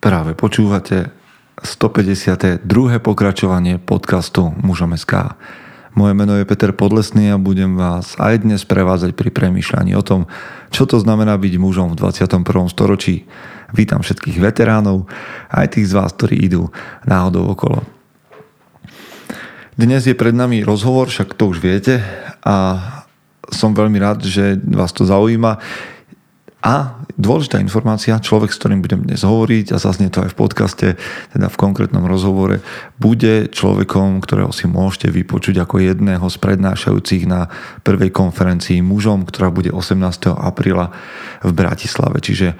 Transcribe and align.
Práve 0.00 0.32
počúvate 0.32 1.12
152. 1.60 2.64
pokračovanie 3.04 3.76
podcastu 3.76 4.48
Mužom 4.48 4.96
SK. 4.96 5.36
Moje 5.92 6.16
meno 6.16 6.40
je 6.40 6.48
Peter 6.48 6.72
Podlesný 6.72 7.28
a 7.28 7.36
budem 7.36 7.76
vás 7.76 8.16
aj 8.16 8.40
dnes 8.40 8.64
prevázať 8.64 9.12
pri 9.12 9.28
premýšľaní 9.28 9.92
o 9.92 10.00
tom, 10.00 10.24
čo 10.72 10.88
to 10.88 10.96
znamená 10.96 11.36
byť 11.36 11.52
mužom 11.60 11.92
v 11.92 12.00
21. 12.00 12.32
storočí. 12.72 13.28
Vítam 13.76 14.00
všetkých 14.00 14.40
veteránov, 14.40 15.04
aj 15.52 15.76
tých 15.76 15.92
z 15.92 16.00
vás, 16.00 16.16
ktorí 16.16 16.48
idú 16.48 16.72
náhodou 17.04 17.52
okolo. 17.52 17.84
Dnes 19.76 20.08
je 20.08 20.16
pred 20.16 20.32
nami 20.32 20.64
rozhovor, 20.64 21.12
však 21.12 21.36
to 21.36 21.52
už 21.52 21.60
viete 21.60 22.00
a 22.40 22.56
som 23.52 23.76
veľmi 23.76 24.00
rád, 24.00 24.24
že 24.24 24.56
vás 24.64 24.96
to 24.96 25.04
zaujíma. 25.04 25.60
A 26.60 27.00
dôležitá 27.16 27.56
informácia, 27.56 28.20
človek, 28.20 28.52
s 28.52 28.60
ktorým 28.60 28.84
budem 28.84 29.00
dnes 29.08 29.24
hovoriť 29.24 29.72
a 29.72 29.80
zaznie 29.80 30.12
to 30.12 30.20
aj 30.20 30.36
v 30.36 30.38
podcaste, 30.44 30.86
teda 31.32 31.48
v 31.48 31.56
konkrétnom 31.56 32.04
rozhovore, 32.04 32.60
bude 33.00 33.48
človekom, 33.48 34.20
ktorého 34.20 34.52
si 34.52 34.68
môžete 34.68 35.08
vypočuť 35.08 35.64
ako 35.64 35.80
jedného 35.80 36.26
z 36.28 36.36
prednášajúcich 36.36 37.24
na 37.24 37.48
prvej 37.80 38.12
konferencii 38.12 38.84
mužom, 38.84 39.24
ktorá 39.24 39.48
bude 39.48 39.72
18. 39.72 40.36
apríla 40.36 40.92
v 41.40 41.52
Bratislave. 41.56 42.20
Čiže 42.20 42.52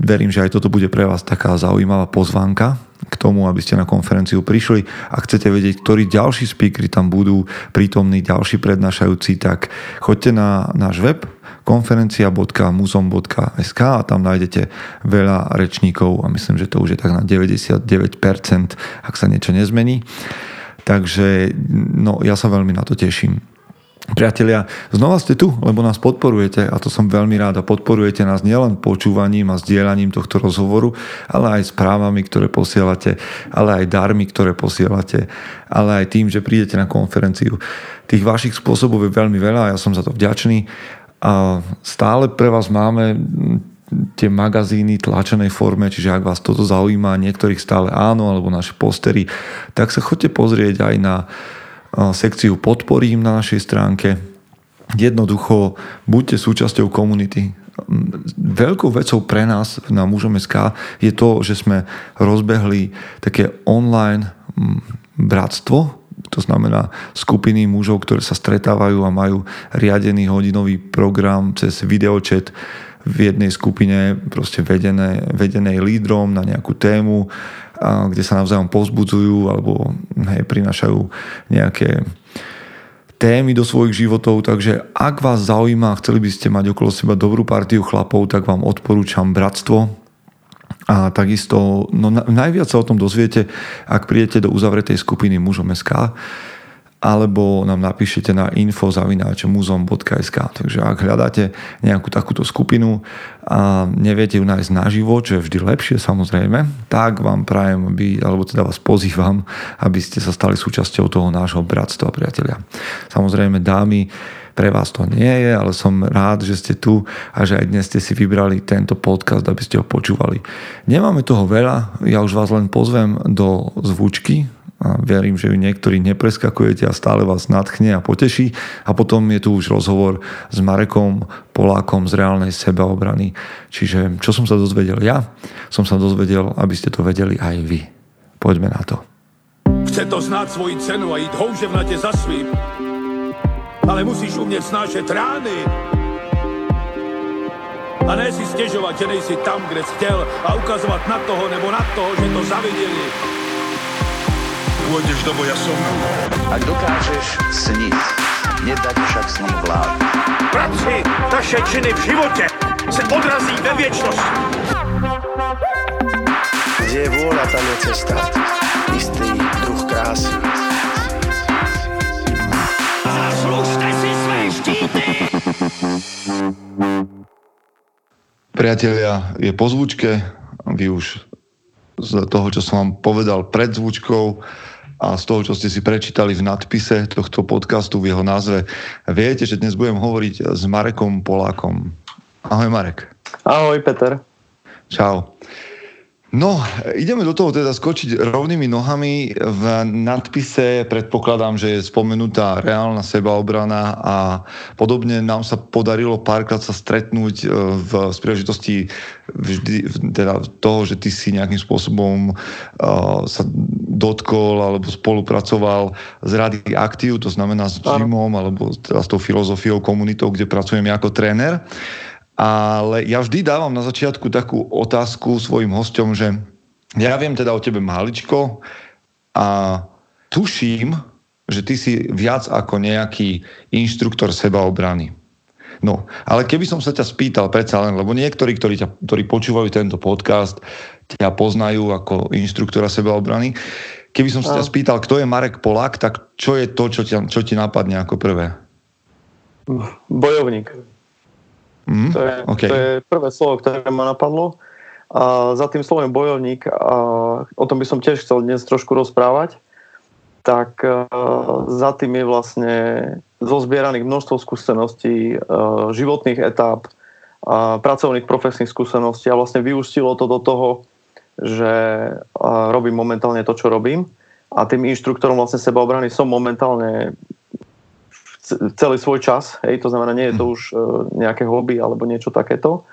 verím, 0.00 0.32
že 0.32 0.42
aj 0.48 0.56
toto 0.56 0.72
bude 0.72 0.88
pre 0.88 1.04
vás 1.04 1.20
taká 1.20 1.54
zaujímavá 1.60 2.08
pozvánka 2.08 2.80
k 3.04 3.14
tomu, 3.20 3.44
aby 3.44 3.60
ste 3.60 3.76
na 3.76 3.84
konferenciu 3.84 4.40
prišli. 4.40 4.88
Ak 5.12 5.28
chcete 5.28 5.52
vedieť, 5.52 5.84
ktorí 5.84 6.08
ďalší 6.08 6.48
speakery 6.48 6.88
tam 6.88 7.12
budú 7.12 7.44
prítomní, 7.76 8.24
ďalší 8.24 8.56
prednášajúci, 8.56 9.36
tak 9.36 9.68
choďte 10.00 10.32
na 10.32 10.72
náš 10.72 11.04
web 11.04 11.28
konferencia.muzom.sk 11.64 13.80
a 13.80 14.04
tam 14.04 14.20
nájdete 14.22 14.68
veľa 15.08 15.56
rečníkov 15.56 16.20
a 16.22 16.28
myslím, 16.28 16.60
že 16.60 16.68
to 16.68 16.84
už 16.84 16.90
je 16.94 17.00
tak 17.00 17.16
na 17.16 17.24
99%, 17.24 18.76
ak 19.00 19.16
sa 19.16 19.26
niečo 19.26 19.56
nezmení. 19.56 20.04
Takže 20.84 21.56
no, 21.96 22.20
ja 22.20 22.36
sa 22.36 22.52
veľmi 22.52 22.76
na 22.76 22.84
to 22.84 22.92
teším. 22.92 23.40
Priatelia, 24.04 24.68
znova 24.92 25.16
ste 25.16 25.32
tu, 25.32 25.48
lebo 25.64 25.80
nás 25.80 25.96
podporujete 25.96 26.68
a 26.68 26.76
to 26.76 26.92
som 26.92 27.08
veľmi 27.08 27.40
rád 27.40 27.56
a 27.56 27.64
podporujete 27.64 28.20
nás 28.28 28.44
nielen 28.44 28.76
počúvaním 28.76 29.48
a 29.48 29.56
zdieľaním 29.56 30.12
tohto 30.12 30.44
rozhovoru, 30.44 30.92
ale 31.24 31.56
aj 31.56 31.72
správami, 31.72 32.20
ktoré 32.28 32.52
posielate, 32.52 33.16
ale 33.48 33.80
aj 33.80 33.88
darmi, 33.88 34.28
ktoré 34.28 34.52
posielate, 34.52 35.24
ale 35.72 36.04
aj 36.04 36.12
tým, 36.12 36.28
že 36.28 36.44
prídete 36.44 36.76
na 36.76 36.84
konferenciu. 36.84 37.56
Tých 38.04 38.20
vašich 38.20 38.52
spôsobov 38.52 39.08
je 39.08 39.16
veľmi 39.16 39.40
veľa 39.40 39.60
a 39.64 39.70
ja 39.72 39.78
som 39.80 39.96
za 39.96 40.04
to 40.04 40.12
vďačný 40.12 40.68
a 41.24 41.64
stále 41.80 42.28
pre 42.28 42.52
vás 42.52 42.68
máme 42.68 43.16
tie 44.12 44.28
magazíny 44.28 45.00
tlačenej 45.00 45.48
forme, 45.48 45.88
čiže 45.88 46.12
ak 46.12 46.26
vás 46.28 46.44
toto 46.44 46.60
zaujíma, 46.60 47.16
niektorých 47.16 47.56
stále 47.56 47.88
áno, 47.88 48.28
alebo 48.28 48.52
naše 48.52 48.76
postery, 48.76 49.24
tak 49.72 49.88
sa 49.88 50.04
chodte 50.04 50.28
pozrieť 50.28 50.84
aj 50.84 50.94
na 51.00 51.24
sekciu 52.12 52.60
podporím 52.60 53.24
na 53.24 53.40
našej 53.40 53.60
stránke. 53.64 54.20
Jednoducho 54.98 55.80
buďte 56.04 56.36
súčasťou 56.36 56.92
komunity. 56.92 57.56
Veľkou 58.36 58.92
vecou 58.92 59.24
pre 59.24 59.48
nás 59.48 59.80
na 59.88 60.04
Mužom 60.04 60.36
SK 60.36 60.76
je 61.00 61.10
to, 61.14 61.40
že 61.40 61.64
sme 61.64 61.88
rozbehli 62.20 62.92
také 63.24 63.64
online 63.64 64.28
bratstvo, 65.16 66.03
to 66.30 66.38
znamená 66.40 66.90
skupiny 67.14 67.66
mužov, 67.66 68.06
ktoré 68.06 68.22
sa 68.22 68.38
stretávajú 68.38 69.02
a 69.02 69.10
majú 69.10 69.42
riadený 69.74 70.30
hodinový 70.30 70.78
program 70.78 71.54
cez 71.54 71.82
videočet. 71.82 72.54
V 73.04 73.28
jednej 73.28 73.52
skupine 73.52 74.16
proste 74.32 74.64
vedené, 74.64 75.28
vedenej 75.36 75.82
lídrom 75.84 76.32
na 76.32 76.40
nejakú 76.40 76.72
tému, 76.72 77.28
a 77.74 78.08
kde 78.08 78.22
sa 78.24 78.40
navzájom 78.40 78.70
pozbudzujú 78.70 79.50
alebo 79.50 79.92
hej, 80.14 80.46
prinášajú 80.46 81.10
nejaké 81.50 82.06
témy 83.18 83.52
do 83.52 83.66
svojich 83.66 84.06
životov, 84.06 84.46
takže 84.46 84.88
ak 84.94 85.20
vás 85.20 85.48
zaujíma, 85.48 85.98
chceli 86.00 86.22
by 86.22 86.30
ste 86.30 86.48
mať 86.54 86.70
okolo 86.72 86.90
seba 86.94 87.14
dobrú 87.18 87.42
partiu 87.42 87.82
chlapov, 87.82 88.30
tak 88.30 88.46
vám 88.46 88.62
odporúčam 88.62 89.32
Bratstvo, 89.34 90.03
a 90.84 91.08
takisto, 91.08 91.88
no 91.96 92.12
najviac 92.12 92.68
sa 92.68 92.80
o 92.80 92.86
tom 92.86 93.00
dozviete, 93.00 93.48
ak 93.88 94.04
prídete 94.04 94.44
do 94.44 94.52
uzavretej 94.52 95.00
skupiny 95.00 95.40
mužom 95.40 95.72
SK, 95.72 96.12
alebo 97.04 97.68
nám 97.68 97.84
napíšete 97.84 98.32
na 98.32 98.48
info.muzom.sk. 98.56 100.36
Takže 100.56 100.80
ak 100.80 101.04
hľadáte 101.04 101.52
nejakú 101.84 102.08
takúto 102.08 102.40
skupinu 102.48 103.04
a 103.44 103.84
neviete 103.84 104.40
ju 104.40 104.44
nájsť 104.48 104.72
naživo, 104.72 105.20
čo 105.20 105.36
je 105.36 105.44
vždy 105.44 105.58
lepšie 105.68 105.96
samozrejme, 106.00 106.88
tak 106.88 107.20
vám 107.20 107.44
prajem, 107.44 107.92
aby, 107.92 108.24
alebo 108.24 108.48
teda 108.48 108.64
vás 108.64 108.80
pozývam, 108.80 109.44
aby 109.84 110.00
ste 110.00 110.16
sa 110.24 110.32
stali 110.32 110.56
súčasťou 110.56 111.12
toho 111.12 111.28
nášho 111.28 111.60
bratstva, 111.60 112.08
priatelia. 112.08 112.56
Samozrejme, 113.12 113.60
dámy, 113.60 114.08
pre 114.54 114.70
vás 114.70 114.94
to 114.94 115.02
nie 115.10 115.26
je, 115.44 115.50
ale 115.50 115.74
som 115.74 116.06
rád, 116.06 116.46
že 116.46 116.54
ste 116.54 116.74
tu 116.78 117.02
a 117.34 117.42
že 117.42 117.58
aj 117.58 117.66
dnes 117.66 117.84
ste 117.90 117.98
si 117.98 118.14
vybrali 118.14 118.62
tento 118.62 118.94
podcast, 118.94 119.42
aby 119.50 119.62
ste 119.66 119.82
ho 119.82 119.84
počúvali. 119.84 120.38
Nemáme 120.86 121.26
toho 121.26 121.44
veľa, 121.44 122.06
ja 122.06 122.22
už 122.22 122.32
vás 122.38 122.54
len 122.54 122.70
pozvem 122.70 123.18
do 123.26 123.74
zvučky, 123.82 124.46
a 124.84 125.00
verím, 125.00 125.40
že 125.40 125.48
ju 125.48 125.56
niektorí 125.56 125.96
nepreskakujete 126.02 126.84
a 126.84 126.92
stále 126.92 127.24
vás 127.24 127.48
nadchne 127.48 127.96
a 127.96 128.04
poteší. 128.04 128.52
A 128.84 128.92
potom 128.92 129.24
je 129.32 129.40
tu 129.40 129.56
už 129.56 129.72
rozhovor 129.72 130.20
s 130.52 130.60
Marekom 130.60 131.24
Polákom 131.56 132.04
z 132.04 132.20
reálnej 132.20 132.52
sebaobrany. 132.52 133.32
Čiže 133.72 134.20
čo 134.20 134.36
som 134.36 134.44
sa 134.44 134.60
dozvedel 134.60 135.00
ja, 135.00 135.24
som 135.72 135.88
sa 135.88 135.96
dozvedel, 135.96 136.52
aby 136.60 136.74
ste 136.76 136.92
to 136.92 137.00
vedeli 137.00 137.40
aj 137.40 137.56
vy. 137.64 137.80
Poďme 138.36 138.68
na 138.68 138.82
to. 138.84 139.00
Chce 139.88 140.04
to 140.10 140.18
znáť 140.20 140.52
svoji 140.52 140.76
cenu 140.82 141.14
a 141.14 141.22
ísť 141.22 141.32
houževnate 141.38 141.96
za 141.96 142.12
svým 142.12 142.50
ale 143.88 144.04
musíš 144.04 144.36
umieť 144.40 144.62
snášať 144.64 145.06
rány. 145.12 145.58
A 148.04 148.12
ne 148.20 148.28
si 148.28 148.44
stiežovať, 148.44 148.94
že 149.00 149.06
nejsi 149.08 149.34
tam, 149.48 149.64
kde 149.68 149.80
si 149.80 149.92
chcel 149.96 150.18
a 150.44 150.50
ukazovať 150.60 151.02
na 151.08 151.18
toho 151.24 151.44
nebo 151.48 151.72
na 151.72 151.80
toho, 151.96 152.12
že 152.20 152.26
to 152.28 152.40
zavideli. 152.44 153.04
Pôjdeš 154.92 155.20
do 155.24 155.32
boja 155.34 155.56
som. 155.56 155.78
Ak 156.52 156.60
dokážeš 156.62 157.26
sniť, 157.50 157.96
nedať 158.68 158.96
však 159.08 159.26
sniť 159.26 159.56
vlád. 159.64 159.90
Práci, 160.52 160.94
taše 161.32 161.58
činy 161.72 161.90
v 161.96 162.00
živote 162.04 162.44
se 162.92 163.02
odrazí 163.08 163.56
ve 163.64 163.72
viečnosti. 163.74 164.32
Kde 166.84 167.00
je 167.00 167.10
vôľa, 167.10 167.44
tam 167.48 167.64
je 167.64 167.76
cesta. 167.88 168.14
Istý 168.92 169.28
druh 169.64 169.82
krásy. 169.88 170.43
Priatelia, 178.54 179.34
je 179.42 179.50
po 179.50 179.66
zvučke, 179.66 180.22
vy 180.78 180.86
už 180.88 181.26
z 181.98 182.10
toho, 182.30 182.46
čo 182.50 182.60
som 182.62 182.74
vám 182.78 182.90
povedal 183.02 183.40
pred 183.50 183.74
zvučkou 183.74 184.42
a 185.02 185.18
z 185.18 185.24
toho, 185.26 185.40
čo 185.42 185.52
ste 185.58 185.66
si 185.66 185.82
prečítali 185.82 186.34
v 186.34 186.46
nadpise 186.46 187.10
tohto 187.10 187.42
podcastu 187.42 187.98
v 187.98 188.14
jeho 188.14 188.22
názve, 188.22 188.66
viete, 189.10 189.44
že 189.44 189.58
dnes 189.58 189.74
budem 189.74 189.98
hovoriť 189.98 190.54
s 190.54 190.62
Marekom 190.70 191.26
Polákom. 191.26 191.90
Ahoj 192.46 192.70
Marek. 192.70 193.10
Ahoj 193.42 193.82
Peter. 193.82 194.22
Čau. 194.88 195.34
No, 196.34 196.58
ideme 196.98 197.22
do 197.22 197.30
toho 197.30 197.54
teda 197.54 197.70
skočiť 197.70 198.18
rovnými 198.18 198.66
nohami. 198.66 199.38
V 199.38 199.62
nadpise 199.86 200.82
predpokladám, 200.90 201.54
že 201.54 201.78
je 201.78 201.86
spomenutá 201.86 202.58
reálna 202.58 203.06
sebaobrana 203.06 203.94
a 204.02 204.16
podobne 204.74 205.22
nám 205.22 205.46
sa 205.46 205.54
podarilo 205.54 206.18
párkrát 206.18 206.58
sa 206.58 206.74
stretnúť 206.74 207.46
e, 207.46 207.48
v 207.78 207.92
príležitosti 208.18 208.90
vždy, 209.30 210.10
teda 210.10 210.42
toho, 210.58 210.82
že 210.82 210.98
ty 210.98 211.08
si 211.08 211.32
nejakým 211.32 211.56
spôsobom 211.56 212.36
uh, 212.36 213.24
sa 213.24 213.42
dotkol 213.94 214.60
alebo 214.60 214.84
spolupracoval 214.84 215.96
s 216.20 216.30
Rady 216.34 216.76
Aktív, 216.76 217.24
to 217.24 217.32
znamená 217.32 217.72
s 217.72 217.80
Jimom 217.80 218.36
alebo 218.36 218.76
teda 218.76 219.00
s 219.00 219.08
tou 219.08 219.16
filozofiou, 219.16 219.80
komunitou, 219.80 220.28
kde 220.28 220.44
pracujem 220.44 220.84
ako 220.92 221.08
tréner. 221.08 221.64
Ale 222.34 223.06
ja 223.06 223.22
vždy 223.22 223.46
dávam 223.46 223.70
na 223.70 223.86
začiatku 223.86 224.26
takú 224.26 224.66
otázku 224.66 225.38
svojim 225.38 225.70
hosťom, 225.70 226.18
že 226.18 226.34
ja 226.98 227.14
viem 227.18 227.38
teda 227.38 227.54
o 227.54 227.62
tebe 227.62 227.78
maličko 227.78 228.58
a 229.34 229.46
tuším, 230.34 230.98
že 231.46 231.60
ty 231.62 231.74
si 231.78 231.92
viac 232.10 232.50
ako 232.50 232.82
nejaký 232.82 233.42
inštruktor 233.70 234.34
sebaobrany. 234.34 235.14
No, 235.82 236.06
ale 236.24 236.46
keby 236.46 236.64
som 236.64 236.78
sa 236.78 236.94
ťa 236.94 237.04
spýtal 237.04 237.46
predsa 237.50 237.82
len, 237.82 237.98
lebo 237.98 238.14
niektorí, 238.14 238.54
ktorí, 238.56 238.78
ťa, 238.78 238.88
ktorí 239.04 239.26
počúvajú 239.26 239.68
tento 239.74 239.98
podcast, 239.98 240.62
ťa 241.18 241.34
poznajú 241.34 241.90
ako 241.90 242.30
inštruktora 242.32 242.88
sebaobrany, 242.88 243.52
keby 244.14 244.30
som 244.30 244.40
sa 244.40 244.56
ťa 244.56 244.64
spýtal, 244.64 244.96
kto 245.02 245.20
je 245.20 245.26
Marek 245.26 245.60
Polák, 245.60 245.98
tak 245.98 246.32
čo 246.38 246.54
je 246.54 246.70
to, 246.70 246.88
čo, 246.88 247.02
ťa, 247.02 247.26
čo 247.26 247.42
ti 247.42 247.58
napadne 247.58 248.00
ako 248.00 248.16
prvé? 248.16 248.54
Bojovník. 250.08 250.93
Mm, 251.84 252.10
to, 252.12 252.18
je, 252.20 252.32
okay. 252.48 252.68
to 252.68 252.74
je 252.74 252.90
prvé 253.06 253.28
slovo, 253.30 253.60
ktoré 253.60 253.84
ma 253.92 254.08
napadlo. 254.08 254.56
A 255.14 255.54
za 255.54 255.70
tým 255.70 255.86
slovom 255.86 256.10
bojovník, 256.10 256.66
a 256.66 256.96
o 257.46 257.64
tom 257.68 257.78
by 257.78 257.86
som 257.86 258.02
tiež 258.02 258.24
chcel 258.24 258.42
dnes 258.42 258.66
trošku 258.66 258.96
rozprávať, 258.96 259.60
tak 260.44 260.76
za 261.72 261.90
tým 261.96 262.20
je 262.20 262.24
vlastne 262.28 262.74
zozbieraných 263.40 264.04
množstvo 264.04 264.36
skúseností, 264.36 265.40
životných 265.96 266.36
etáp, 266.36 266.92
pracovných 267.80 268.28
profesných 268.28 268.68
skúseností 268.68 269.32
a 269.32 269.38
vlastne 269.40 269.64
vyústilo 269.64 270.12
to 270.20 270.28
do 270.28 270.38
toho, 270.44 270.68
že 271.40 271.72
robím 272.44 272.96
momentálne 272.96 273.40
to, 273.40 273.56
čo 273.56 273.72
robím 273.72 274.04
a 274.54 274.68
tým 274.70 274.86
inštruktorom 274.86 275.34
vlastne 275.34 275.58
sebaobrany 275.58 276.06
som 276.08 276.30
momentálne 276.30 277.18
celý 278.76 278.96
svoj 279.00 279.24
čas, 279.24 279.56
hej, 279.64 279.80
to 279.80 279.88
znamená, 279.88 280.12
nie 280.12 280.28
je 280.30 280.36
to 280.36 280.44
mhm. 280.44 280.52
už 280.52 280.60
e, 280.68 280.74
nejaké 281.16 281.48
hobby 281.48 281.80
alebo 281.80 282.04
niečo 282.04 282.28
takéto. 282.28 282.84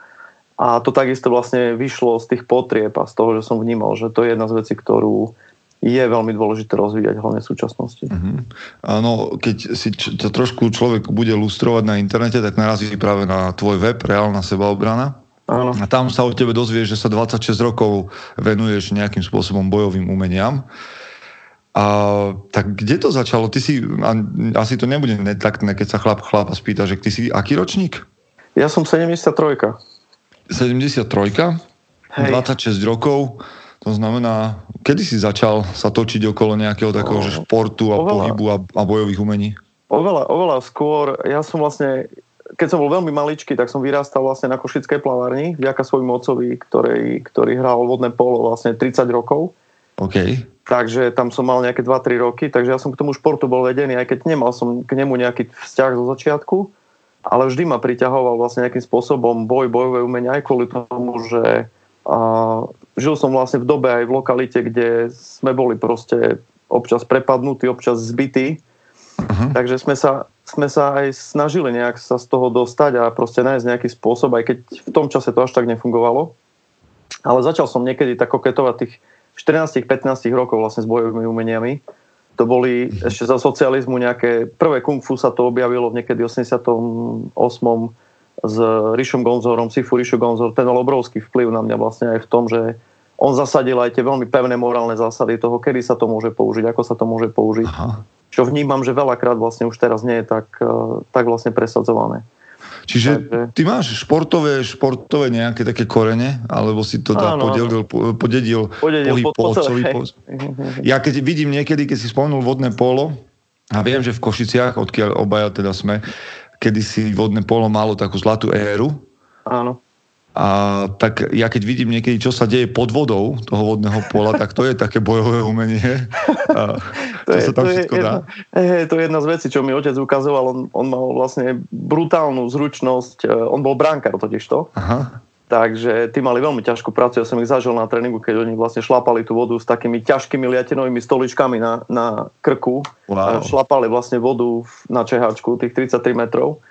A 0.61 0.77
to 0.77 0.93
takisto 0.93 1.33
vlastne 1.33 1.73
vyšlo 1.73 2.21
z 2.21 2.37
tých 2.37 2.43
potrieb 2.45 2.93
a 2.93 3.09
z 3.09 3.13
toho, 3.17 3.33
že 3.33 3.41
som 3.41 3.57
vnímal, 3.57 3.97
že 3.97 4.13
to 4.13 4.21
je 4.21 4.37
jedna 4.37 4.45
z 4.45 4.61
vecí, 4.61 4.73
ktorú 4.77 5.33
je 5.81 6.03
veľmi 6.05 6.37
dôležité 6.37 6.77
rozvíjať 6.77 7.17
hlavne 7.17 7.41
v 7.41 7.49
súčasnosti. 7.49 8.05
Uh-huh. 8.05 8.45
Áno, 8.85 9.33
keď 9.41 9.73
si 9.73 9.89
to 9.97 10.29
trošku 10.29 10.69
človek 10.69 11.09
bude 11.09 11.33
lustrovať 11.33 11.83
na 11.89 11.97
internete, 11.97 12.37
tak 12.37 12.53
narazí 12.53 12.93
práve 13.01 13.25
na 13.25 13.49
tvoj 13.57 13.81
web 13.81 13.97
Reálna 13.97 14.45
sebaobrana. 14.45 15.17
Áno. 15.49 15.73
A 15.73 15.85
tam 15.89 16.13
sa 16.13 16.21
o 16.21 16.31
tebe 16.37 16.53
dozvie, 16.53 16.85
že 16.85 16.93
sa 16.93 17.09
26 17.09 17.57
rokov 17.65 18.13
venuješ 18.37 18.93
nejakým 18.93 19.25
spôsobom 19.25 19.73
bojovým 19.73 20.05
umeniam. 20.13 20.61
A 21.71 21.85
tak 22.51 22.75
kde 22.75 22.99
to 22.99 23.09
začalo? 23.15 23.47
Ty 23.47 23.63
si, 23.63 23.79
asi 24.59 24.75
to 24.75 24.83
nebude 24.83 25.15
netaktné, 25.15 25.71
keď 25.71 25.87
sa 25.95 25.97
chlap 26.03 26.19
chlapa 26.19 26.51
spýta, 26.51 26.83
že 26.83 26.99
ty 26.99 27.07
si 27.07 27.31
aký 27.31 27.55
ročník? 27.55 28.03
Ja 28.59 28.67
som 28.67 28.83
73. 28.83 29.31
73? 30.51 31.07
Hej. 32.11 32.27
26 32.27 32.75
rokov. 32.83 33.39
To 33.81 33.91
znamená, 33.95 34.61
kedy 34.83 35.01
si 35.01 35.15
začal 35.17 35.63
sa 35.73 35.89
točiť 35.89 36.21
okolo 36.35 36.59
nejakého 36.59 36.91
takého 36.91 37.23
že 37.23 37.39
športu 37.39 37.95
a 37.95 37.97
oveľa, 37.97 38.11
pohybu 38.13 38.45
a, 38.51 38.55
a 38.77 38.81
bojových 38.83 39.19
umení? 39.23 39.49
Oveľa, 39.87 40.27
oveľa 40.27 40.57
skôr. 40.61 41.17
Ja 41.23 41.39
som 41.41 41.63
vlastne, 41.63 42.11
keď 42.59 42.67
som 42.67 42.79
bol 42.83 42.91
veľmi 42.91 43.09
maličký, 43.15 43.55
tak 43.55 43.71
som 43.71 43.79
vyrastal 43.79 44.21
vlastne 44.21 44.51
na 44.51 44.59
Košickej 44.59 44.99
plavárni, 44.99 45.55
vďaka 45.55 45.81
svojmu 45.87 46.11
otcovi, 46.19 46.59
ktorý, 46.61 47.23
ktorý 47.25 47.57
hral 47.57 47.87
vodné 47.87 48.11
polo 48.11 48.51
vlastne 48.51 48.75
30 48.75 49.07
rokov. 49.09 49.55
OK 50.01 50.17
takže 50.71 51.11
tam 51.11 51.35
som 51.35 51.43
mal 51.43 51.59
nejaké 51.59 51.83
2-3 51.83 52.15
roky, 52.21 52.45
takže 52.47 52.71
ja 52.71 52.79
som 52.79 52.95
k 52.95 52.99
tomu 52.99 53.11
športu 53.11 53.51
bol 53.51 53.67
vedený, 53.67 53.99
aj 53.99 54.13
keď 54.13 54.19
nemal 54.23 54.55
som 54.55 54.87
k 54.87 54.91
nemu 54.95 55.19
nejaký 55.19 55.51
vzťah 55.51 55.91
zo 55.99 56.05
začiatku, 56.15 56.57
ale 57.27 57.51
vždy 57.51 57.67
ma 57.67 57.77
priťahoval 57.81 58.39
vlastne 58.39 58.63
nejakým 58.63 58.79
spôsobom 58.79 59.51
boj, 59.51 59.67
bojové 59.67 59.99
umenia 59.99 60.39
aj 60.39 60.47
kvôli 60.47 60.71
tomu, 60.71 61.19
že 61.27 61.67
a, 62.07 62.17
žil 62.95 63.19
som 63.19 63.35
vlastne 63.35 63.61
v 63.61 63.69
dobe 63.69 63.91
aj 63.91 64.07
v 64.07 64.15
lokalite, 64.15 64.59
kde 64.63 65.11
sme 65.11 65.51
boli 65.51 65.75
proste 65.75 66.39
občas 66.71 67.03
prepadnutí, 67.03 67.67
občas 67.67 67.99
zbytí, 67.99 68.57
uh-huh. 69.19 69.51
takže 69.51 69.75
sme 69.75 69.99
sa, 69.99 70.31
sme 70.47 70.71
sa 70.71 70.95
aj 71.03 71.13
snažili 71.13 71.75
nejak 71.75 71.99
sa 71.99 72.15
z 72.15 72.31
toho 72.31 72.47
dostať 72.47 72.95
a 72.95 73.03
proste 73.11 73.43
nájsť 73.43 73.67
nejaký 73.67 73.89
spôsob, 73.91 74.39
aj 74.39 74.43
keď 74.47 74.57
v 74.87 74.89
tom 74.95 75.11
čase 75.11 75.35
to 75.35 75.43
až 75.43 75.51
tak 75.51 75.67
nefungovalo. 75.67 76.31
Ale 77.27 77.43
začal 77.43 77.67
som 77.67 77.83
niekedy 77.83 78.15
tak 78.15 78.31
koketovať 78.31 78.75
tých 78.81 78.93
14-15 79.37 80.31
rokov 80.33 80.57
vlastne 80.59 80.83
s 80.83 80.89
bojovými 80.89 81.25
umeniami. 81.25 81.71
To 82.39 82.43
boli 82.47 82.87
mhm. 82.89 83.07
ešte 83.07 83.27
za 83.27 83.37
socializmu 83.37 83.99
nejaké, 83.99 84.49
prvé 84.49 84.81
kung 84.81 85.03
fu 85.03 85.19
sa 85.19 85.29
to 85.31 85.47
objavilo 85.51 85.91
v 85.91 86.01
niekedy 86.01 86.23
88 86.25 87.31
s 88.41 88.55
Rišom 88.97 89.21
Gonzorom, 89.21 89.69
Sifu 89.69 89.99
Rišo 89.99 90.17
Gonzor, 90.17 90.55
ten 90.57 90.65
mal 90.65 90.79
obrovský 90.81 91.21
vplyv 91.21 91.53
na 91.53 91.61
mňa 91.61 91.75
vlastne 91.77 92.07
aj 92.17 92.19
v 92.25 92.29
tom, 92.31 92.49
že 92.49 92.79
on 93.21 93.37
zasadil 93.37 93.77
aj 93.77 93.93
tie 93.93 94.01
veľmi 94.01 94.25
pevné 94.33 94.57
morálne 94.57 94.97
zásady 94.97 95.37
toho, 95.37 95.61
kedy 95.61 95.85
sa 95.85 95.93
to 95.93 96.09
môže 96.09 96.33
použiť, 96.33 96.65
ako 96.73 96.81
sa 96.81 96.97
to 96.97 97.05
môže 97.05 97.29
použiť. 97.29 97.69
Aha. 97.69 98.01
Čo 98.33 98.49
vnímam, 98.49 98.81
že 98.81 98.97
veľakrát 98.97 99.37
vlastne 99.37 99.69
už 99.69 99.77
teraz 99.77 100.01
nie 100.01 100.23
je 100.23 100.25
tak, 100.25 100.49
eh, 100.57 100.67
tak 101.13 101.29
vlastne 101.29 101.53
presadzované. 101.53 102.25
Čiže 102.85 103.11
ty 103.53 103.61
máš 103.61 103.93
športové, 103.97 104.65
športové 104.65 105.29
nejaké 105.29 105.61
také 105.61 105.85
korene, 105.85 106.41
alebo 106.49 106.81
si 106.81 107.01
to 107.01 107.13
dá 107.13 107.37
podelil, 107.37 107.85
podedil, 108.17 108.73
podedil 108.81 109.13
pohyb 109.15 109.25
po, 109.31 109.31
po 109.33 109.53
celý 109.57 109.83
po... 109.89 110.01
Ja 110.89 110.97
keď 110.97 111.21
vidím 111.21 111.53
niekedy, 111.53 111.85
keď 111.85 111.97
si 111.97 112.07
spomenul 112.09 112.41
vodné 112.41 112.73
polo, 112.73 113.13
a 113.71 113.79
viem, 113.87 114.03
že 114.03 114.11
v 114.11 114.19
Košiciach, 114.19 114.75
odkiaľ 114.75 115.15
obaja 115.15 115.47
teda 115.47 115.71
sme, 115.71 116.03
kedy 116.59 116.81
si 116.83 117.01
vodné 117.15 117.41
polo 117.41 117.71
malo 117.71 117.95
takú 117.95 118.19
zlatú 118.19 118.51
éru. 118.51 118.91
Áno. 119.47 119.79
A 120.31 120.47
tak 120.95 121.27
ja 121.35 121.51
keď 121.51 121.61
vidím 121.67 121.91
niekedy, 121.91 122.15
čo 122.15 122.31
sa 122.31 122.47
deje 122.47 122.63
pod 122.71 122.95
vodou 122.95 123.35
toho 123.43 123.75
vodného 123.75 123.99
pola, 124.07 124.31
tak 124.39 124.55
to 124.55 124.63
je 124.63 124.71
také 124.71 125.03
bojové 125.03 125.43
umenie. 125.43 126.07
A 126.55 126.79
to, 127.27 127.31
je, 127.35 127.41
sa 127.43 127.51
tam 127.51 127.67
to, 127.67 127.75
je 127.75 127.83
jedna, 127.83 128.23
je, 128.55 128.87
to 128.87 128.95
je 128.95 129.03
jedna 129.11 129.19
z 129.19 129.27
vecí, 129.27 129.47
čo 129.51 129.59
mi 129.59 129.75
otec 129.75 129.91
ukazoval. 129.91 130.43
On, 130.47 130.59
on 130.71 130.87
mal 130.87 131.11
vlastne 131.11 131.59
brutálnu 131.75 132.47
zručnosť. 132.47 133.27
E, 133.27 133.35
on 133.51 133.59
bol 133.59 133.75
bránkar 133.75 134.15
totiž 134.15 134.43
to. 134.47 134.71
Aha. 134.79 135.19
Takže 135.51 136.15
tí 136.15 136.23
mali 136.23 136.39
veľmi 136.39 136.63
ťažkú 136.63 136.95
prácu. 136.95 137.19
Ja 137.19 137.27
som 137.27 137.35
ich 137.43 137.51
zažil 137.51 137.75
na 137.75 137.83
tréningu, 137.83 138.23
keď 138.23 138.47
oni 138.47 138.55
vlastne 138.55 138.79
šlapali 138.79 139.27
tú 139.27 139.35
vodu 139.35 139.59
s 139.59 139.67
takými 139.67 139.99
ťažkými 139.99 140.47
liatenovými 140.47 141.03
stoličkami 141.03 141.59
na, 141.59 141.83
na 141.91 142.31
krku. 142.39 142.87
Wow. 143.11 143.43
Šlapali 143.43 143.91
vlastne 143.91 144.15
vodu 144.23 144.63
na 144.87 145.03
čehačku 145.03 145.59
tých 145.59 145.75
33 145.75 146.15
metrov 146.15 146.63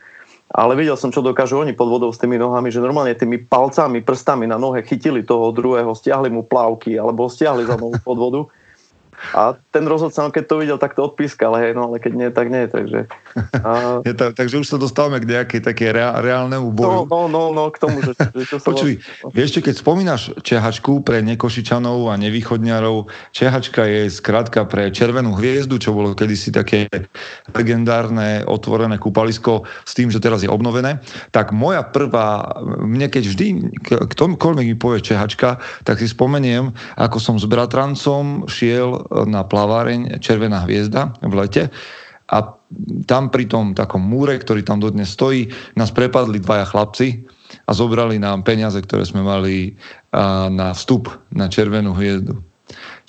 ale 0.51 0.75
videl 0.75 0.99
som, 0.99 1.15
čo 1.15 1.23
dokážu 1.23 1.63
oni 1.63 1.79
pod 1.79 1.87
vodou 1.87 2.11
s 2.11 2.19
tými 2.19 2.35
nohami, 2.35 2.75
že 2.75 2.83
normálne 2.83 3.15
tými 3.15 3.39
palcami, 3.47 4.03
prstami 4.03 4.51
na 4.51 4.59
nohe 4.59 4.83
chytili 4.83 5.23
toho 5.23 5.55
druhého, 5.55 5.95
stiahli 5.95 6.27
mu 6.27 6.43
plavky 6.43 6.99
alebo 6.99 7.31
stiahli 7.31 7.71
za 7.71 7.79
nohu 7.79 7.95
pod 8.03 8.19
vodu 8.19 8.41
a 9.37 9.55
ten 9.71 9.85
rozhodca, 9.87 10.33
keď 10.33 10.45
to 10.49 10.57
videl, 10.59 10.79
tak 10.81 10.97
to 10.97 11.05
odpískal, 11.07 11.55
hej, 11.61 11.77
no 11.77 11.93
ale 11.93 12.01
keď 12.01 12.13
nie, 12.17 12.29
tak 12.33 12.47
nie, 12.49 12.65
takže... 12.67 13.07
A... 13.61 14.01
Je 14.09 14.15
to, 14.17 14.33
takže 14.33 14.57
už 14.65 14.67
sa 14.67 14.79
dostávame 14.81 15.21
k 15.23 15.29
nejakej 15.29 15.61
také 15.63 15.93
rea, 15.93 16.19
reálnemu 16.19 16.73
boju. 16.73 17.07
No, 17.07 17.29
no, 17.29 17.29
no, 17.29 17.43
no 17.53 17.65
k 17.69 17.79
tomu, 17.79 18.01
že, 18.03 18.17
že 18.17 18.45
čo 18.49 18.57
sa 18.59 18.67
Počuj, 18.73 18.99
vlastne... 18.99 19.35
vieš, 19.37 19.51
keď 19.61 19.75
spomínaš 19.77 20.23
Čehačku 20.41 21.05
pre 21.05 21.21
nekošičanov 21.23 22.11
a 22.11 22.15
nevýchodňarov, 22.19 23.07
Čehačka 23.31 23.87
je 23.87 24.11
skrátka 24.11 24.65
pre 24.67 24.89
červenú 24.91 25.37
hviezdu, 25.37 25.77
čo 25.77 25.95
bolo 25.95 26.17
kedysi 26.17 26.51
také 26.51 26.89
legendárne 27.53 28.43
otvorené 28.49 28.97
kúpalisko 28.97 29.69
s 29.85 29.93
tým, 29.95 30.09
že 30.09 30.23
teraz 30.23 30.43
je 30.43 30.51
obnovené. 30.51 30.99
Tak 31.31 31.53
moja 31.55 31.85
prvá, 31.85 32.57
mne 32.83 33.07
keď 33.07 33.25
vždy, 33.31 33.47
ktokoľvek 33.87 34.67
mi 34.67 34.77
povie 34.77 35.05
Čehačka, 35.05 35.61
tak 35.85 36.01
si 36.01 36.09
spomeniem, 36.09 36.73
ako 36.97 37.19
som 37.21 37.37
s 37.37 37.47
bratrancom 37.47 38.49
šiel 38.49 39.10
na 39.11 39.43
plaváreň 39.43 40.23
Červená 40.23 40.63
hviezda 40.65 41.15
v 41.21 41.35
lete 41.35 41.63
a 42.31 42.55
tam 43.11 43.27
pri 43.35 43.51
tom 43.51 43.75
takom 43.75 43.99
múre, 43.99 44.39
ktorý 44.39 44.63
tam 44.63 44.79
dodnes 44.79 45.11
stojí, 45.11 45.51
nás 45.75 45.91
prepadli 45.91 46.39
dvaja 46.39 46.71
chlapci 46.71 47.27
a 47.67 47.75
zobrali 47.75 48.23
nám 48.23 48.47
peniaze, 48.47 48.79
ktoré 48.79 49.03
sme 49.03 49.27
mali 49.27 49.75
na 50.55 50.71
vstup 50.71 51.11
na 51.35 51.51
Červenú 51.51 51.91
hviezdu. 51.91 52.39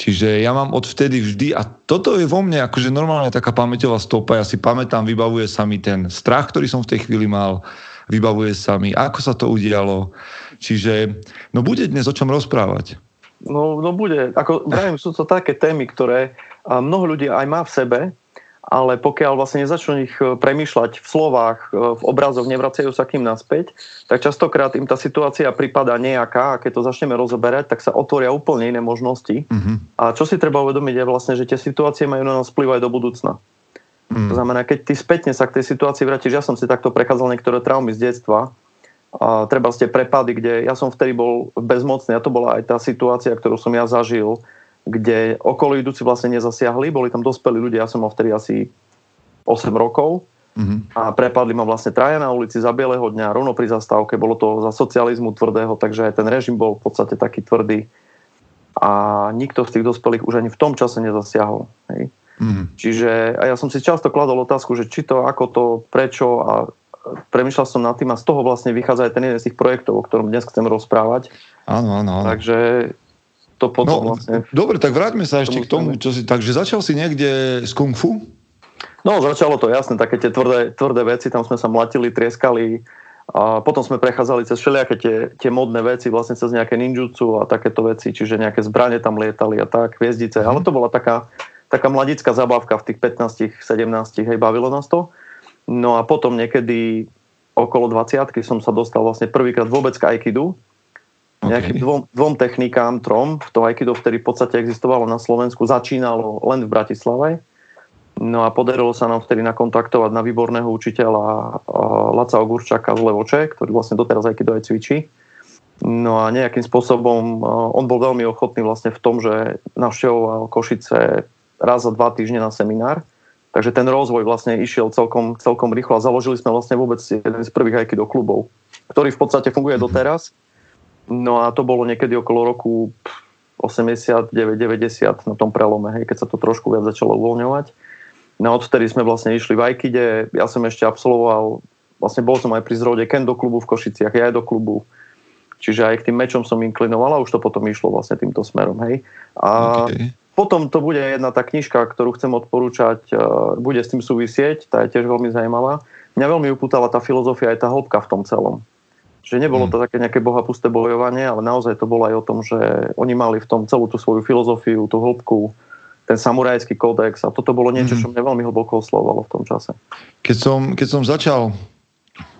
Čiže 0.01 0.41
ja 0.41 0.49
mám 0.57 0.73
odvtedy 0.73 1.21
vždy, 1.21 1.53
a 1.53 1.61
toto 1.61 2.17
je 2.17 2.25
vo 2.25 2.41
mne 2.41 2.65
akože 2.65 2.89
normálne 2.89 3.29
taká 3.29 3.53
pamäťová 3.53 4.01
stopa, 4.01 4.41
ja 4.41 4.45
si 4.45 4.57
pamätám, 4.57 5.05
vybavuje 5.05 5.45
sa 5.45 5.69
mi 5.69 5.77
ten 5.77 6.09
strach, 6.09 6.49
ktorý 6.49 6.65
som 6.65 6.81
v 6.81 6.97
tej 6.97 7.05
chvíli 7.05 7.29
mal, 7.29 7.61
vybavuje 8.09 8.57
sa 8.57 8.81
mi, 8.81 8.97
ako 8.97 9.19
sa 9.21 9.37
to 9.37 9.53
udialo. 9.53 10.09
Čiže, 10.57 11.21
no 11.53 11.61
bude 11.61 11.85
dnes 11.85 12.09
o 12.09 12.15
čom 12.17 12.33
rozprávať. 12.33 12.97
No, 13.41 13.81
no 13.81 13.89
bude. 13.93 14.33
Ako, 14.37 14.69
vravím, 14.69 15.01
sú 15.01 15.13
to 15.13 15.25
také 15.25 15.57
témy, 15.57 15.89
ktoré 15.89 16.37
mnoho 16.65 17.17
ľudí 17.17 17.25
aj 17.25 17.45
má 17.49 17.61
v 17.65 17.73
sebe, 17.73 17.99
ale 18.61 18.95
pokiaľ 19.01 19.33
vlastne 19.35 19.65
nezačnú 19.65 20.05
ich 20.05 20.13
e, 20.21 20.37
premýšľať 20.37 21.01
v 21.01 21.07
slovách, 21.09 21.73
e, 21.73 21.97
v 21.97 22.03
obrazoch, 22.05 22.45
nevracajú 22.45 22.93
sa 22.93 23.09
k 23.09 23.17
ním 23.17 23.25
naspäť, 23.25 23.73
tak 24.05 24.21
častokrát 24.21 24.77
im 24.77 24.85
tá 24.85 24.93
situácia 24.93 25.49
prípada 25.49 25.97
nejaká 25.97 26.55
a 26.55 26.59
keď 26.61 26.71
to 26.77 26.85
začneme 26.85 27.17
rozoberať, 27.17 27.73
tak 27.73 27.81
sa 27.81 27.89
otvoria 27.91 28.29
úplne 28.29 28.69
iné 28.69 28.77
možnosti. 28.77 29.49
Mm-hmm. 29.49 29.97
A 29.97 30.13
čo 30.13 30.29
si 30.29 30.37
treba 30.37 30.61
uvedomiť 30.61 31.01
je 31.01 31.09
vlastne, 31.09 31.33
že 31.33 31.49
tie 31.49 31.57
situácie 31.57 32.05
majú 32.05 32.21
na 32.21 32.37
nás 32.37 32.53
vplyv 32.53 32.77
aj 32.77 32.81
do 32.85 32.89
budúcna. 32.93 33.31
Mm. 34.11 34.27
To 34.29 34.33
znamená, 34.37 34.61
keď 34.67 34.91
ty 34.91 34.93
spätne 34.93 35.33
sa 35.33 35.47
k 35.47 35.59
tej 35.59 35.71
situácii 35.71 36.03
vrátiš, 36.03 36.35
ja 36.35 36.43
som 36.43 36.59
si 36.59 36.67
takto 36.67 36.91
prechádzal 36.91 37.31
niektoré 37.31 37.63
traumy 37.63 37.95
z 37.95 38.11
detstva, 38.11 38.51
a 39.11 39.43
treba 39.51 39.75
ste 39.75 39.91
prepady, 39.91 40.31
kde 40.39 40.53
ja 40.63 40.71
som 40.71 40.87
vtedy 40.87 41.11
bol 41.11 41.51
bezmocný 41.59 42.15
a 42.15 42.23
to 42.23 42.31
bola 42.31 42.59
aj 42.59 42.63
tá 42.71 42.77
situácia, 42.79 43.35
ktorú 43.35 43.59
som 43.59 43.75
ja 43.75 43.83
zažil, 43.83 44.39
kde 44.87 45.35
okolo 45.43 45.75
idúci 45.75 46.07
vlastne 46.07 46.39
nezasiahli, 46.39 46.89
boli 46.95 47.11
tam 47.11 47.19
dospelí 47.19 47.59
ľudia, 47.59 47.83
ja 47.83 47.91
som 47.91 48.01
mal 48.01 48.13
vtedy 48.15 48.31
asi 48.31 48.55
8 49.43 49.67
rokov 49.75 50.23
mm-hmm. 50.55 50.95
a 50.95 51.11
prepadli 51.11 51.51
ma 51.51 51.67
vlastne 51.67 51.91
traja 51.91 52.23
na 52.23 52.31
ulici 52.31 52.57
za 52.57 52.71
bieleho 52.71 53.11
dňa, 53.11 53.35
rovno 53.35 53.51
pri 53.51 53.67
zastávke, 53.67 54.15
bolo 54.15 54.39
to 54.39 54.63
za 54.63 54.71
socializmu 54.71 55.35
tvrdého, 55.35 55.75
takže 55.75 56.07
aj 56.07 56.23
ten 56.23 56.27
režim 56.31 56.55
bol 56.55 56.79
v 56.79 56.87
podstate 56.87 57.19
taký 57.19 57.43
tvrdý 57.43 57.91
a 58.79 58.91
nikto 59.35 59.67
z 59.67 59.75
tých 59.75 59.85
dospelých 59.91 60.23
už 60.23 60.39
ani 60.39 60.49
v 60.49 60.59
tom 60.59 60.79
čase 60.79 61.03
nezasiahol. 61.03 61.67
Hej. 61.91 62.07
Mm. 62.41 62.73
Čiže 62.73 63.37
a 63.37 63.51
ja 63.51 63.55
som 63.59 63.67
si 63.67 63.83
často 63.83 64.09
kladol 64.09 64.41
otázku, 64.47 64.73
že 64.73 64.87
či 64.87 65.03
to, 65.03 65.27
ako 65.27 65.43
to, 65.51 65.65
prečo 65.91 66.27
a 66.41 66.53
premyšľal 67.33 67.67
som 67.67 67.81
nad 67.81 67.97
tým 67.97 68.13
a 68.13 68.17
z 68.19 68.23
toho 68.25 68.45
vlastne 68.45 68.71
vychádza 68.71 69.09
aj 69.09 69.13
ten 69.17 69.23
jeden 69.25 69.39
z 69.41 69.45
tých 69.49 69.57
projektov, 69.57 69.97
o 69.97 70.05
ktorom 70.05 70.29
dnes 70.29 70.45
chcem 70.45 70.65
rozprávať. 70.65 71.33
Áno, 71.65 71.97
áno, 72.01 72.21
áno. 72.21 72.27
Takže 72.29 72.91
to 73.57 73.69
potom 73.69 74.01
no, 74.01 74.07
vlastne... 74.13 74.45
Dobre, 74.53 74.77
tak 74.81 74.93
vráťme 74.93 75.25
sa 75.25 75.41
ešte 75.45 75.61
k 75.61 75.69
tomu, 75.69 75.97
čo 75.97 76.13
si... 76.13 76.25
Takže 76.25 76.53
začal 76.53 76.81
si 76.81 76.97
niekde 76.97 77.61
s 77.61 77.73
kung 77.73 77.93
fu? 77.93 78.25
No, 79.01 79.21
začalo 79.21 79.57
to 79.57 79.69
jasne, 79.69 79.97
také 79.97 80.17
tie 80.17 80.29
tvrdé, 80.29 80.73
tvrdé 80.73 81.01
veci, 81.05 81.33
tam 81.33 81.45
sme 81.45 81.57
sa 81.57 81.69
mlatili, 81.69 82.13
trieskali, 82.13 82.85
a 83.31 83.63
potom 83.63 83.79
sme 83.79 84.01
prechádzali 84.01 84.43
cez 84.43 84.59
všelijaké 84.59 84.95
tie, 84.99 85.15
tie 85.39 85.51
modné 85.53 85.79
veci, 85.79 86.11
vlastne 86.11 86.35
cez 86.35 86.51
nejaké 86.51 86.75
ninjutsu 86.75 87.39
a 87.39 87.47
takéto 87.47 87.87
veci, 87.87 88.11
čiže 88.11 88.35
nejaké 88.35 88.59
zbranie 88.59 88.99
tam 88.99 89.15
lietali 89.15 89.55
a 89.61 89.67
tak, 89.69 89.95
hviezdice. 90.03 90.43
Mm. 90.43 90.47
Ale 90.51 90.59
to 90.67 90.75
bola 90.75 90.91
taká, 90.91 91.31
taká 91.71 91.87
mladická 91.87 92.35
zabávka 92.35 92.75
v 92.81 92.91
tých 92.91 92.99
15, 92.99 93.63
17, 93.63 94.27
hej, 94.27 94.37
bavilo 94.41 94.67
nás 94.67 94.91
to. 94.91 95.15
No 95.69 95.99
a 95.99 96.05
potom 96.05 96.37
niekedy 96.37 97.05
okolo 97.57 97.91
20 97.91 98.31
som 98.41 98.63
sa 98.63 98.71
dostal 98.71 99.03
vlastne 99.03 99.27
prvýkrát 99.27 99.67
vôbec 99.67 99.93
k 99.99 100.17
Aikidu. 100.17 100.55
Okay. 101.41 101.57
Nejakým 101.57 101.77
dvom, 101.81 101.99
dvom 102.13 102.33
technikám, 102.37 103.01
trom. 103.01 103.41
To 103.53 103.65
Aikido 103.65 103.97
vtedy 103.97 104.21
v 104.21 104.25
podstate 104.29 104.61
existovalo 104.61 105.09
na 105.09 105.17
Slovensku, 105.17 105.65
začínalo 105.65 106.41
len 106.45 106.65
v 106.65 106.69
Bratislave. 106.69 107.29
No 108.21 108.45
a 108.45 108.53
podarilo 108.53 108.93
sa 108.93 109.09
nám 109.09 109.25
vtedy 109.25 109.41
nakontaktovať 109.41 110.13
na 110.13 110.21
výborného 110.21 110.69
učiteľa 110.69 111.57
Laca 112.13 112.37
Ogurčaka 112.37 112.93
z 112.93 113.01
Levoče, 113.01 113.41
ktorý 113.57 113.73
vlastne 113.73 113.97
doteraz 113.97 114.29
aj 114.29 114.37
aj 114.37 114.65
cvičí. 114.69 115.09
No 115.81 116.21
a 116.21 116.29
nejakým 116.29 116.61
spôsobom 116.61 117.41
on 117.73 117.85
bol 117.89 117.97
veľmi 117.97 118.21
ochotný 118.29 118.61
vlastne 118.61 118.93
v 118.93 119.01
tom, 119.01 119.17
že 119.17 119.57
navštevoval 119.73 120.53
Košice 120.53 121.25
raz 121.57 121.79
za 121.81 121.89
dva 121.89 122.13
týždne 122.13 122.37
na 122.37 122.53
seminár. 122.53 123.01
Takže 123.51 123.75
ten 123.75 123.83
rozvoj 123.83 124.23
vlastne 124.23 124.55
išiel 124.63 124.95
celkom, 124.95 125.35
celkom 125.35 125.75
rýchlo 125.75 125.99
a 125.99 126.03
založili 126.03 126.39
sme 126.39 126.55
vlastne 126.55 126.79
vôbec 126.79 127.03
jeden 127.03 127.43
z 127.43 127.51
prvých 127.51 127.91
do 127.99 128.07
klubov, 128.07 128.47
ktorý 128.95 129.11
v 129.11 129.19
podstate 129.19 129.51
funguje 129.51 129.75
doteraz. 129.75 130.31
No 131.11 131.43
a 131.43 131.51
to 131.51 131.67
bolo 131.67 131.83
niekedy 131.83 132.15
okolo 132.15 132.47
roku 132.47 132.95
89-90 133.59 135.27
na 135.27 135.35
tom 135.35 135.51
prelome, 135.51 135.91
hej, 135.99 136.03
keď 136.07 136.23
sa 136.23 136.27
to 136.31 136.39
trošku 136.39 136.71
viac 136.71 136.87
začalo 136.87 137.19
uvoľňovať. 137.19 137.75
No 138.39 138.55
odtedy 138.55 138.87
sme 138.87 139.03
vlastne 139.03 139.35
išli 139.35 139.53
v 139.53 139.63
Aikide, 139.67 140.31
ja 140.31 140.47
som 140.47 140.63
ešte 140.63 140.87
absolvoval, 140.87 141.59
vlastne 141.99 142.23
bol 142.23 142.39
som 142.39 142.55
aj 142.55 142.63
pri 142.63 142.75
zrode 142.79 143.03
kendo 143.05 143.35
klubu 143.35 143.59
v 143.59 143.69
Košiciach, 143.69 144.15
ja 144.15 144.31
aj 144.31 144.33
do 144.33 144.41
klubu. 144.41 144.87
Čiže 145.61 145.93
aj 145.93 145.95
k 146.01 146.05
tým 146.09 146.17
mečom 146.17 146.41
som 146.41 146.57
inklinoval 146.65 147.13
a 147.13 147.21
už 147.21 147.37
to 147.37 147.37
potom 147.37 147.67
išlo 147.69 147.93
vlastne 147.93 148.17
týmto 148.17 148.41
smerom, 148.41 148.81
hej. 148.87 149.05
A 149.37 149.85
okay. 149.85 150.09
Potom 150.41 150.73
to 150.73 150.81
bude 150.81 150.97
jedna 150.97 151.29
tá 151.29 151.45
knižka, 151.45 151.85
ktorú 151.93 152.17
chcem 152.17 152.33
odporúčať, 152.33 153.13
e, 153.13 153.15
bude 153.61 153.77
s 153.77 153.93
tým 153.93 154.01
súvisieť, 154.01 154.65
tá 154.73 154.81
je 154.81 154.97
tiež 154.97 155.05
veľmi 155.05 155.29
zaujímavá. 155.29 155.85
Mňa 156.17 156.25
veľmi 156.25 156.49
upútala 156.49 156.89
tá 156.89 156.97
filozofia 156.97 157.53
aj 157.53 157.61
tá 157.61 157.69
hĺbka 157.69 158.01
v 158.01 158.09
tom 158.09 158.21
celom. 158.25 158.65
Že 159.21 159.45
nebolo 159.45 159.69
hmm. 159.69 159.73
to 159.77 159.77
také 159.85 160.01
nejaké 160.01 160.17
bohapusté 160.17 160.65
bojovanie, 160.65 161.21
ale 161.21 161.45
naozaj 161.45 161.77
to 161.77 161.85
bolo 161.85 162.09
aj 162.09 162.15
o 162.17 162.25
tom, 162.25 162.41
že 162.41 162.57
oni 162.97 163.13
mali 163.13 163.37
v 163.37 163.45
tom 163.45 163.69
celú 163.69 163.85
tú 163.85 164.01
svoju 164.01 164.25
filozofiu, 164.25 164.89
tú 164.89 164.97
hĺbku, 164.97 165.53
ten 166.09 166.17
samurajský 166.17 166.73
kódex 166.73 167.21
a 167.21 167.29
toto 167.29 167.53
bolo 167.53 167.69
niečo, 167.69 167.93
čo 167.93 168.09
mhm. 168.09 168.17
mňa 168.17 168.21
veľmi 168.25 168.43
hlboko 168.49 168.81
oslovalo 168.81 169.21
v 169.29 169.31
tom 169.37 169.43
čase. 169.45 169.77
Keď 170.25 170.37
som, 170.41 170.59
keď 170.73 170.87
som 170.89 171.05
začal 171.05 171.53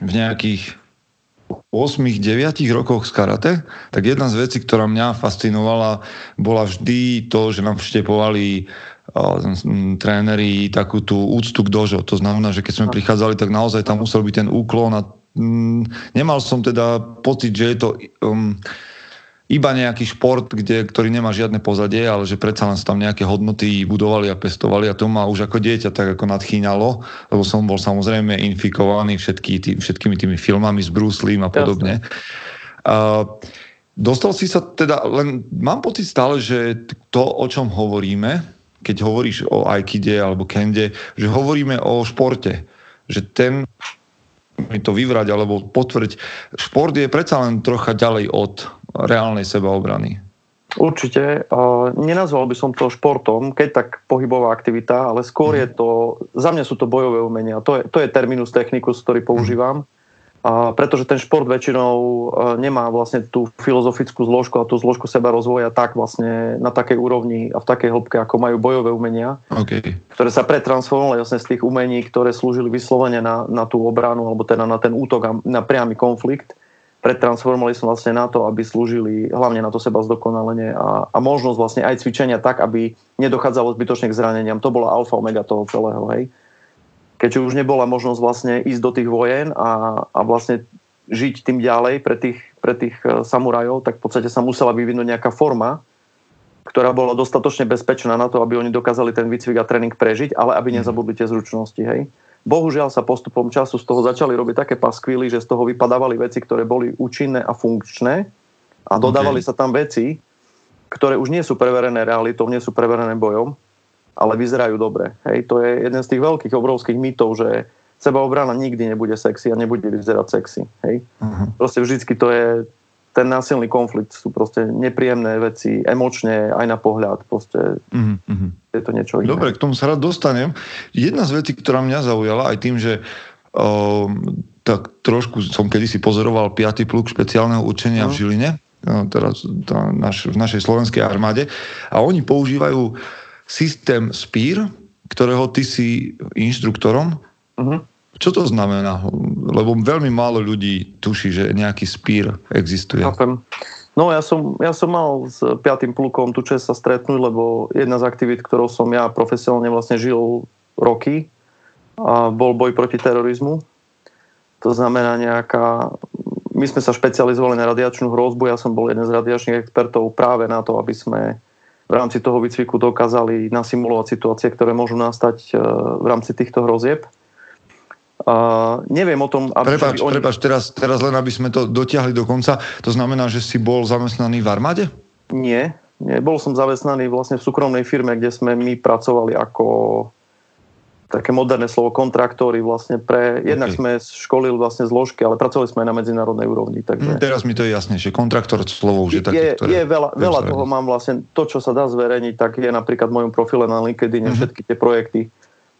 v 0.02 0.10
nejakých 0.10 0.81
8-9 1.72 2.68
rokoch 2.72 3.04
z 3.08 3.12
karate, 3.12 3.52
tak 3.92 4.04
jedna 4.06 4.32
z 4.32 4.48
vecí, 4.48 4.58
ktorá 4.64 4.88
mňa 4.88 5.18
fascinovala, 5.18 6.02
bola 6.40 6.64
vždy 6.68 7.28
to, 7.28 7.52
že 7.52 7.66
nám 7.66 7.80
vštepovali 7.80 8.70
tréneri 10.00 10.72
takú 10.72 11.04
tú 11.04 11.36
úctu 11.36 11.68
k 11.68 11.74
dožo. 11.74 12.00
To 12.08 12.16
znamená, 12.16 12.56
že 12.56 12.64
keď 12.64 12.74
sme 12.74 12.94
prichádzali, 12.94 13.36
tak 13.36 13.52
naozaj 13.52 13.84
tam 13.84 14.00
musel 14.00 14.24
byť 14.24 14.36
ten 14.46 14.48
úklon 14.48 14.96
a 14.96 15.04
mm, 15.36 16.16
nemal 16.16 16.40
som 16.40 16.64
teda 16.64 17.02
pocit, 17.20 17.52
že 17.52 17.76
je 17.76 17.78
to 17.78 17.90
um, 18.24 18.56
iba 19.52 19.76
nejaký 19.76 20.16
šport, 20.16 20.48
kde, 20.48 20.88
ktorý 20.88 21.12
nemá 21.12 21.36
žiadne 21.36 21.60
pozadie, 21.60 22.08
ale 22.08 22.24
že 22.24 22.40
predsa 22.40 22.72
len 22.72 22.80
sa 22.80 22.96
tam 22.96 23.04
nejaké 23.04 23.28
hodnoty 23.28 23.84
budovali 23.84 24.32
a 24.32 24.40
pestovali 24.40 24.88
a 24.88 24.96
to 24.96 25.12
ma 25.12 25.28
už 25.28 25.52
ako 25.52 25.60
dieťa 25.60 25.92
tak 25.92 26.16
ako 26.16 26.24
nadchýnalo, 26.32 27.04
lebo 27.04 27.44
som 27.44 27.68
bol 27.68 27.76
samozrejme 27.76 28.32
infikovaný 28.32 29.20
všetky 29.20 29.52
tý, 29.60 29.72
všetkými 29.76 30.16
tými 30.16 30.40
filmami 30.40 30.80
s 30.80 30.88
Bruce 30.88 31.20
Lee 31.28 31.36
a 31.36 31.52
podobne. 31.52 32.00
A, 32.88 33.28
dostal 34.00 34.32
si 34.32 34.48
sa 34.48 34.64
teda, 34.64 35.04
len 35.04 35.44
mám 35.52 35.84
pocit 35.84 36.08
stále, 36.08 36.40
že 36.40 36.88
to, 37.12 37.22
o 37.22 37.46
čom 37.52 37.68
hovoríme, 37.68 38.40
keď 38.82 38.98
hovoríš 39.04 39.46
o 39.52 39.68
Aikide 39.68 40.16
alebo 40.18 40.48
Kende, 40.48 40.96
že 41.20 41.28
hovoríme 41.28 41.78
o 41.84 42.02
športe. 42.08 42.66
Že 43.12 43.22
ten 43.36 43.54
mi 44.70 44.78
to 44.78 44.94
vyvrať 44.94 45.34
alebo 45.34 45.64
potvrdiť. 45.64 46.14
Šport 46.60 46.94
je 46.94 47.10
predsa 47.10 47.42
len 47.42 47.66
trocha 47.66 47.98
ďalej 47.98 48.30
od 48.30 48.70
reálnej 48.96 49.48
sebaobrany. 49.48 50.32
Určite. 50.80 51.52
Nenazval 52.00 52.48
by 52.48 52.56
som 52.56 52.72
to 52.72 52.88
športom, 52.88 53.52
keď 53.52 53.70
tak 53.76 53.88
pohybová 54.08 54.56
aktivita, 54.56 55.12
ale 55.12 55.28
skôr 55.28 55.60
je 55.60 55.68
mhm. 55.68 55.76
to, 55.76 55.88
za 56.32 56.56
mňa 56.56 56.64
sú 56.64 56.80
to 56.80 56.88
bojové 56.88 57.20
umenia. 57.20 57.60
To 57.64 57.82
je, 57.82 57.84
to 57.92 58.00
je 58.00 58.08
terminus 58.08 58.56
technicus, 58.56 59.04
ktorý 59.04 59.20
používam. 59.24 59.84
A 60.42 60.74
pretože 60.74 61.06
ten 61.06 61.22
šport 61.22 61.46
väčšinou 61.46 61.94
nemá 62.58 62.90
vlastne 62.90 63.22
tú 63.22 63.54
filozofickú 63.62 64.26
zložku 64.26 64.58
a 64.58 64.66
tú 64.66 64.74
zložku 64.82 65.06
seba 65.06 65.30
rozvoja 65.30 65.70
tak 65.70 65.94
vlastne 65.94 66.58
na 66.58 66.74
takej 66.74 66.98
úrovni 66.98 67.54
a 67.54 67.62
v 67.62 67.70
takej 67.70 67.94
hĺbke, 67.94 68.18
ako 68.18 68.42
majú 68.42 68.58
bojové 68.58 68.90
umenia, 68.90 69.38
okay. 69.54 70.02
ktoré 70.10 70.34
sa 70.34 70.42
pretransformovali 70.42 71.22
vlastne 71.22 71.38
z 71.38 71.46
tých 71.46 71.62
umení, 71.62 72.02
ktoré 72.10 72.34
slúžili 72.34 72.74
vyslovene 72.74 73.22
na, 73.22 73.46
na 73.46 73.70
tú 73.70 73.86
obranu 73.86 74.26
alebo 74.26 74.42
teda 74.42 74.66
na 74.66 74.82
ten 74.82 74.98
útok 74.98 75.22
a 75.30 75.32
na 75.46 75.62
priamy 75.62 75.94
konflikt 75.94 76.58
pretransformovali 77.02 77.74
sme 77.74 77.90
vlastne 77.90 78.14
na 78.14 78.30
to, 78.30 78.46
aby 78.46 78.62
slúžili 78.62 79.34
hlavne 79.34 79.66
na 79.66 79.74
to 79.74 79.82
seba 79.82 80.06
zdokonalenie 80.06 80.70
a, 80.70 81.10
a 81.10 81.18
možnosť 81.18 81.58
vlastne 81.58 81.82
aj 81.82 82.06
cvičenia 82.06 82.38
tak, 82.38 82.62
aby 82.62 82.94
nedochádzalo 83.18 83.74
zbytočne 83.74 84.14
k 84.14 84.18
zraneniam. 84.18 84.62
To 84.62 84.70
bola 84.70 84.94
alfa 84.94 85.18
omega 85.18 85.42
toho 85.42 85.66
celého, 85.66 86.06
hej. 86.14 86.30
Keďže 87.18 87.42
už 87.42 87.54
nebola 87.58 87.90
možnosť 87.90 88.20
vlastne 88.22 88.56
ísť 88.62 88.82
do 88.82 88.92
tých 88.94 89.10
vojen 89.10 89.54
a, 89.54 90.06
a 90.10 90.20
vlastne 90.26 90.66
žiť 91.10 91.42
tým 91.42 91.58
ďalej 91.62 92.06
pre 92.06 92.16
tých, 92.18 92.40
pre 92.62 92.74
tých 92.78 92.98
e, 93.02 93.26
samurajov, 93.26 93.82
tak 93.86 93.98
v 93.98 94.02
podstate 94.06 94.30
sa 94.30 94.46
musela 94.46 94.74
vyvinúť 94.74 95.06
nejaká 95.06 95.30
forma, 95.34 95.82
ktorá 96.66 96.94
bola 96.94 97.18
dostatočne 97.18 97.66
bezpečná 97.66 98.14
na 98.14 98.30
to, 98.30 98.46
aby 98.46 98.58
oni 98.58 98.70
dokázali 98.70 99.10
ten 99.14 99.26
výcvik 99.26 99.58
a 99.58 99.66
tréning 99.66 99.94
prežiť, 99.94 100.38
ale 100.38 100.54
aby 100.58 100.74
mhm. 100.74 100.76
nezabudli 100.82 101.18
tie 101.18 101.26
zručnosti, 101.26 101.82
hej. 101.82 102.06
Bohužiaľ 102.42 102.90
sa 102.90 103.06
postupom 103.06 103.54
času 103.54 103.78
z 103.78 103.86
toho 103.86 104.02
začali 104.02 104.34
robiť 104.34 104.66
také 104.66 104.76
paskvily, 104.78 105.30
že 105.30 105.42
z 105.42 105.48
toho 105.50 105.62
vypadávali 105.66 106.18
veci, 106.18 106.42
ktoré 106.42 106.66
boli 106.66 106.90
účinné 106.98 107.46
a 107.46 107.54
funkčné 107.54 108.26
a 108.90 108.94
dodávali 108.98 109.46
okay. 109.46 109.48
sa 109.48 109.54
tam 109.54 109.70
veci, 109.70 110.18
ktoré 110.90 111.16
už 111.16 111.30
nie 111.30 111.46
sú 111.46 111.54
preverené 111.54 112.02
realitou, 112.02 112.50
nie 112.50 112.60
sú 112.60 112.74
preverené 112.74 113.14
bojom, 113.14 113.54
ale 114.18 114.34
vyzerajú 114.36 114.76
dobre. 114.76 115.14
Hej, 115.24 115.48
to 115.48 115.62
je 115.62 115.86
jeden 115.86 116.02
z 116.02 116.10
tých 116.10 116.22
veľkých, 116.22 116.54
obrovských 116.58 116.98
mýtov, 116.98 117.38
že 117.38 117.70
sebaobrana 118.02 118.58
nikdy 118.58 118.90
nebude 118.90 119.14
sexy 119.14 119.54
a 119.54 119.56
nebude 119.56 119.86
vyzerať 119.86 120.28
sexy. 120.28 120.62
Hej. 120.82 121.06
Uh-huh. 121.22 121.48
Proste 121.62 121.80
vždycky 121.86 122.18
to 122.18 122.34
je 122.34 122.46
ten 123.12 123.28
násilný 123.28 123.68
konflikt 123.68 124.16
sú 124.16 124.32
proste 124.32 124.64
nepríjemné 124.64 125.36
veci, 125.44 125.84
emočne, 125.84 126.52
aj 126.56 126.66
na 126.68 126.80
pohľad. 126.80 127.28
Proste 127.28 127.84
mm-hmm. 127.92 128.72
je 128.72 128.82
to 128.82 128.92
niečo 128.96 129.16
iné. 129.20 129.28
Dobre, 129.28 129.52
k 129.52 129.60
tomu 129.60 129.76
sa 129.76 129.92
rád 129.92 130.00
dostanem. 130.00 130.56
Jedna 130.96 131.28
z 131.28 131.44
vecí, 131.44 131.52
ktorá 131.52 131.84
mňa 131.84 132.08
zaujala 132.08 132.48
aj 132.48 132.58
tým, 132.64 132.80
že 132.80 133.04
uh, 133.04 134.08
tak 134.64 135.04
trošku 135.04 135.44
som 135.44 135.68
kedysi 135.68 136.00
pozoroval 136.00 136.56
5. 136.56 136.88
pluk 136.88 137.12
špeciálneho 137.12 137.60
učenia 137.68 138.08
mm. 138.08 138.10
v. 138.10 138.14
Žiline, 138.16 138.50
no, 138.88 139.12
teraz 139.12 139.44
tá, 139.68 139.92
naš, 139.92 140.32
v 140.32 140.38
našej 140.40 140.64
slovenskej 140.64 141.04
armáde, 141.04 141.52
a 141.92 142.00
oni 142.00 142.24
používajú 142.24 142.96
systém 143.44 144.16
SPIR, 144.16 144.72
ktorého 145.12 145.52
ty 145.52 145.68
si 145.68 146.16
inštruktorom. 146.40 147.20
Mm-hmm. 147.60 147.91
Čo 148.22 148.30
to 148.30 148.44
znamená? 148.46 149.02
Lebo 149.50 149.74
veľmi 149.74 150.14
málo 150.14 150.38
ľudí 150.38 151.02
tuší, 151.02 151.34
že 151.34 151.44
nejaký 151.58 151.90
spír 151.90 152.38
existuje. 152.54 153.02
Chápem. 153.02 153.42
No 153.98 154.14
ja 154.14 154.24
som, 154.24 154.56
ja 154.62 154.72
som 154.72 154.94
mal 154.94 155.28
s 155.28 155.42
5. 155.44 155.60
plukom 155.92 156.32
tu 156.32 156.46
čest 156.46 156.70
sa 156.70 156.78
stretnúť, 156.78 157.20
lebo 157.20 157.68
jedna 157.76 158.00
z 158.00 158.08
aktivít, 158.08 158.40
ktorou 158.46 158.72
som 158.72 158.88
ja 158.94 159.12
profesionálne 159.12 159.68
vlastne 159.68 160.00
žil 160.00 160.48
roky, 160.80 161.28
a 162.00 162.32
bol 162.32 162.56
boj 162.56 162.72
proti 162.72 162.98
terorizmu. 162.98 163.62
To 164.62 164.70
znamená 164.72 165.18
nejaká... 165.18 165.94
My 166.52 166.66
sme 166.70 166.82
sa 166.84 166.94
špecializovali 166.94 167.58
na 167.58 167.66
radiačnú 167.74 168.14
hrozbu, 168.14 168.52
ja 168.52 168.58
som 168.58 168.78
bol 168.78 168.88
jeden 168.92 169.02
z 169.04 169.12
radiačných 169.12 169.66
expertov 169.66 170.14
práve 170.14 170.46
na 170.46 170.62
to, 170.62 170.78
aby 170.78 170.94
sme 170.94 171.42
v 171.90 171.94
rámci 171.94 172.24
toho 172.24 172.40
výcviku 172.40 172.80
dokázali 172.80 173.50
nasimulovať 173.52 174.16
situácie, 174.16 174.48
ktoré 174.54 174.72
môžu 174.72 174.96
nastať 174.96 175.52
e, 175.52 175.60
v 176.00 176.06
rámci 176.08 176.32
týchto 176.32 176.64
hrozieb. 176.64 177.04
Uh, 178.22 178.86
neviem 178.86 179.18
o 179.18 179.26
tom... 179.26 179.50
Aby 179.58 179.78
prepač, 179.78 179.98
oni... 179.98 180.14
prepač 180.22 180.36
teraz, 180.38 180.70
teraz 180.70 181.02
len 181.02 181.18
aby 181.18 181.34
sme 181.34 181.50
to 181.50 181.66
dotiahli 181.66 182.14
do 182.14 182.22
konca. 182.30 182.62
To 182.86 182.92
znamená, 182.94 183.26
že 183.26 183.42
si 183.42 183.58
bol 183.58 183.82
zamestnaný 183.82 184.46
v 184.46 184.48
armáde? 184.48 184.84
Nie, 185.34 185.74
nie. 185.98 186.18
Bol 186.22 186.38
som 186.38 186.54
zamestnaný 186.54 187.10
vlastne 187.10 187.42
v 187.42 187.44
súkromnej 187.46 187.82
firme, 187.82 188.14
kde 188.14 188.30
sme 188.30 188.54
my 188.54 188.78
pracovali 188.78 189.34
ako 189.34 189.66
také 191.12 191.36
moderné 191.36 191.68
slovo 191.68 191.92
kontraktory 191.92 192.64
vlastne 192.64 192.96
pre, 192.96 193.44
jednak 193.44 193.76
okay. 193.76 193.78
sme 193.78 193.92
školili 194.00 194.56
vlastne 194.56 194.88
zložky, 194.88 195.28
ale 195.28 195.36
pracovali 195.36 195.68
sme 195.68 195.84
aj 195.84 195.88
na 195.92 195.96
medzinárodnej 196.00 196.48
úrovni. 196.48 196.80
Takže... 196.88 197.18
Mm, 197.18 197.20
teraz 197.20 197.44
mi 197.44 197.52
to 197.52 197.68
je 197.68 197.76
jasnejšie. 197.76 198.16
Kontraktor 198.16 198.64
slovo 198.64 199.04
už 199.12 199.20
je, 199.20 199.24
také, 199.26 199.44
je, 199.44 199.52
ktoré... 199.60 199.70
Je 199.76 199.84
veľa, 199.84 200.10
veľa 200.16 200.42
toho 200.48 200.64
mám 200.64 200.88
vlastne, 200.88 201.28
to 201.36 201.44
čo 201.44 201.60
sa 201.60 201.76
dá 201.76 201.92
zverejniť, 201.92 202.40
tak 202.40 202.56
je 202.64 202.72
napríklad 202.72 203.12
v 203.12 203.16
mojom 203.20 203.32
profile 203.36 203.68
na 203.68 203.84
LinkedIn 203.84 204.24
mm-hmm. 204.24 204.38
všetky 204.40 204.62
tie 204.64 204.78
projekty. 204.80 205.22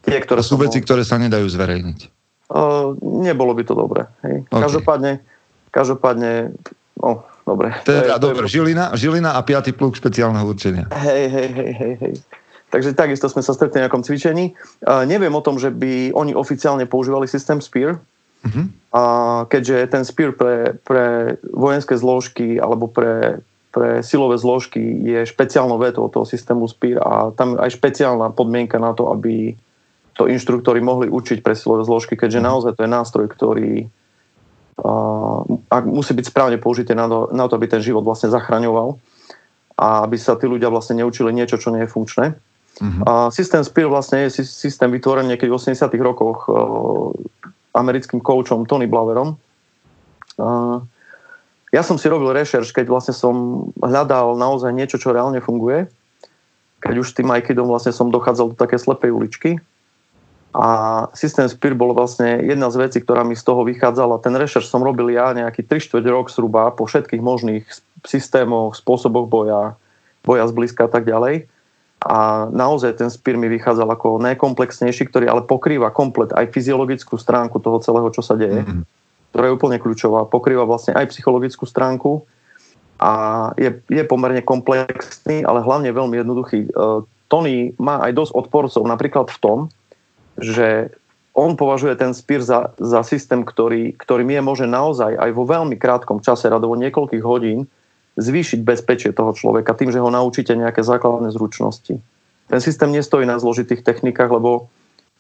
Tie, 0.04 0.18
ktoré 0.20 0.42
sú 0.44 0.60
veci, 0.60 0.84
ktoré 0.84 1.08
sa 1.08 1.16
nedajú 1.16 1.48
zverejniť. 1.48 2.21
Nebolo 3.00 3.56
by 3.56 3.64
to 3.64 3.74
dobré. 3.74 4.12
Hej. 4.28 4.44
Okay. 4.52 4.62
Každopádne, 4.62 5.12
každopádne, 5.72 6.52
no, 7.00 7.24
dobre. 7.48 7.72
Teda, 7.88 8.20
to 8.20 8.28
je, 8.28 8.34
dobre, 8.36 8.46
Žilina, 8.52 8.92
Žilina 8.94 9.40
a 9.40 9.42
piatý 9.42 9.72
pluk 9.72 9.96
špeciálneho 9.96 10.44
určenia. 10.44 10.92
Hej, 10.92 11.32
hej, 11.32 11.50
hej, 11.56 11.72
hej, 11.72 11.94
hej. 12.04 12.16
Takže 12.72 12.96
takisto 12.96 13.28
sme 13.28 13.44
sa 13.44 13.52
stretli 13.52 13.84
na 13.84 13.88
nejakom 13.88 14.04
cvičení. 14.04 14.56
Uh, 14.84 15.04
neviem 15.04 15.32
o 15.36 15.44
tom, 15.44 15.60
že 15.60 15.72
by 15.72 16.16
oni 16.16 16.32
oficiálne 16.32 16.88
používali 16.88 17.28
systém 17.28 17.60
SPEAR, 17.60 18.00
uh-huh. 18.48 18.66
a 18.96 19.04
keďže 19.52 19.92
ten 19.92 20.04
SPEAR 20.08 20.32
pre, 20.36 20.56
pre 20.88 21.36
vojenské 21.52 22.00
zložky 22.00 22.64
alebo 22.64 22.88
pre, 22.88 23.44
pre 23.76 24.00
silové 24.04 24.40
zložky 24.40 24.80
je 25.04 25.20
špeciálnou 25.28 25.80
vetou 25.84 26.08
toho 26.08 26.24
systému 26.24 26.68
SPEAR 26.68 27.04
a 27.04 27.14
tam 27.36 27.60
aj 27.60 27.76
špeciálna 27.76 28.32
podmienka 28.32 28.80
na 28.80 28.96
to, 28.96 29.12
aby 29.12 29.56
to 30.16 30.28
inštruktori 30.28 30.84
mohli 30.84 31.08
učiť 31.08 31.40
pre 31.40 31.56
silové 31.56 31.88
zložky, 31.88 32.20
keďže 32.20 32.40
uh-huh. 32.40 32.50
naozaj 32.52 32.72
to 32.76 32.84
je 32.84 32.92
nástroj, 32.92 33.26
ktorý 33.32 33.72
uh, 34.84 35.42
musí 35.88 36.12
byť 36.12 36.26
správne 36.28 36.58
použité 36.60 36.92
na 36.92 37.08
to, 37.08 37.32
na 37.32 37.46
to, 37.48 37.56
aby 37.56 37.68
ten 37.72 37.82
život 37.82 38.04
vlastne 38.04 38.30
zachraňoval 38.32 39.00
a 39.80 40.06
aby 40.06 40.18
sa 40.20 40.38
tí 40.38 40.46
ľudia 40.46 40.70
vlastne 40.70 41.00
neučili 41.02 41.32
niečo, 41.34 41.58
čo 41.58 41.72
nie 41.74 41.88
je 41.88 41.94
funkčné. 41.94 42.26
Uh-huh. 42.82 43.04
A 43.08 43.12
systém 43.32 43.64
SPIR 43.64 43.88
vlastne 43.88 44.28
je 44.28 44.44
systém 44.44 44.90
vytvorený 44.92 45.36
niekedy 45.36 45.50
v 45.52 45.58
80 45.58 45.92
rokoch 46.02 46.48
uh, 46.48 47.14
americkým 47.76 48.20
koučom 48.20 48.68
Tony 48.68 48.86
Blaverom. 48.86 49.40
Uh, 50.36 50.82
ja 51.72 51.88
som 51.88 51.96
si 51.96 52.12
robil 52.12 52.36
rešerš, 52.36 52.76
keď 52.76 52.92
vlastne 52.92 53.16
som 53.16 53.68
hľadal 53.80 54.36
naozaj 54.36 54.76
niečo, 54.76 55.00
čo 55.00 55.16
reálne 55.16 55.40
funguje. 55.40 55.88
Keď 56.84 56.96
už 57.00 57.16
tým 57.16 57.32
Aikidom 57.32 57.72
vlastne 57.72 57.96
som 57.96 58.12
dochádzal 58.12 58.54
do 58.54 58.58
také 58.60 58.76
slepej 58.76 59.16
uličky. 59.16 59.50
A 60.52 60.68
systém 61.16 61.48
SPIR 61.48 61.80
bol 61.80 61.96
vlastne 61.96 62.44
jedna 62.44 62.68
z 62.68 62.84
vecí, 62.84 62.98
ktorá 63.00 63.24
mi 63.24 63.40
z 63.40 63.44
toho 63.48 63.64
vychádzala. 63.64 64.20
Ten 64.20 64.36
rešerš 64.36 64.68
som 64.68 64.84
robil 64.84 65.16
ja 65.16 65.32
nejaký 65.32 65.64
3 65.64 65.80
4 65.80 66.04
rok 66.12 66.28
zhruba 66.28 66.76
po 66.76 66.84
všetkých 66.84 67.24
možných 67.24 67.64
systémoch, 68.04 68.76
spôsoboch 68.76 69.32
boja, 69.32 69.80
boja 70.28 70.44
zblízka 70.52 70.86
a 70.88 70.92
tak 70.92 71.08
ďalej 71.08 71.48
a 72.02 72.50
naozaj 72.50 72.98
ten 72.98 73.14
spír 73.14 73.38
mi 73.38 73.46
vychádzal 73.46 73.86
ako 73.94 74.18
najkomplexnejší, 74.26 75.14
ktorý 75.14 75.30
ale 75.30 75.46
pokrýva 75.46 75.94
komplet 75.94 76.34
aj 76.34 76.50
fyziologickú 76.50 77.14
stránku 77.14 77.62
toho 77.62 77.78
celého, 77.78 78.10
čo 78.10 78.26
sa 78.26 78.34
deje, 78.34 78.66
mm-hmm. 78.66 78.82
ktorá 79.34 79.44
je 79.46 79.54
úplne 79.54 79.78
kľúčová. 79.78 80.26
Pokrýva 80.26 80.66
vlastne 80.66 80.98
aj 80.98 81.14
psychologickú 81.14 81.70
stránku 81.70 82.26
a 82.98 83.12
je, 83.54 83.86
je 83.86 84.02
pomerne 84.10 84.42
komplexný, 84.42 85.46
ale 85.46 85.62
hlavne 85.62 85.94
veľmi 85.94 86.18
jednoduchý. 86.26 86.60
E, 86.66 86.70
Tony 87.30 87.78
má 87.78 88.02
aj 88.02 88.18
dosť 88.18 88.32
odporcov 88.34 88.82
napríklad 88.90 89.30
v 89.30 89.38
tom, 89.38 89.58
že 90.40 90.94
on 91.32 91.56
považuje 91.56 91.96
ten 91.96 92.12
spír 92.12 92.44
za, 92.44 92.76
za 92.76 93.02
systém, 93.08 93.48
ktorý, 93.48 93.96
ktorý 93.96 94.28
je 94.28 94.44
môže 94.44 94.68
naozaj 94.68 95.16
aj 95.16 95.32
vo 95.32 95.48
veľmi 95.48 95.80
krátkom 95.80 96.20
čase, 96.20 96.52
radovo 96.52 96.76
niekoľkých 96.76 97.24
hodín, 97.24 97.72
zvýšiť 98.20 98.60
bezpečie 98.68 99.16
toho 99.16 99.32
človeka 99.32 99.72
tým, 99.72 99.96
že 99.96 100.04
ho 100.04 100.12
naučíte 100.12 100.52
nejaké 100.52 100.84
základné 100.84 101.32
zručnosti. 101.32 101.96
Ten 102.52 102.60
systém 102.60 102.92
nestojí 102.92 103.24
na 103.24 103.40
zložitých 103.40 103.88
technikách, 103.88 104.28
lebo 104.28 104.68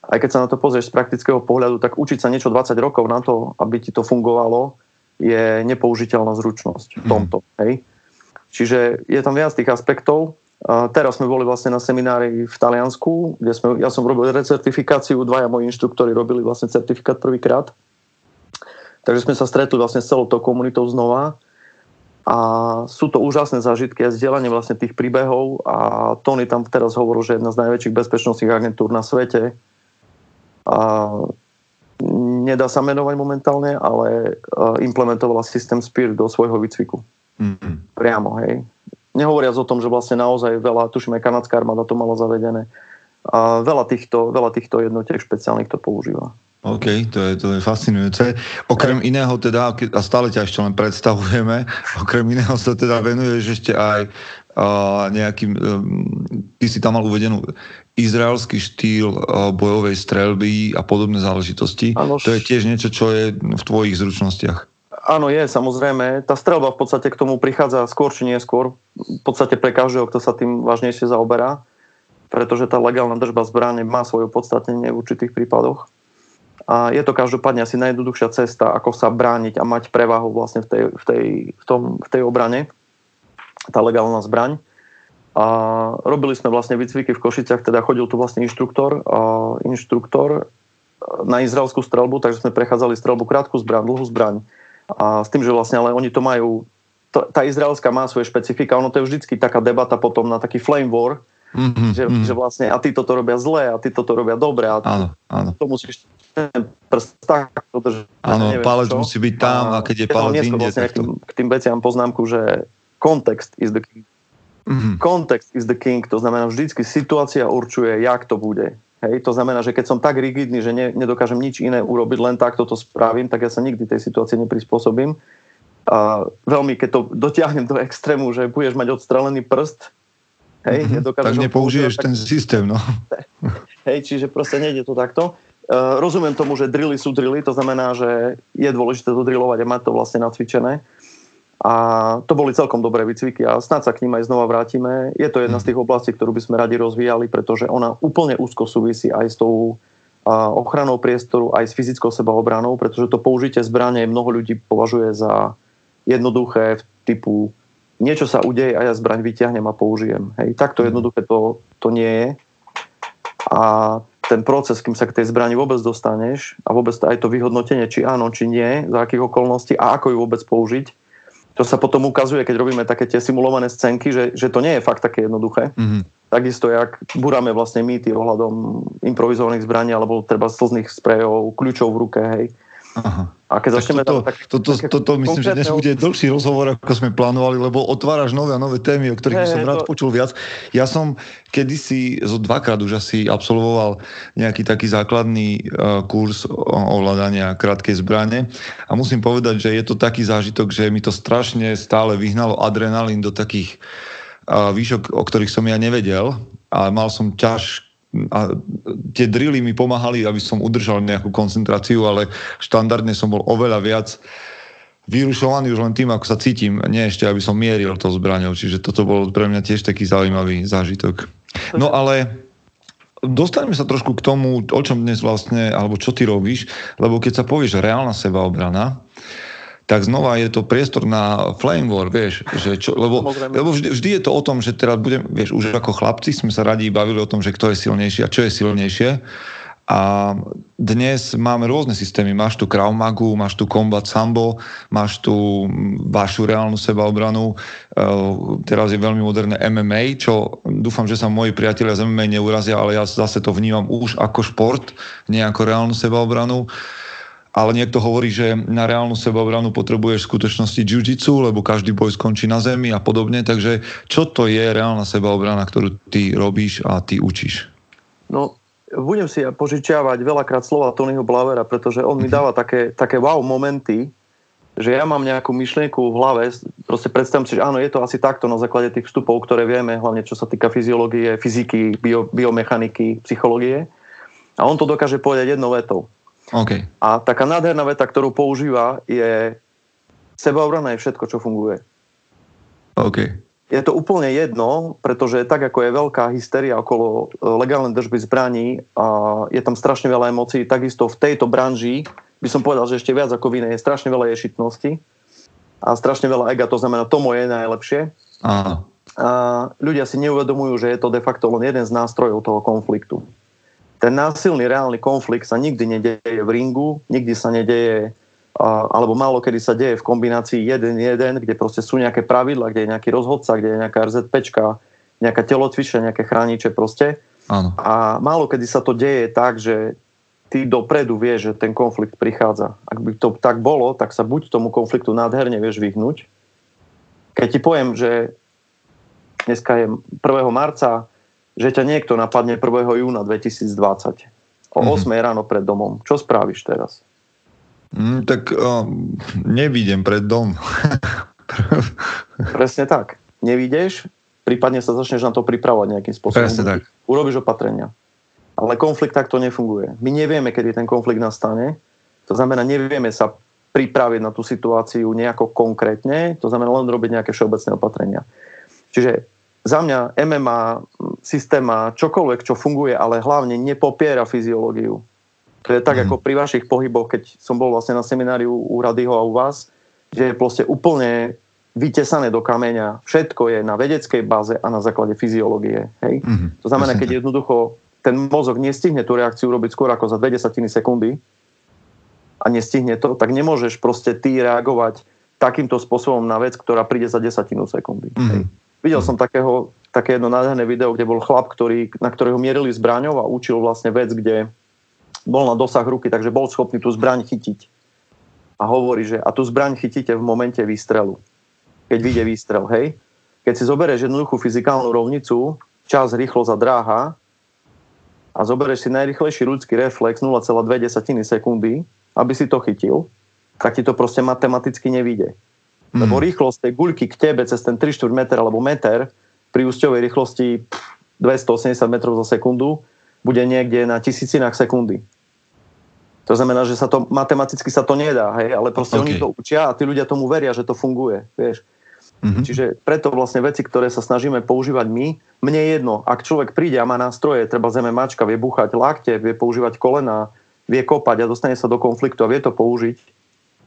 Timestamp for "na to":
0.44-0.60, 3.08-3.56, 355.28-355.44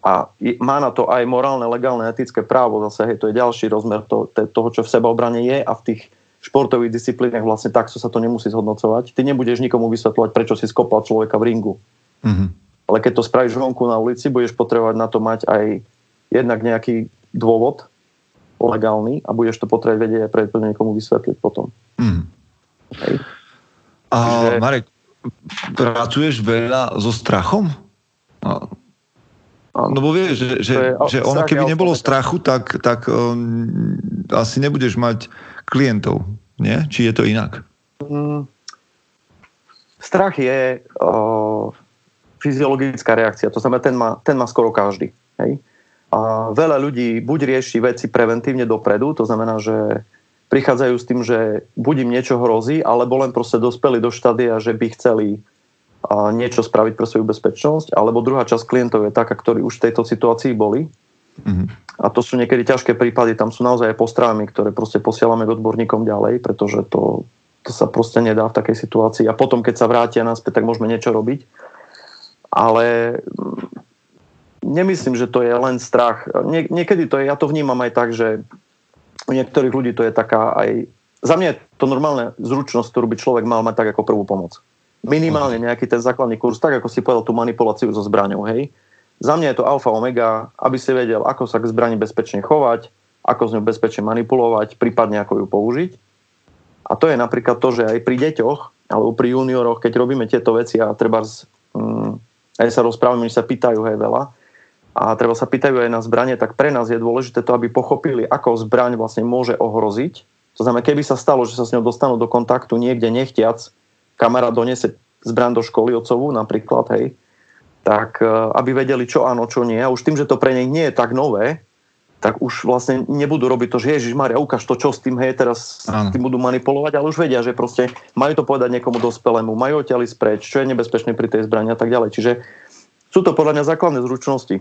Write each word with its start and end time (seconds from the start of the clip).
a 0.04 0.28
má 0.60 0.76
na 0.84 0.92
to 0.92 1.08
aj 1.08 1.24
morálne, 1.24 1.64
legálne, 1.64 2.04
etické 2.04 2.44
právo. 2.44 2.84
Zase 2.92 3.08
hej, 3.08 3.16
to 3.16 3.32
je 3.32 3.40
ďalší 3.40 3.72
rozmer 3.72 4.04
to, 4.04 4.28
to, 4.36 4.44
toho, 4.52 4.68
čo 4.68 4.80
v 4.84 4.92
sebaobrane 4.92 5.40
je 5.40 5.64
a 5.64 5.72
v 5.72 5.84
tých 5.88 6.00
športových 6.44 6.92
disciplínach 6.92 7.40
vlastne 7.40 7.72
takto 7.72 7.96
sa 7.96 8.12
to 8.12 8.20
nemusí 8.20 8.52
zhodnocovať. 8.52 9.16
Ty 9.16 9.24
nebudeš 9.24 9.64
nikomu 9.64 9.88
vysvetľovať, 9.88 10.30
prečo 10.36 10.60
si 10.60 10.68
skopal 10.68 11.00
človeka 11.08 11.40
v 11.40 11.46
ringu. 11.48 11.74
Mm-hmm. 12.20 12.48
Ale 12.92 12.98
keď 13.00 13.12
to 13.16 13.22
spravíš 13.24 13.56
vonku 13.56 13.88
na 13.88 13.96
ulici, 13.96 14.28
budeš 14.28 14.52
potrebovať 14.52 14.92
na 14.92 15.08
to 15.08 15.24
mať 15.24 15.48
aj 15.48 15.80
jednak 16.28 16.60
nejaký 16.60 17.08
dôvod 17.32 17.88
legálny 18.60 19.24
a 19.24 19.32
budeš 19.32 19.64
to 19.64 19.66
potrebovať 19.66 20.00
vedieť 20.04 20.20
aj 20.28 20.30
pre 20.36 20.44
niekomu 20.52 20.92
vysvetliť 20.92 21.36
potom. 21.40 21.72
Mm. 21.96 22.28
Hej. 23.00 23.14
A 24.12 24.18
že... 24.20 24.60
Marek, 24.60 24.84
pracuješ 25.72 26.44
veľa 26.44 27.00
so 27.00 27.08
strachom? 27.08 27.72
A... 28.44 28.68
No 29.74 29.98
bo 29.98 30.14
vieš, 30.14 30.38
že, 30.38 30.48
že, 30.62 30.74
je, 30.74 30.90
že 31.10 31.18
ono 31.26 31.42
keby 31.42 31.66
nebolo 31.66 31.98
strachu, 31.98 32.38
tak, 32.38 32.78
tak 32.78 33.10
um, 33.10 33.98
asi 34.30 34.62
nebudeš 34.62 34.94
mať 34.94 35.26
klientov, 35.66 36.22
nie? 36.62 36.86
Či 36.86 37.10
je 37.10 37.12
to 37.12 37.26
inak? 37.26 37.66
Mm, 37.98 38.46
strach 39.98 40.38
je 40.38 40.78
uh, 40.78 41.74
fyziologická 42.38 43.18
reakcia, 43.18 43.50
to 43.50 43.58
znamená, 43.58 43.80
ten 43.82 43.96
má, 43.98 44.10
ten 44.22 44.38
má 44.38 44.46
skoro 44.46 44.70
každý. 44.70 45.10
Hej? 45.42 45.58
A 46.14 46.54
veľa 46.54 46.78
ľudí 46.78 47.18
buď 47.18 47.58
rieši 47.58 47.82
veci 47.82 48.06
preventívne 48.06 48.62
dopredu, 48.62 49.18
to 49.18 49.26
znamená, 49.26 49.58
že 49.58 50.06
prichádzajú 50.54 50.94
s 50.94 51.08
tým, 51.08 51.20
že 51.26 51.66
buď 51.74 52.06
im 52.06 52.12
niečo 52.14 52.38
hrozí, 52.38 52.78
alebo 52.78 53.18
len 53.18 53.34
proste 53.34 53.58
dospeli 53.58 53.98
do 53.98 54.14
štádia, 54.14 54.62
že 54.62 54.70
by 54.70 54.86
chceli 54.94 55.42
niečo 56.12 56.60
spraviť 56.60 56.94
pre 57.00 57.06
svoju 57.08 57.24
bezpečnosť, 57.24 57.96
alebo 57.96 58.20
druhá 58.20 58.44
časť 58.44 58.68
klientov 58.68 59.08
je 59.08 59.12
taká, 59.14 59.32
ktorí 59.32 59.64
už 59.64 59.80
v 59.80 59.84
tejto 59.88 60.04
situácii 60.04 60.52
boli. 60.52 60.84
Mm-hmm. 61.40 61.66
A 62.04 62.06
to 62.12 62.20
sú 62.20 62.36
niekedy 62.36 62.66
ťažké 62.66 62.98
prípady, 62.98 63.38
tam 63.38 63.54
sú 63.54 63.64
naozaj 63.64 63.94
aj 63.94 64.00
postrávami, 64.00 64.44
ktoré 64.50 64.74
proste 64.74 65.00
posielame 65.00 65.48
k 65.48 65.54
odborníkom 65.56 66.04
ďalej, 66.04 66.44
pretože 66.44 66.84
to, 66.90 67.24
to 67.64 67.70
sa 67.72 67.88
proste 67.88 68.20
nedá 68.20 68.44
v 68.50 68.56
takej 68.56 68.76
situácii. 68.76 69.24
A 69.30 69.34
potom, 69.34 69.64
keď 69.64 69.74
sa 69.80 69.90
vrátia 69.90 70.26
naspäť, 70.26 70.60
tak 70.60 70.68
môžeme 70.68 70.90
niečo 70.90 71.14
robiť. 71.14 71.46
Ale 72.52 73.18
mm, 73.24 73.72
nemyslím, 74.62 75.16
že 75.16 75.30
to 75.30 75.40
je 75.40 75.54
len 75.54 75.80
strach. 75.80 76.28
Nie, 76.44 76.68
niekedy 76.68 77.08
to 77.08 77.18
je, 77.22 77.30
ja 77.30 77.38
to 77.38 77.48
vnímam 77.48 77.80
aj 77.80 77.92
tak, 77.94 78.08
že 78.12 78.44
u 79.24 79.32
niektorých 79.32 79.72
ľudí 79.72 79.92
to 79.96 80.04
je 80.04 80.12
taká 80.12 80.52
aj... 80.52 80.90
Za 81.24 81.40
mňa 81.40 81.46
je 81.56 81.58
to 81.80 81.88
normálna 81.88 82.36
zručnosť, 82.36 82.92
ktorú 82.92 83.06
by 83.08 83.16
človek 83.16 83.44
mal 83.48 83.64
mať 83.64 83.80
tak 83.80 83.88
ako 83.96 84.04
prvú 84.04 84.28
pomoc 84.28 84.60
minimálne 85.04 85.60
nejaký 85.60 85.84
ten 85.84 86.00
základný 86.00 86.40
kurz, 86.40 86.56
tak 86.56 86.80
ako 86.80 86.88
si 86.88 87.04
povedal 87.04 87.22
tú 87.22 87.36
manipuláciu 87.36 87.92
so 87.92 88.00
zbraňou, 88.00 88.48
hej. 88.48 88.72
Za 89.22 89.38
mňa 89.38 89.54
je 89.54 89.58
to 89.62 89.68
alfa 89.68 89.92
omega, 89.92 90.50
aby 90.58 90.74
si 90.80 90.90
vedel, 90.90 91.22
ako 91.22 91.46
sa 91.46 91.62
k 91.62 91.70
zbrani 91.70 91.94
bezpečne 91.94 92.42
chovať, 92.42 92.90
ako 93.24 93.42
s 93.46 93.52
ňou 93.54 93.64
bezpečne 93.64 94.02
manipulovať, 94.04 94.76
prípadne 94.80 95.22
ako 95.22 95.44
ju 95.44 95.46
použiť. 95.46 95.90
A 96.84 96.92
to 96.98 97.08
je 97.08 97.16
napríklad 97.16 97.56
to, 97.62 97.68
že 97.72 97.88
aj 97.88 98.04
pri 98.04 98.16
deťoch 98.20 98.60
alebo 98.92 99.16
pri 99.16 99.32
junioroch, 99.32 99.80
keď 99.80 99.92
robíme 99.96 100.28
tieto 100.28 100.52
veci 100.52 100.76
a 100.76 100.92
treba 100.92 101.24
z, 101.24 101.48
mm, 101.72 102.20
aj 102.60 102.68
sa 102.68 102.84
rozprávame, 102.84 103.24
že 103.30 103.40
sa 103.40 103.44
pýtajú 103.46 103.80
aj 103.80 103.96
veľa 103.96 104.22
a 104.94 105.04
treba 105.16 105.32
sa 105.32 105.48
pýtajú 105.48 105.88
aj 105.88 105.90
na 105.90 106.04
zbranie, 106.04 106.36
tak 106.36 106.54
pre 106.54 106.68
nás 106.68 106.92
je 106.92 107.00
dôležité 107.00 107.40
to, 107.40 107.56
aby 107.56 107.72
pochopili, 107.72 108.22
ako 108.28 108.60
zbraň 108.60 109.00
vlastne 109.00 109.24
môže 109.24 109.56
ohroziť. 109.56 110.22
To 110.54 110.62
znamená, 110.62 110.86
keby 110.86 111.02
sa 111.02 111.18
stalo, 111.18 111.42
že 111.48 111.58
sa 111.58 111.66
s 111.66 111.74
ňou 111.74 111.82
dostanú 111.82 112.14
do 112.14 112.30
kontaktu 112.30 112.78
niekde 112.78 113.10
nechtiac, 113.10 113.74
kamarát 114.16 114.54
donese 114.54 114.96
zbran 115.24 115.56
do 115.56 115.64
školy 115.64 115.96
otcovú 115.96 116.30
napríklad, 116.30 116.84
hej, 116.94 117.04
tak 117.84 118.20
e, 118.20 118.28
aby 118.54 118.84
vedeli, 118.84 119.08
čo 119.08 119.24
áno, 119.28 119.48
čo 119.48 119.64
nie. 119.64 119.80
A 119.80 119.92
už 119.92 120.04
tým, 120.04 120.16
že 120.16 120.28
to 120.28 120.40
pre 120.40 120.52
nich 120.52 120.68
nie 120.68 120.88
je 120.88 120.94
tak 120.94 121.16
nové, 121.16 121.64
tak 122.24 122.40
už 122.40 122.64
vlastne 122.64 123.04
nebudú 123.04 123.52
robiť 123.52 123.68
to, 123.68 123.78
že 123.80 124.00
Ježiš 124.00 124.16
Maria, 124.16 124.40
ukáž 124.40 124.64
to, 124.64 124.80
čo 124.80 124.96
s 124.96 125.04
tým, 125.04 125.20
hej, 125.20 125.36
teraz 125.36 125.84
áno. 125.84 126.08
tým 126.08 126.24
budú 126.24 126.40
manipulovať, 126.40 126.96
ale 126.96 127.12
už 127.12 127.20
vedia, 127.20 127.44
že 127.44 127.52
proste 127.52 127.92
majú 128.16 128.32
to 128.32 128.48
povedať 128.48 128.72
niekomu 128.72 128.96
dospelému, 128.96 129.52
majú 129.52 129.84
odtiaľ 129.84 130.08
spreč, 130.08 130.48
čo 130.48 130.64
je 130.64 130.72
nebezpečné 130.72 131.12
pri 131.12 131.28
tej 131.28 131.44
zbrani 131.44 131.72
a 131.72 131.76
tak 131.76 131.92
ďalej. 131.92 132.16
Čiže 132.16 132.32
sú 133.12 133.20
to 133.20 133.36
podľa 133.36 133.60
mňa 133.60 133.68
základné 133.68 134.00
zručnosti. 134.00 134.56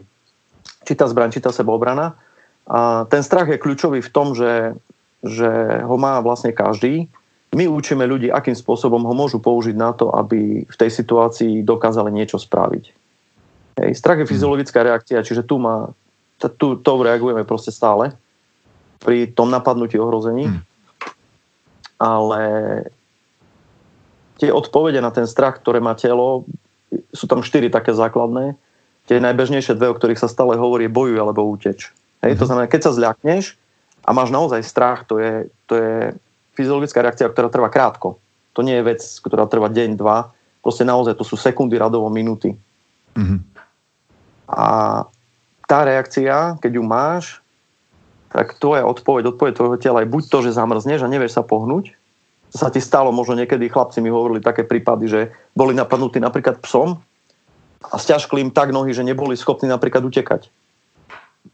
Či 0.83 0.93
tá 0.99 1.07
zbraň, 1.07 1.31
či 1.31 1.39
tá 1.39 1.55
sebaobrana. 1.55 2.19
A 2.67 3.07
ten 3.07 3.23
strach 3.23 3.47
je 3.47 3.57
kľúčový 3.57 4.03
v 4.03 4.11
tom, 4.11 4.35
že, 4.35 4.75
že 5.23 5.79
ho 5.87 5.95
má 5.95 6.19
vlastne 6.19 6.51
každý 6.51 7.07
my 7.53 7.69
učíme 7.69 8.03
ľudí, 8.09 8.33
akým 8.33 8.57
spôsobom 8.57 9.05
ho 9.05 9.13
môžu 9.13 9.37
použiť 9.37 9.77
na 9.77 9.93
to, 9.93 10.09
aby 10.09 10.65
v 10.65 10.75
tej 10.75 10.89
situácii 10.89 11.61
dokázali 11.61 12.09
niečo 12.09 12.41
spraviť. 12.41 12.83
Hej, 13.81 13.91
strach 13.97 14.21
je 14.21 14.29
fyziologická 14.29 14.85
reakcia, 14.85 15.25
čiže 15.25 15.45
tu, 15.45 15.61
má, 15.61 15.89
tu 16.57 16.77
to 16.77 16.91
reagujeme 17.01 17.45
proste 17.45 17.73
stále 17.73 18.13
pri 19.01 19.29
tom 19.29 19.49
napadnutí 19.49 19.97
ohrození. 19.97 20.49
Hmm. 20.49 20.61
Ale 22.01 22.41
tie 24.41 24.49
odpovede 24.49 24.99
na 24.99 25.13
ten 25.13 25.29
strach, 25.29 25.61
ktoré 25.61 25.79
má 25.79 25.93
telo, 25.93 26.45
sú 27.13 27.25
tam 27.29 27.45
štyri 27.45 27.69
také 27.69 27.93
základné. 27.93 28.57
Tie 29.09 29.19
najbežnejšie 29.19 29.75
dve, 29.75 29.91
o 29.91 29.97
ktorých 29.97 30.21
sa 30.21 30.31
stále 30.31 30.55
hovorí, 30.55 30.87
bojuj 30.87 31.19
alebo 31.19 31.45
úteč. 31.45 31.91
Hej, 32.23 32.39
to 32.39 32.45
mhm. 32.45 32.49
znamená, 32.49 32.65
keď 32.71 32.81
sa 32.89 32.95
zľakneš 32.95 33.43
a 34.03 34.09
máš 34.15 34.29
naozaj 34.31 34.61
strach, 34.63 35.05
to 35.05 35.19
je, 35.19 35.33
to 35.67 35.73
je 35.75 35.93
fyziologická 36.53 37.01
reakcia, 37.01 37.29
ktorá 37.29 37.49
trvá 37.49 37.69
krátko. 37.69 38.17
To 38.53 38.61
nie 38.61 38.77
je 38.77 38.85
vec, 38.85 39.01
ktorá 39.01 39.49
trvá 39.49 39.69
deň, 39.69 39.97
dva. 39.97 40.29
Proste 40.61 40.85
naozaj 40.85 41.17
to 41.17 41.25
sú 41.25 41.35
sekundy, 41.35 41.75
radovo, 41.75 42.07
minúty. 42.13 42.53
Mm-hmm. 43.17 43.39
A 44.53 44.65
tá 45.65 45.79
reakcia, 45.83 46.61
keď 46.61 46.71
ju 46.77 46.83
máš, 46.85 47.25
tak 48.33 48.57
tvoja 48.57 48.85
odpoveď, 48.85 49.33
odpoveď 49.33 49.53
tvojho 49.53 49.77
tela 49.77 50.01
je 50.01 50.09
buď 50.09 50.23
to, 50.29 50.37
že 50.41 50.57
zamrzneš 50.57 51.05
a 51.05 51.11
nevieš 51.11 51.37
sa 51.37 51.43
pohnúť. 51.45 51.93
To 52.53 52.55
sa 52.61 52.69
ti 52.69 52.81
stalo, 52.81 53.09
možno 53.09 53.37
niekedy 53.37 53.69
chlapci 53.69 54.01
mi 54.01 54.13
hovorili 54.13 54.41
také 54.41 54.65
prípady, 54.65 55.05
že 55.09 55.21
boli 55.57 55.73
napadnutí 55.73 56.21
napríklad 56.21 56.61
psom 56.61 57.01
a 57.81 57.95
stiažkli 57.97 58.41
im 58.41 58.53
tak 58.53 58.69
nohy, 58.69 58.93
že 58.93 59.05
neboli 59.05 59.37
schopní 59.37 59.69
napríklad 59.69 60.05
utekať. 60.05 60.49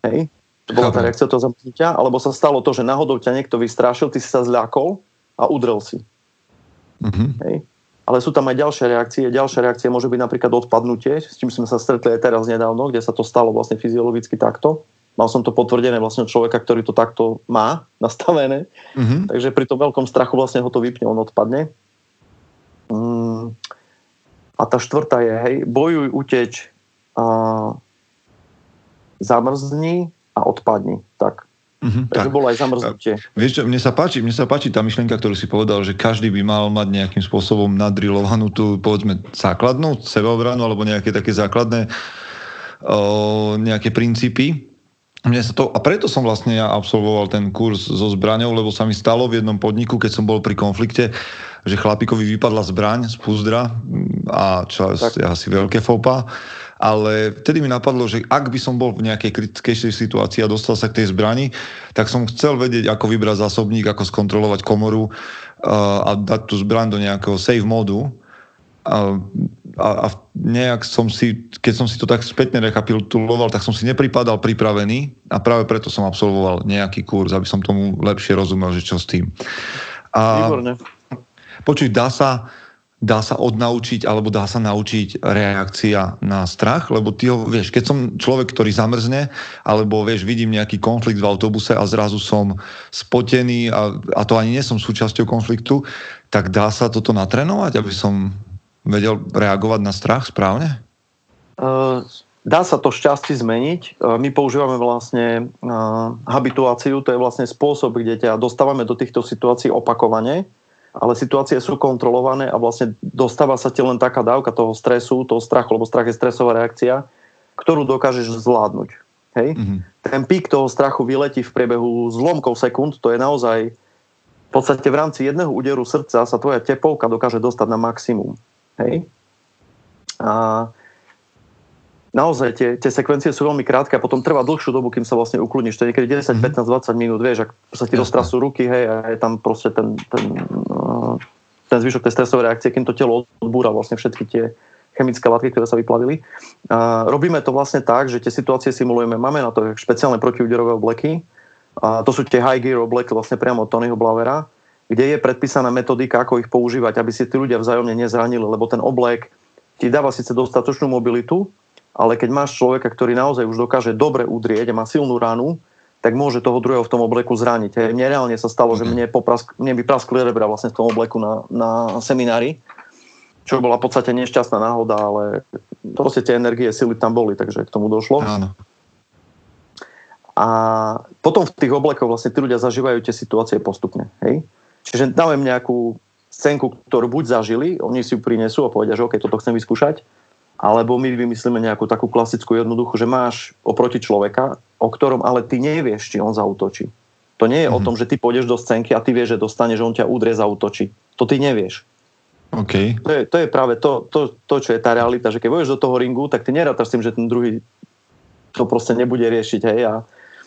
Hej? 0.08 0.32
To 0.70 0.78
bola 0.78 0.94
tá 0.94 1.02
reakcia 1.02 1.26
toho 1.26 1.42
zamknutia, 1.42 1.98
alebo 1.98 2.22
sa 2.22 2.30
stalo 2.30 2.62
to, 2.62 2.78
že 2.78 2.86
náhodou 2.86 3.18
ťa 3.18 3.34
niekto 3.34 3.58
vystrašil, 3.58 4.14
ty 4.14 4.22
si 4.22 4.30
sa 4.30 4.46
zľakol 4.46 5.02
a 5.34 5.50
udrel 5.50 5.82
si. 5.82 5.98
Mm-hmm. 7.02 7.30
Hej. 7.42 7.56
Ale 8.06 8.18
sú 8.22 8.30
tam 8.30 8.46
aj 8.50 8.58
ďalšie 8.58 8.86
reakcie. 8.86 9.26
Ďalšia 9.34 9.66
reakcia 9.66 9.90
môže 9.90 10.06
byť 10.06 10.20
napríklad 10.22 10.54
odpadnutie, 10.54 11.26
s 11.26 11.42
čím 11.42 11.50
sme 11.50 11.66
sa 11.66 11.82
stretli 11.82 12.14
aj 12.14 12.22
teraz 12.22 12.46
nedávno, 12.46 12.94
kde 12.94 13.02
sa 13.02 13.10
to 13.10 13.26
stalo 13.26 13.50
vlastne 13.50 13.82
fyziologicky 13.82 14.38
takto. 14.38 14.86
Mal 15.18 15.26
som 15.26 15.42
to 15.42 15.50
potvrdené 15.50 15.98
vlastne 15.98 16.30
človeka, 16.30 16.62
ktorý 16.62 16.86
to 16.86 16.94
takto 16.94 17.42
má 17.50 17.90
nastavené. 18.06 18.70
Mm-hmm. 18.94 19.34
Takže 19.34 19.50
pri 19.50 19.66
tom 19.66 19.82
veľkom 19.82 20.06
strachu 20.06 20.38
vlastne 20.38 20.62
ho 20.62 20.70
to 20.70 20.86
vypne, 20.86 21.10
on 21.10 21.18
odpadne. 21.18 21.74
Mm. 22.94 23.58
A 24.60 24.64
tá 24.70 24.78
štvrtá 24.78 25.26
je, 25.26 25.34
hej, 25.34 25.56
bojuj, 25.66 26.14
uteč, 26.14 26.70
a 27.20 27.26
zamrzni, 29.20 30.08
a 30.36 30.46
odpadni. 30.46 31.02
Tak. 31.18 31.50
Mm-hmm, 31.80 32.12
Takže 32.12 32.28
tak. 32.28 32.36
bolo 32.36 32.46
aj 32.52 32.58
zamrznutie. 32.60 33.14
Vieš 33.40 33.52
čo, 33.56 33.62
mne 33.64 33.80
sa, 33.80 33.96
páči, 33.96 34.20
mne 34.20 34.36
sa 34.36 34.44
páči 34.44 34.68
tá 34.68 34.84
myšlienka, 34.84 35.16
ktorú 35.16 35.32
si 35.32 35.48
povedal, 35.48 35.80
že 35.88 35.96
každý 35.96 36.28
by 36.28 36.44
mal 36.44 36.68
mať 36.68 36.92
nejakým 36.92 37.24
spôsobom 37.24 37.72
nadrilovanú 37.72 38.52
tú, 38.52 38.76
povedzme, 38.84 39.24
základnú 39.32 40.04
sebeobranu 40.04 40.60
alebo 40.60 40.84
nejaké 40.84 41.16
také 41.16 41.32
základné 41.32 41.88
o, 42.84 43.56
nejaké 43.56 43.96
princípy. 43.96 44.68
Mne 45.24 45.40
sa 45.40 45.56
to, 45.56 45.72
a 45.72 45.80
preto 45.80 46.12
som 46.12 46.24
vlastne 46.28 46.60
ja 46.60 46.68
absolvoval 46.68 47.32
ten 47.32 47.48
kurz 47.52 47.88
so 47.88 48.12
zbraňou, 48.12 48.52
lebo 48.52 48.76
sa 48.76 48.84
mi 48.84 48.92
stalo 48.92 49.32
v 49.32 49.40
jednom 49.40 49.56
podniku, 49.56 49.96
keď 49.96 50.20
som 50.20 50.28
bol 50.28 50.44
pri 50.44 50.60
konflikte, 50.60 51.16
že 51.64 51.80
chlapikovi 51.80 52.28
vypadla 52.36 52.64
zbraň 52.68 53.08
z 53.08 53.16
púzdra 53.20 53.72
a 54.32 54.68
čo 54.68 54.96
asi 55.00 55.48
veľké 55.48 55.80
fopa 55.80 56.28
ale 56.80 57.36
vtedy 57.36 57.60
mi 57.60 57.68
napadlo, 57.68 58.08
že 58.08 58.24
ak 58.32 58.48
by 58.48 58.56
som 58.56 58.80
bol 58.80 58.96
v 58.96 59.12
nejakej 59.12 59.36
kritickejšej 59.36 59.92
situácii 59.92 60.40
a 60.42 60.52
dostal 60.52 60.80
sa 60.80 60.88
k 60.88 61.04
tej 61.04 61.12
zbrani, 61.12 61.52
tak 61.92 62.08
som 62.08 62.24
chcel 62.24 62.56
vedieť, 62.56 62.88
ako 62.88 63.12
vybrať 63.12 63.44
zásobník, 63.44 63.84
ako 63.84 64.08
skontrolovať 64.08 64.64
komoru 64.64 65.12
uh, 65.12 66.08
a 66.08 66.16
dať 66.16 66.48
tú 66.48 66.56
zbraň 66.56 66.96
do 66.96 67.00
nejakého 67.04 67.36
save 67.36 67.68
modu. 67.68 68.08
A, 68.88 69.20
a, 69.76 69.90
a 70.08 70.18
nejak 70.40 70.88
som 70.88 71.12
si, 71.12 71.52
keď 71.60 71.84
som 71.84 71.88
si 71.92 72.00
to 72.00 72.08
tak 72.08 72.24
spätne 72.24 72.64
rekapituloval, 72.64 73.52
tak 73.52 73.60
som 73.60 73.76
si 73.76 73.84
nepripadal 73.84 74.40
pripravený 74.40 75.12
a 75.36 75.38
práve 75.44 75.68
preto 75.68 75.92
som 75.92 76.08
absolvoval 76.08 76.64
nejaký 76.64 77.04
kurz, 77.04 77.36
aby 77.36 77.44
som 77.44 77.60
tomu 77.60 78.00
lepšie 78.00 78.40
rozumel, 78.40 78.72
že 78.72 78.88
čo 78.88 78.96
s 78.96 79.04
tým. 79.04 79.28
A, 80.16 80.48
Výborne. 80.48 80.80
Počuť, 81.68 81.92
dá 81.92 82.08
sa, 82.08 82.48
dá 83.00 83.24
sa 83.24 83.40
odnaučiť 83.40 84.04
alebo 84.04 84.28
dá 84.28 84.44
sa 84.44 84.60
naučiť 84.60 85.24
reakcia 85.24 86.20
na 86.20 86.44
strach, 86.44 86.92
lebo 86.92 87.16
ty 87.16 87.32
ho, 87.32 87.48
vieš, 87.48 87.72
keď 87.72 87.84
som 87.88 87.98
človek, 88.20 88.52
ktorý 88.52 88.76
zamrzne, 88.76 89.32
alebo 89.64 90.04
vieš, 90.04 90.28
vidím 90.28 90.52
nejaký 90.52 90.84
konflikt 90.84 91.24
v 91.24 91.28
autobuse 91.32 91.72
a 91.72 91.84
zrazu 91.88 92.20
som 92.20 92.60
spotený 92.92 93.72
a, 93.72 93.96
a 94.20 94.22
to 94.28 94.36
ani 94.36 94.60
nie 94.60 94.64
som 94.64 94.76
súčasťou 94.76 95.24
konfliktu, 95.24 95.80
tak 96.28 96.52
dá 96.52 96.68
sa 96.68 96.92
toto 96.92 97.16
natrénovať, 97.16 97.80
aby 97.80 97.94
som 97.96 98.36
vedel 98.84 99.24
reagovať 99.32 99.80
na 99.80 99.96
strach 99.96 100.28
správne? 100.28 100.84
Uh, 101.56 102.04
dá 102.44 102.68
sa 102.68 102.84
to 102.84 102.92
šťastie 102.92 103.32
zmeniť. 103.40 103.82
Uh, 103.96 104.20
my 104.20 104.28
používame 104.36 104.76
vlastne 104.76 105.48
uh, 105.64 106.20
habituáciu, 106.28 107.00
to 107.00 107.16
je 107.16 107.20
vlastne 107.20 107.48
spôsob, 107.48 107.96
kde 107.96 108.28
ťa 108.28 108.36
dostávame 108.36 108.84
do 108.84 109.00
týchto 109.00 109.24
situácií 109.24 109.72
opakovane 109.72 110.44
ale 111.00 111.16
situácie 111.16 111.56
sú 111.64 111.80
kontrolované 111.80 112.52
a 112.52 112.60
vlastne 112.60 112.92
dostáva 113.00 113.56
sa 113.56 113.72
ti 113.72 113.80
len 113.80 113.96
taká 113.96 114.20
dávka 114.20 114.52
toho 114.52 114.76
stresu, 114.76 115.24
toho 115.24 115.40
strachu, 115.40 115.80
lebo 115.80 115.88
strach 115.88 116.12
je 116.12 116.20
stresová 116.20 116.60
reakcia, 116.60 117.08
ktorú 117.56 117.88
dokážeš 117.88 118.44
zvládnuť. 118.44 118.90
Hej? 119.40 119.56
Mm-hmm. 119.56 119.80
Ten 120.04 120.24
pík 120.28 120.52
toho 120.52 120.68
strachu 120.68 121.08
vyletí 121.08 121.40
v 121.40 121.56
priebehu 121.56 122.12
zlomkov 122.12 122.60
sekúnd, 122.60 123.00
to 123.00 123.16
je 123.16 123.20
naozaj 123.20 123.72
v 124.50 124.52
podstate 124.52 124.90
v 124.92 125.00
rámci 125.00 125.24
jedného 125.24 125.54
úderu 125.54 125.88
srdca 125.88 126.26
sa 126.28 126.38
tvoja 126.42 126.60
tepovka 126.60 127.08
dokáže 127.08 127.40
dostať 127.40 127.68
na 127.70 127.80
maximum. 127.80 128.36
Hej? 128.82 129.06
A 130.20 130.66
naozaj 132.10 132.58
tie, 132.58 132.70
tie 132.82 132.90
sekvencie 132.90 133.30
sú 133.30 133.46
veľmi 133.46 133.62
krátke 133.62 133.94
a 133.94 134.02
potom 134.02 134.26
trvá 134.26 134.42
dlhšiu 134.42 134.74
dobu, 134.74 134.90
kým 134.90 135.06
sa 135.06 135.14
vlastne 135.14 135.38
ukludníš. 135.38 135.78
To 135.78 135.86
je 135.86 135.94
niekedy 135.94 136.10
10, 136.10 136.42
15, 136.42 136.66
20 136.66 136.98
minút, 136.98 137.22
vieš, 137.22 137.46
ak 137.46 137.52
sa 137.78 137.86
ti 137.86 137.96
roztrasú 137.96 138.42
ruky, 138.42 138.66
hej, 138.66 138.84
a 138.90 138.96
je 139.14 139.18
tam 139.22 139.38
proste 139.38 139.70
ten, 139.70 139.94
ten, 140.10 140.24
ten 141.70 141.80
zvyšok 141.80 142.02
tej 142.04 142.14
stresovej 142.18 142.50
reakcie, 142.50 142.74
kým 142.74 142.84
to 142.84 142.98
telo 142.98 143.30
odbúra 143.40 143.70
vlastne 143.70 143.96
všetky 143.96 144.24
tie 144.26 144.44
chemické 144.98 145.30
látky, 145.30 145.54
ktoré 145.54 145.70
sa 145.70 145.80
vyplavili. 145.80 146.20
Robíme 147.08 147.40
to 147.40 147.54
vlastne 147.56 147.80
tak, 147.80 148.12
že 148.12 148.20
tie 148.20 148.34
situácie 148.34 148.74
simulujeme. 148.74 149.16
Máme 149.16 149.40
na 149.40 149.54
to 149.54 149.78
špeciálne 149.78 150.20
protiúderové 150.20 150.76
obleky, 150.76 151.24
a 151.80 152.04
to 152.04 152.12
sú 152.12 152.28
tie 152.28 152.44
high 152.44 152.60
gear 152.60 152.84
obleky 152.84 153.16
vlastne 153.16 153.40
priamo 153.40 153.64
od 153.64 153.72
Tonyho 153.72 153.96
Blavera, 153.96 154.44
kde 154.90 155.16
je 155.16 155.18
predpísaná 155.22 155.72
metodika, 155.72 156.26
ako 156.26 156.42
ich 156.42 156.52
používať, 156.52 157.00
aby 157.00 157.12
si 157.14 157.30
tí 157.30 157.38
ľudia 157.40 157.62
vzájomne 157.62 157.94
nezranili, 157.96 158.44
lebo 158.44 158.68
ten 158.68 158.84
oblek 158.84 159.32
ti 159.80 159.88
dáva 159.88 160.12
síce 160.12 160.36
dostatočnú 160.36 160.92
mobilitu, 160.92 161.48
ale 161.96 162.20
keď 162.20 162.30
máš 162.36 162.60
človeka, 162.60 162.92
ktorý 162.92 163.16
naozaj 163.16 163.48
už 163.48 163.56
dokáže 163.70 163.96
dobre 163.96 164.28
udrieť 164.28 164.74
a 164.74 164.76
má 164.76 164.84
silnú 164.84 165.16
ranu, 165.16 165.56
tak 166.00 166.16
môže 166.16 166.40
toho 166.40 166.64
druhého 166.64 166.84
v 166.84 166.92
tom 166.92 167.04
obleku 167.04 167.36
zraniť. 167.36 167.72
Hej. 167.76 167.92
Mne 167.92 168.08
reálne 168.08 168.36
sa 168.40 168.48
stalo, 168.48 168.72
že 168.80 168.88
mne, 168.88 169.12
poprask, 169.12 169.52
mne 169.60 169.76
vypraskli 169.84 170.24
rebra 170.24 170.48
vlastne 170.48 170.72
v 170.72 170.78
tom 170.80 170.88
obleku 170.88 171.20
na, 171.20 171.44
na 171.52 172.00
seminári, 172.00 172.56
čo 173.44 173.60
bola 173.60 173.76
v 173.76 173.84
podstate 173.84 174.16
nešťastná 174.16 174.64
náhoda, 174.64 174.96
ale 174.96 175.24
proste 175.98 176.24
tie 176.24 176.40
energie, 176.40 176.72
sily 176.72 176.96
tam 176.96 177.12
boli, 177.12 177.36
takže 177.36 177.68
k 177.68 177.74
tomu 177.74 177.92
došlo. 177.92 178.24
Áno. 178.24 178.56
A 180.40 180.48
potom 181.20 181.44
v 181.44 181.52
tých 181.52 181.74
oblekoch 181.76 182.08
vlastne 182.08 182.32
tí 182.32 182.40
ľudia 182.40 182.64
zažívajú 182.64 183.04
tie 183.04 183.12
situácie 183.12 183.60
postupne. 183.60 184.08
Hej? 184.24 184.48
Čiže 184.88 185.12
dáme 185.12 185.36
nejakú 185.36 186.00
scénku, 186.32 186.80
ktorú 186.88 187.12
buď 187.12 187.28
zažili, 187.28 187.76
oni 187.84 188.08
si 188.08 188.16
ju 188.16 188.24
prinesú 188.24 188.64
a 188.64 188.72
povedia, 188.72 188.96
že 188.96 189.04
OK, 189.04 189.20
toto 189.20 189.36
chcem 189.42 189.52
vyskúšať, 189.52 190.00
alebo 190.60 191.00
my 191.00 191.16
vymyslíme 191.16 191.64
nejakú 191.64 191.88
takú 191.88 192.12
klasickú 192.12 192.60
jednoduchú, 192.60 193.00
že 193.00 193.08
máš 193.08 193.56
oproti 193.64 194.04
človeka, 194.04 194.60
o 194.76 194.92
ktorom 194.92 195.24
ale 195.24 195.48
ty 195.48 195.56
nevieš, 195.56 196.12
či 196.12 196.20
on 196.20 196.36
zautočí. 196.36 196.92
To 197.40 197.48
nie 197.48 197.64
je 197.64 197.72
mm-hmm. 197.72 197.76
o 197.76 197.80
mhm. 197.80 197.86
tom, 197.88 197.96
že 197.96 198.06
ty 198.06 198.20
pôjdeš 198.20 198.44
do 198.44 198.60
scénky 198.60 198.92
a 198.92 199.00
ty 199.00 199.16
vieš, 199.16 199.40
že 199.40 199.44
dostane, 199.48 199.80
že 199.80 199.88
on 199.88 199.96
ťa 199.96 200.04
udrie, 200.04 200.36
zautočí. 200.36 200.92
To 201.16 201.24
ty 201.24 201.40
nevieš. 201.40 201.88
Okay. 202.52 202.98
To, 203.00 203.10
je, 203.14 203.22
to 203.30 203.38
je 203.46 203.48
práve 203.48 203.78
to, 203.78 204.10
to, 204.10 204.36
to, 204.50 204.56
čo 204.60 204.74
je 204.74 204.82
tá 204.82 204.98
realita, 204.98 205.30
že 205.30 205.38
keď 205.38 205.50
vôjdeš 205.54 205.74
do 205.78 205.82
toho 205.86 205.96
ringu, 206.02 206.28
tak 206.28 206.44
ty 206.44 206.52
nerátaš 206.52 206.90
s 206.90 206.94
tým, 206.98 207.04
že 207.06 207.14
ten 207.14 207.30
druhý 207.30 207.62
to 208.52 208.66
proste 208.66 208.98
nebude 208.98 209.24
riešiť. 209.24 209.62
Hej, 209.64 209.82
a 209.88 209.96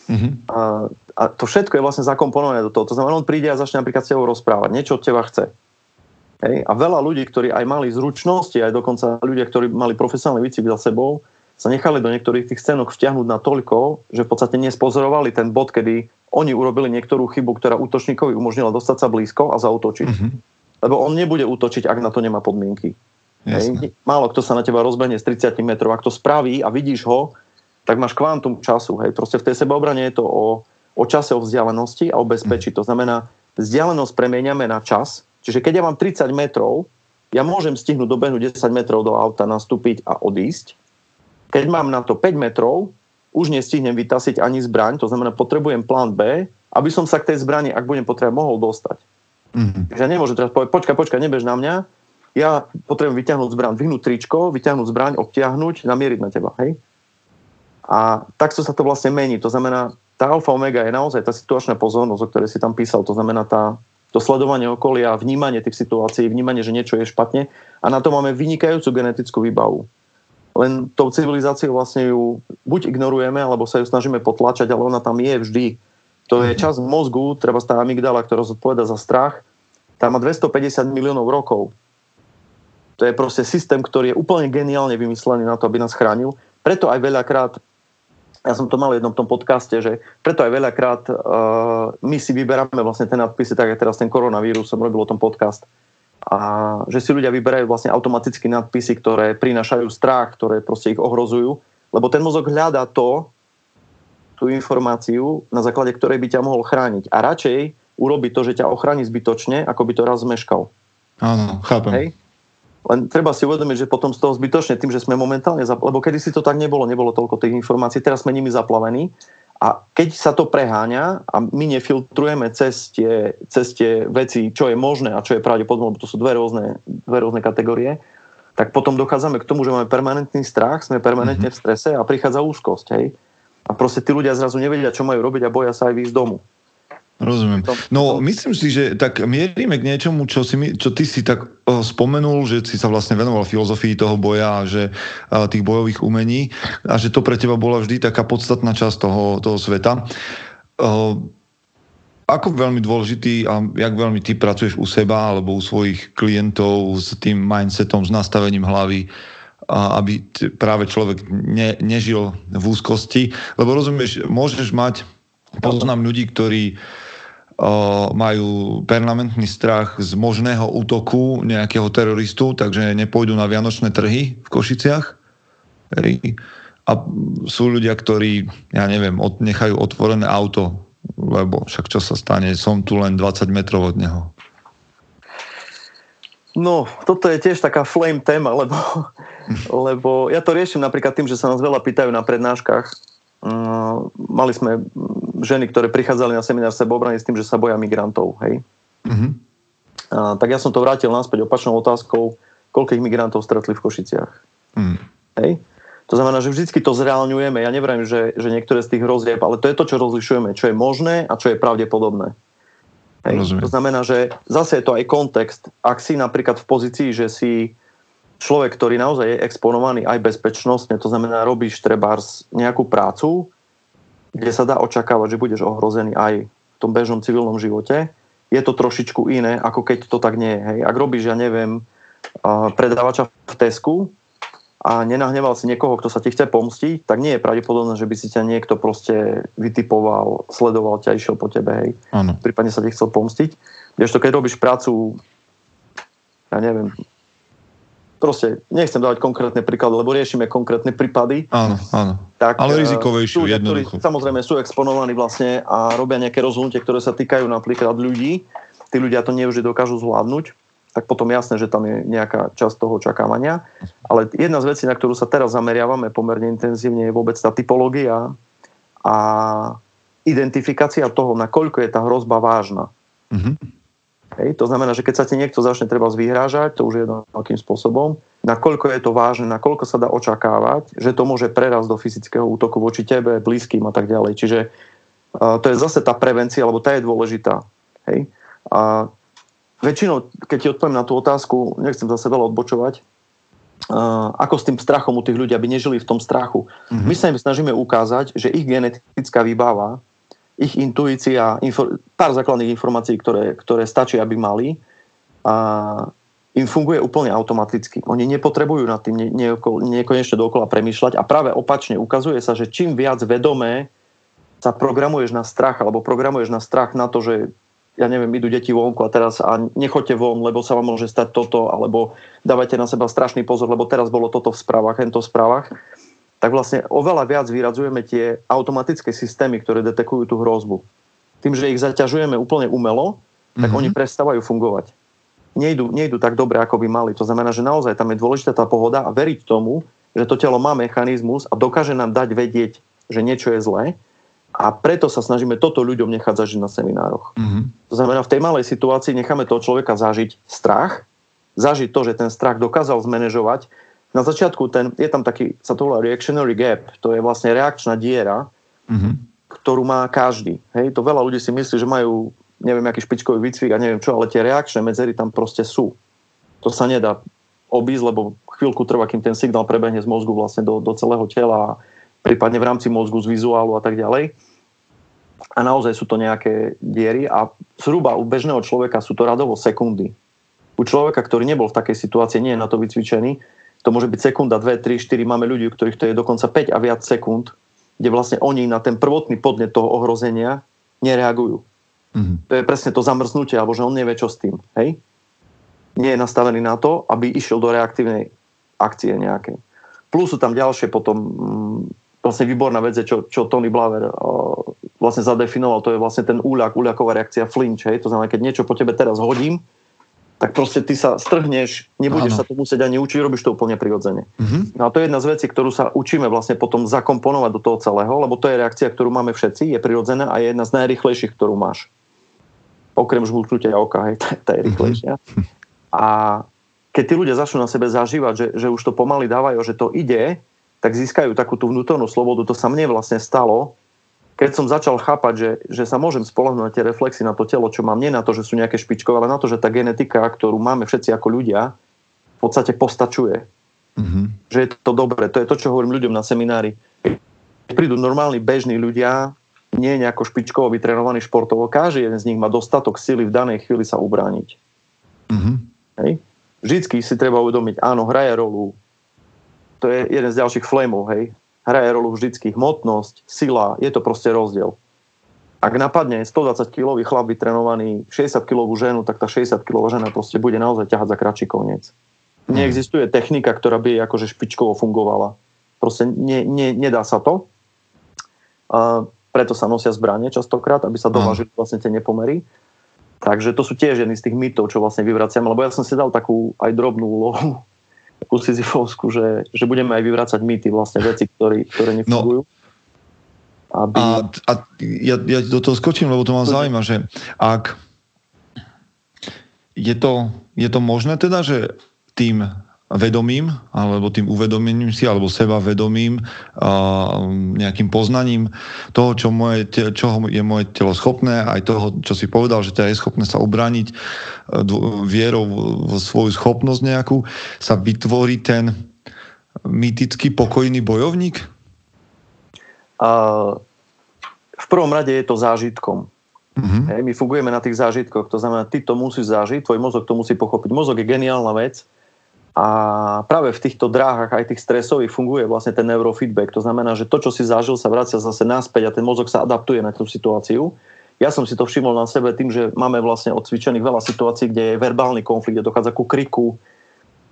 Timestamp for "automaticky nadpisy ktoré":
97.91-99.35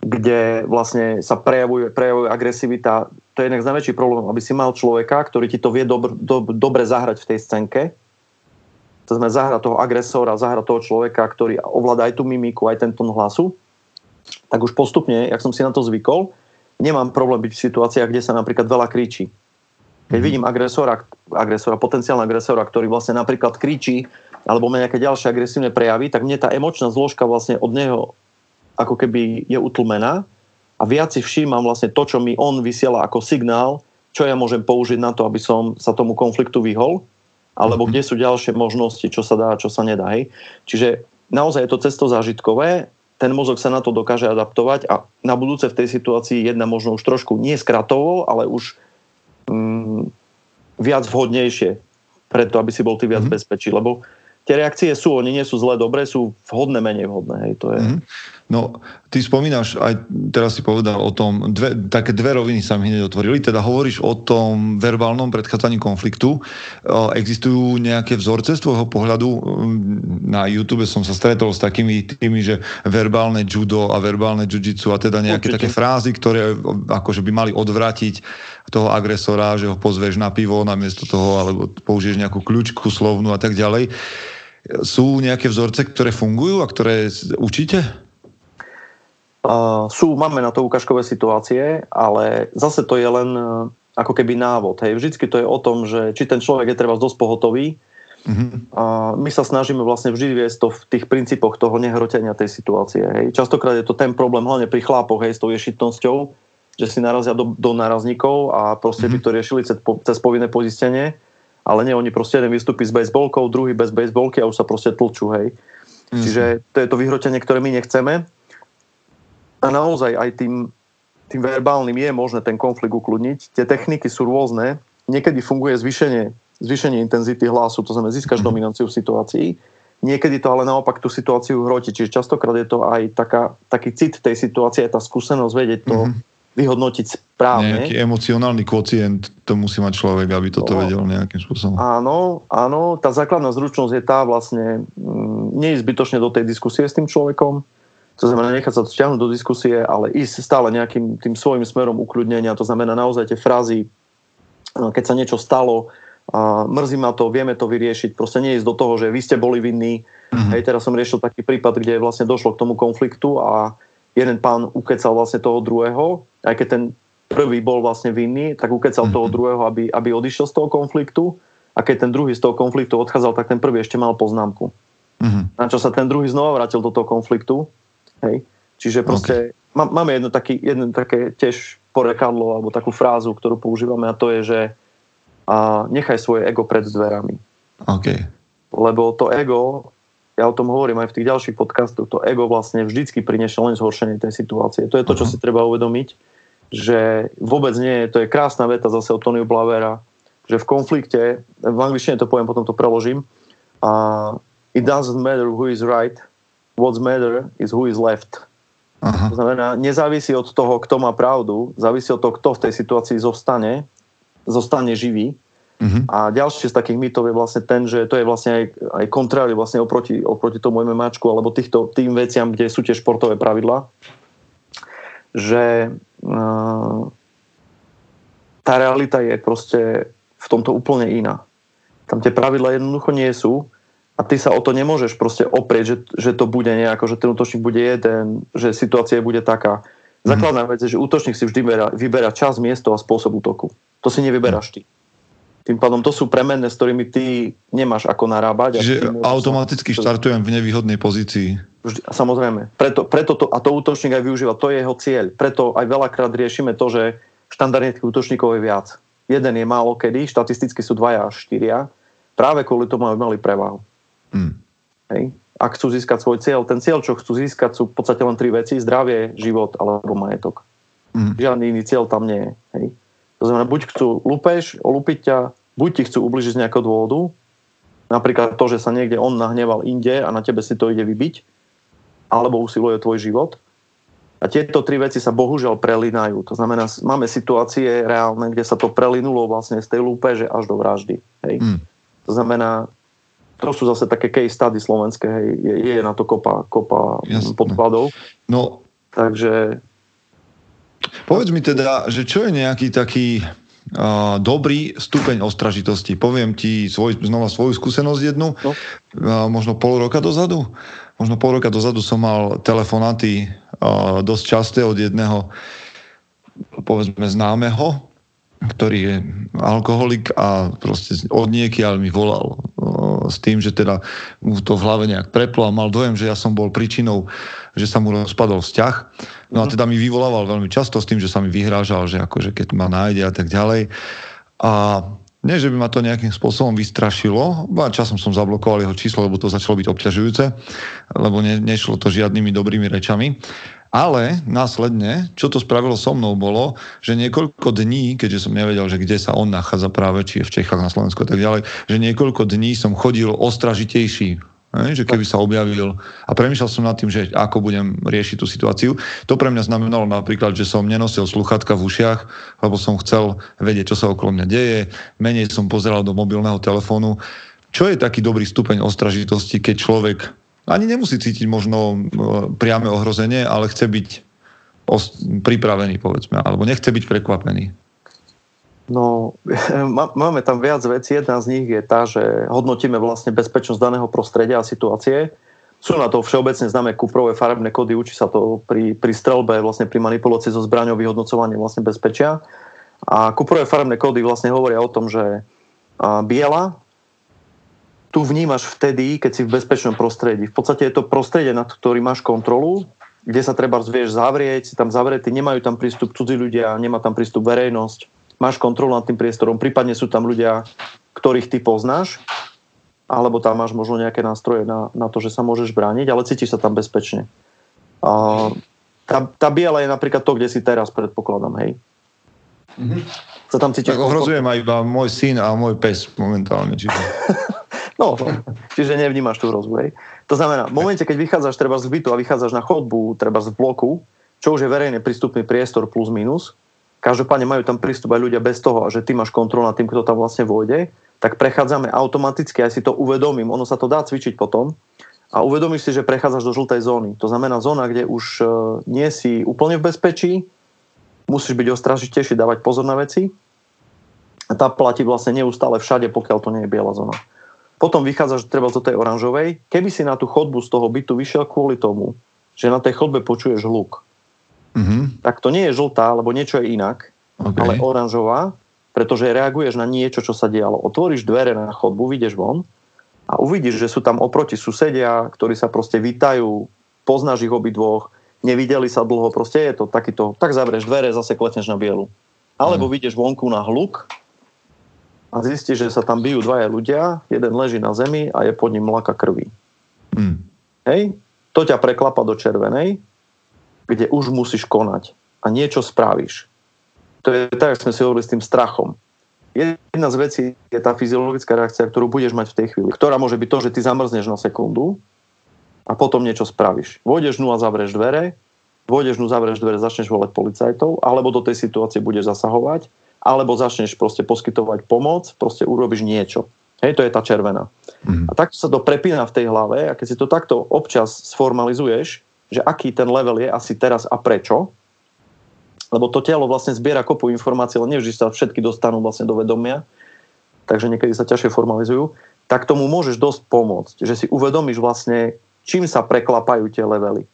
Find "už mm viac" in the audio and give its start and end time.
48.49-51.05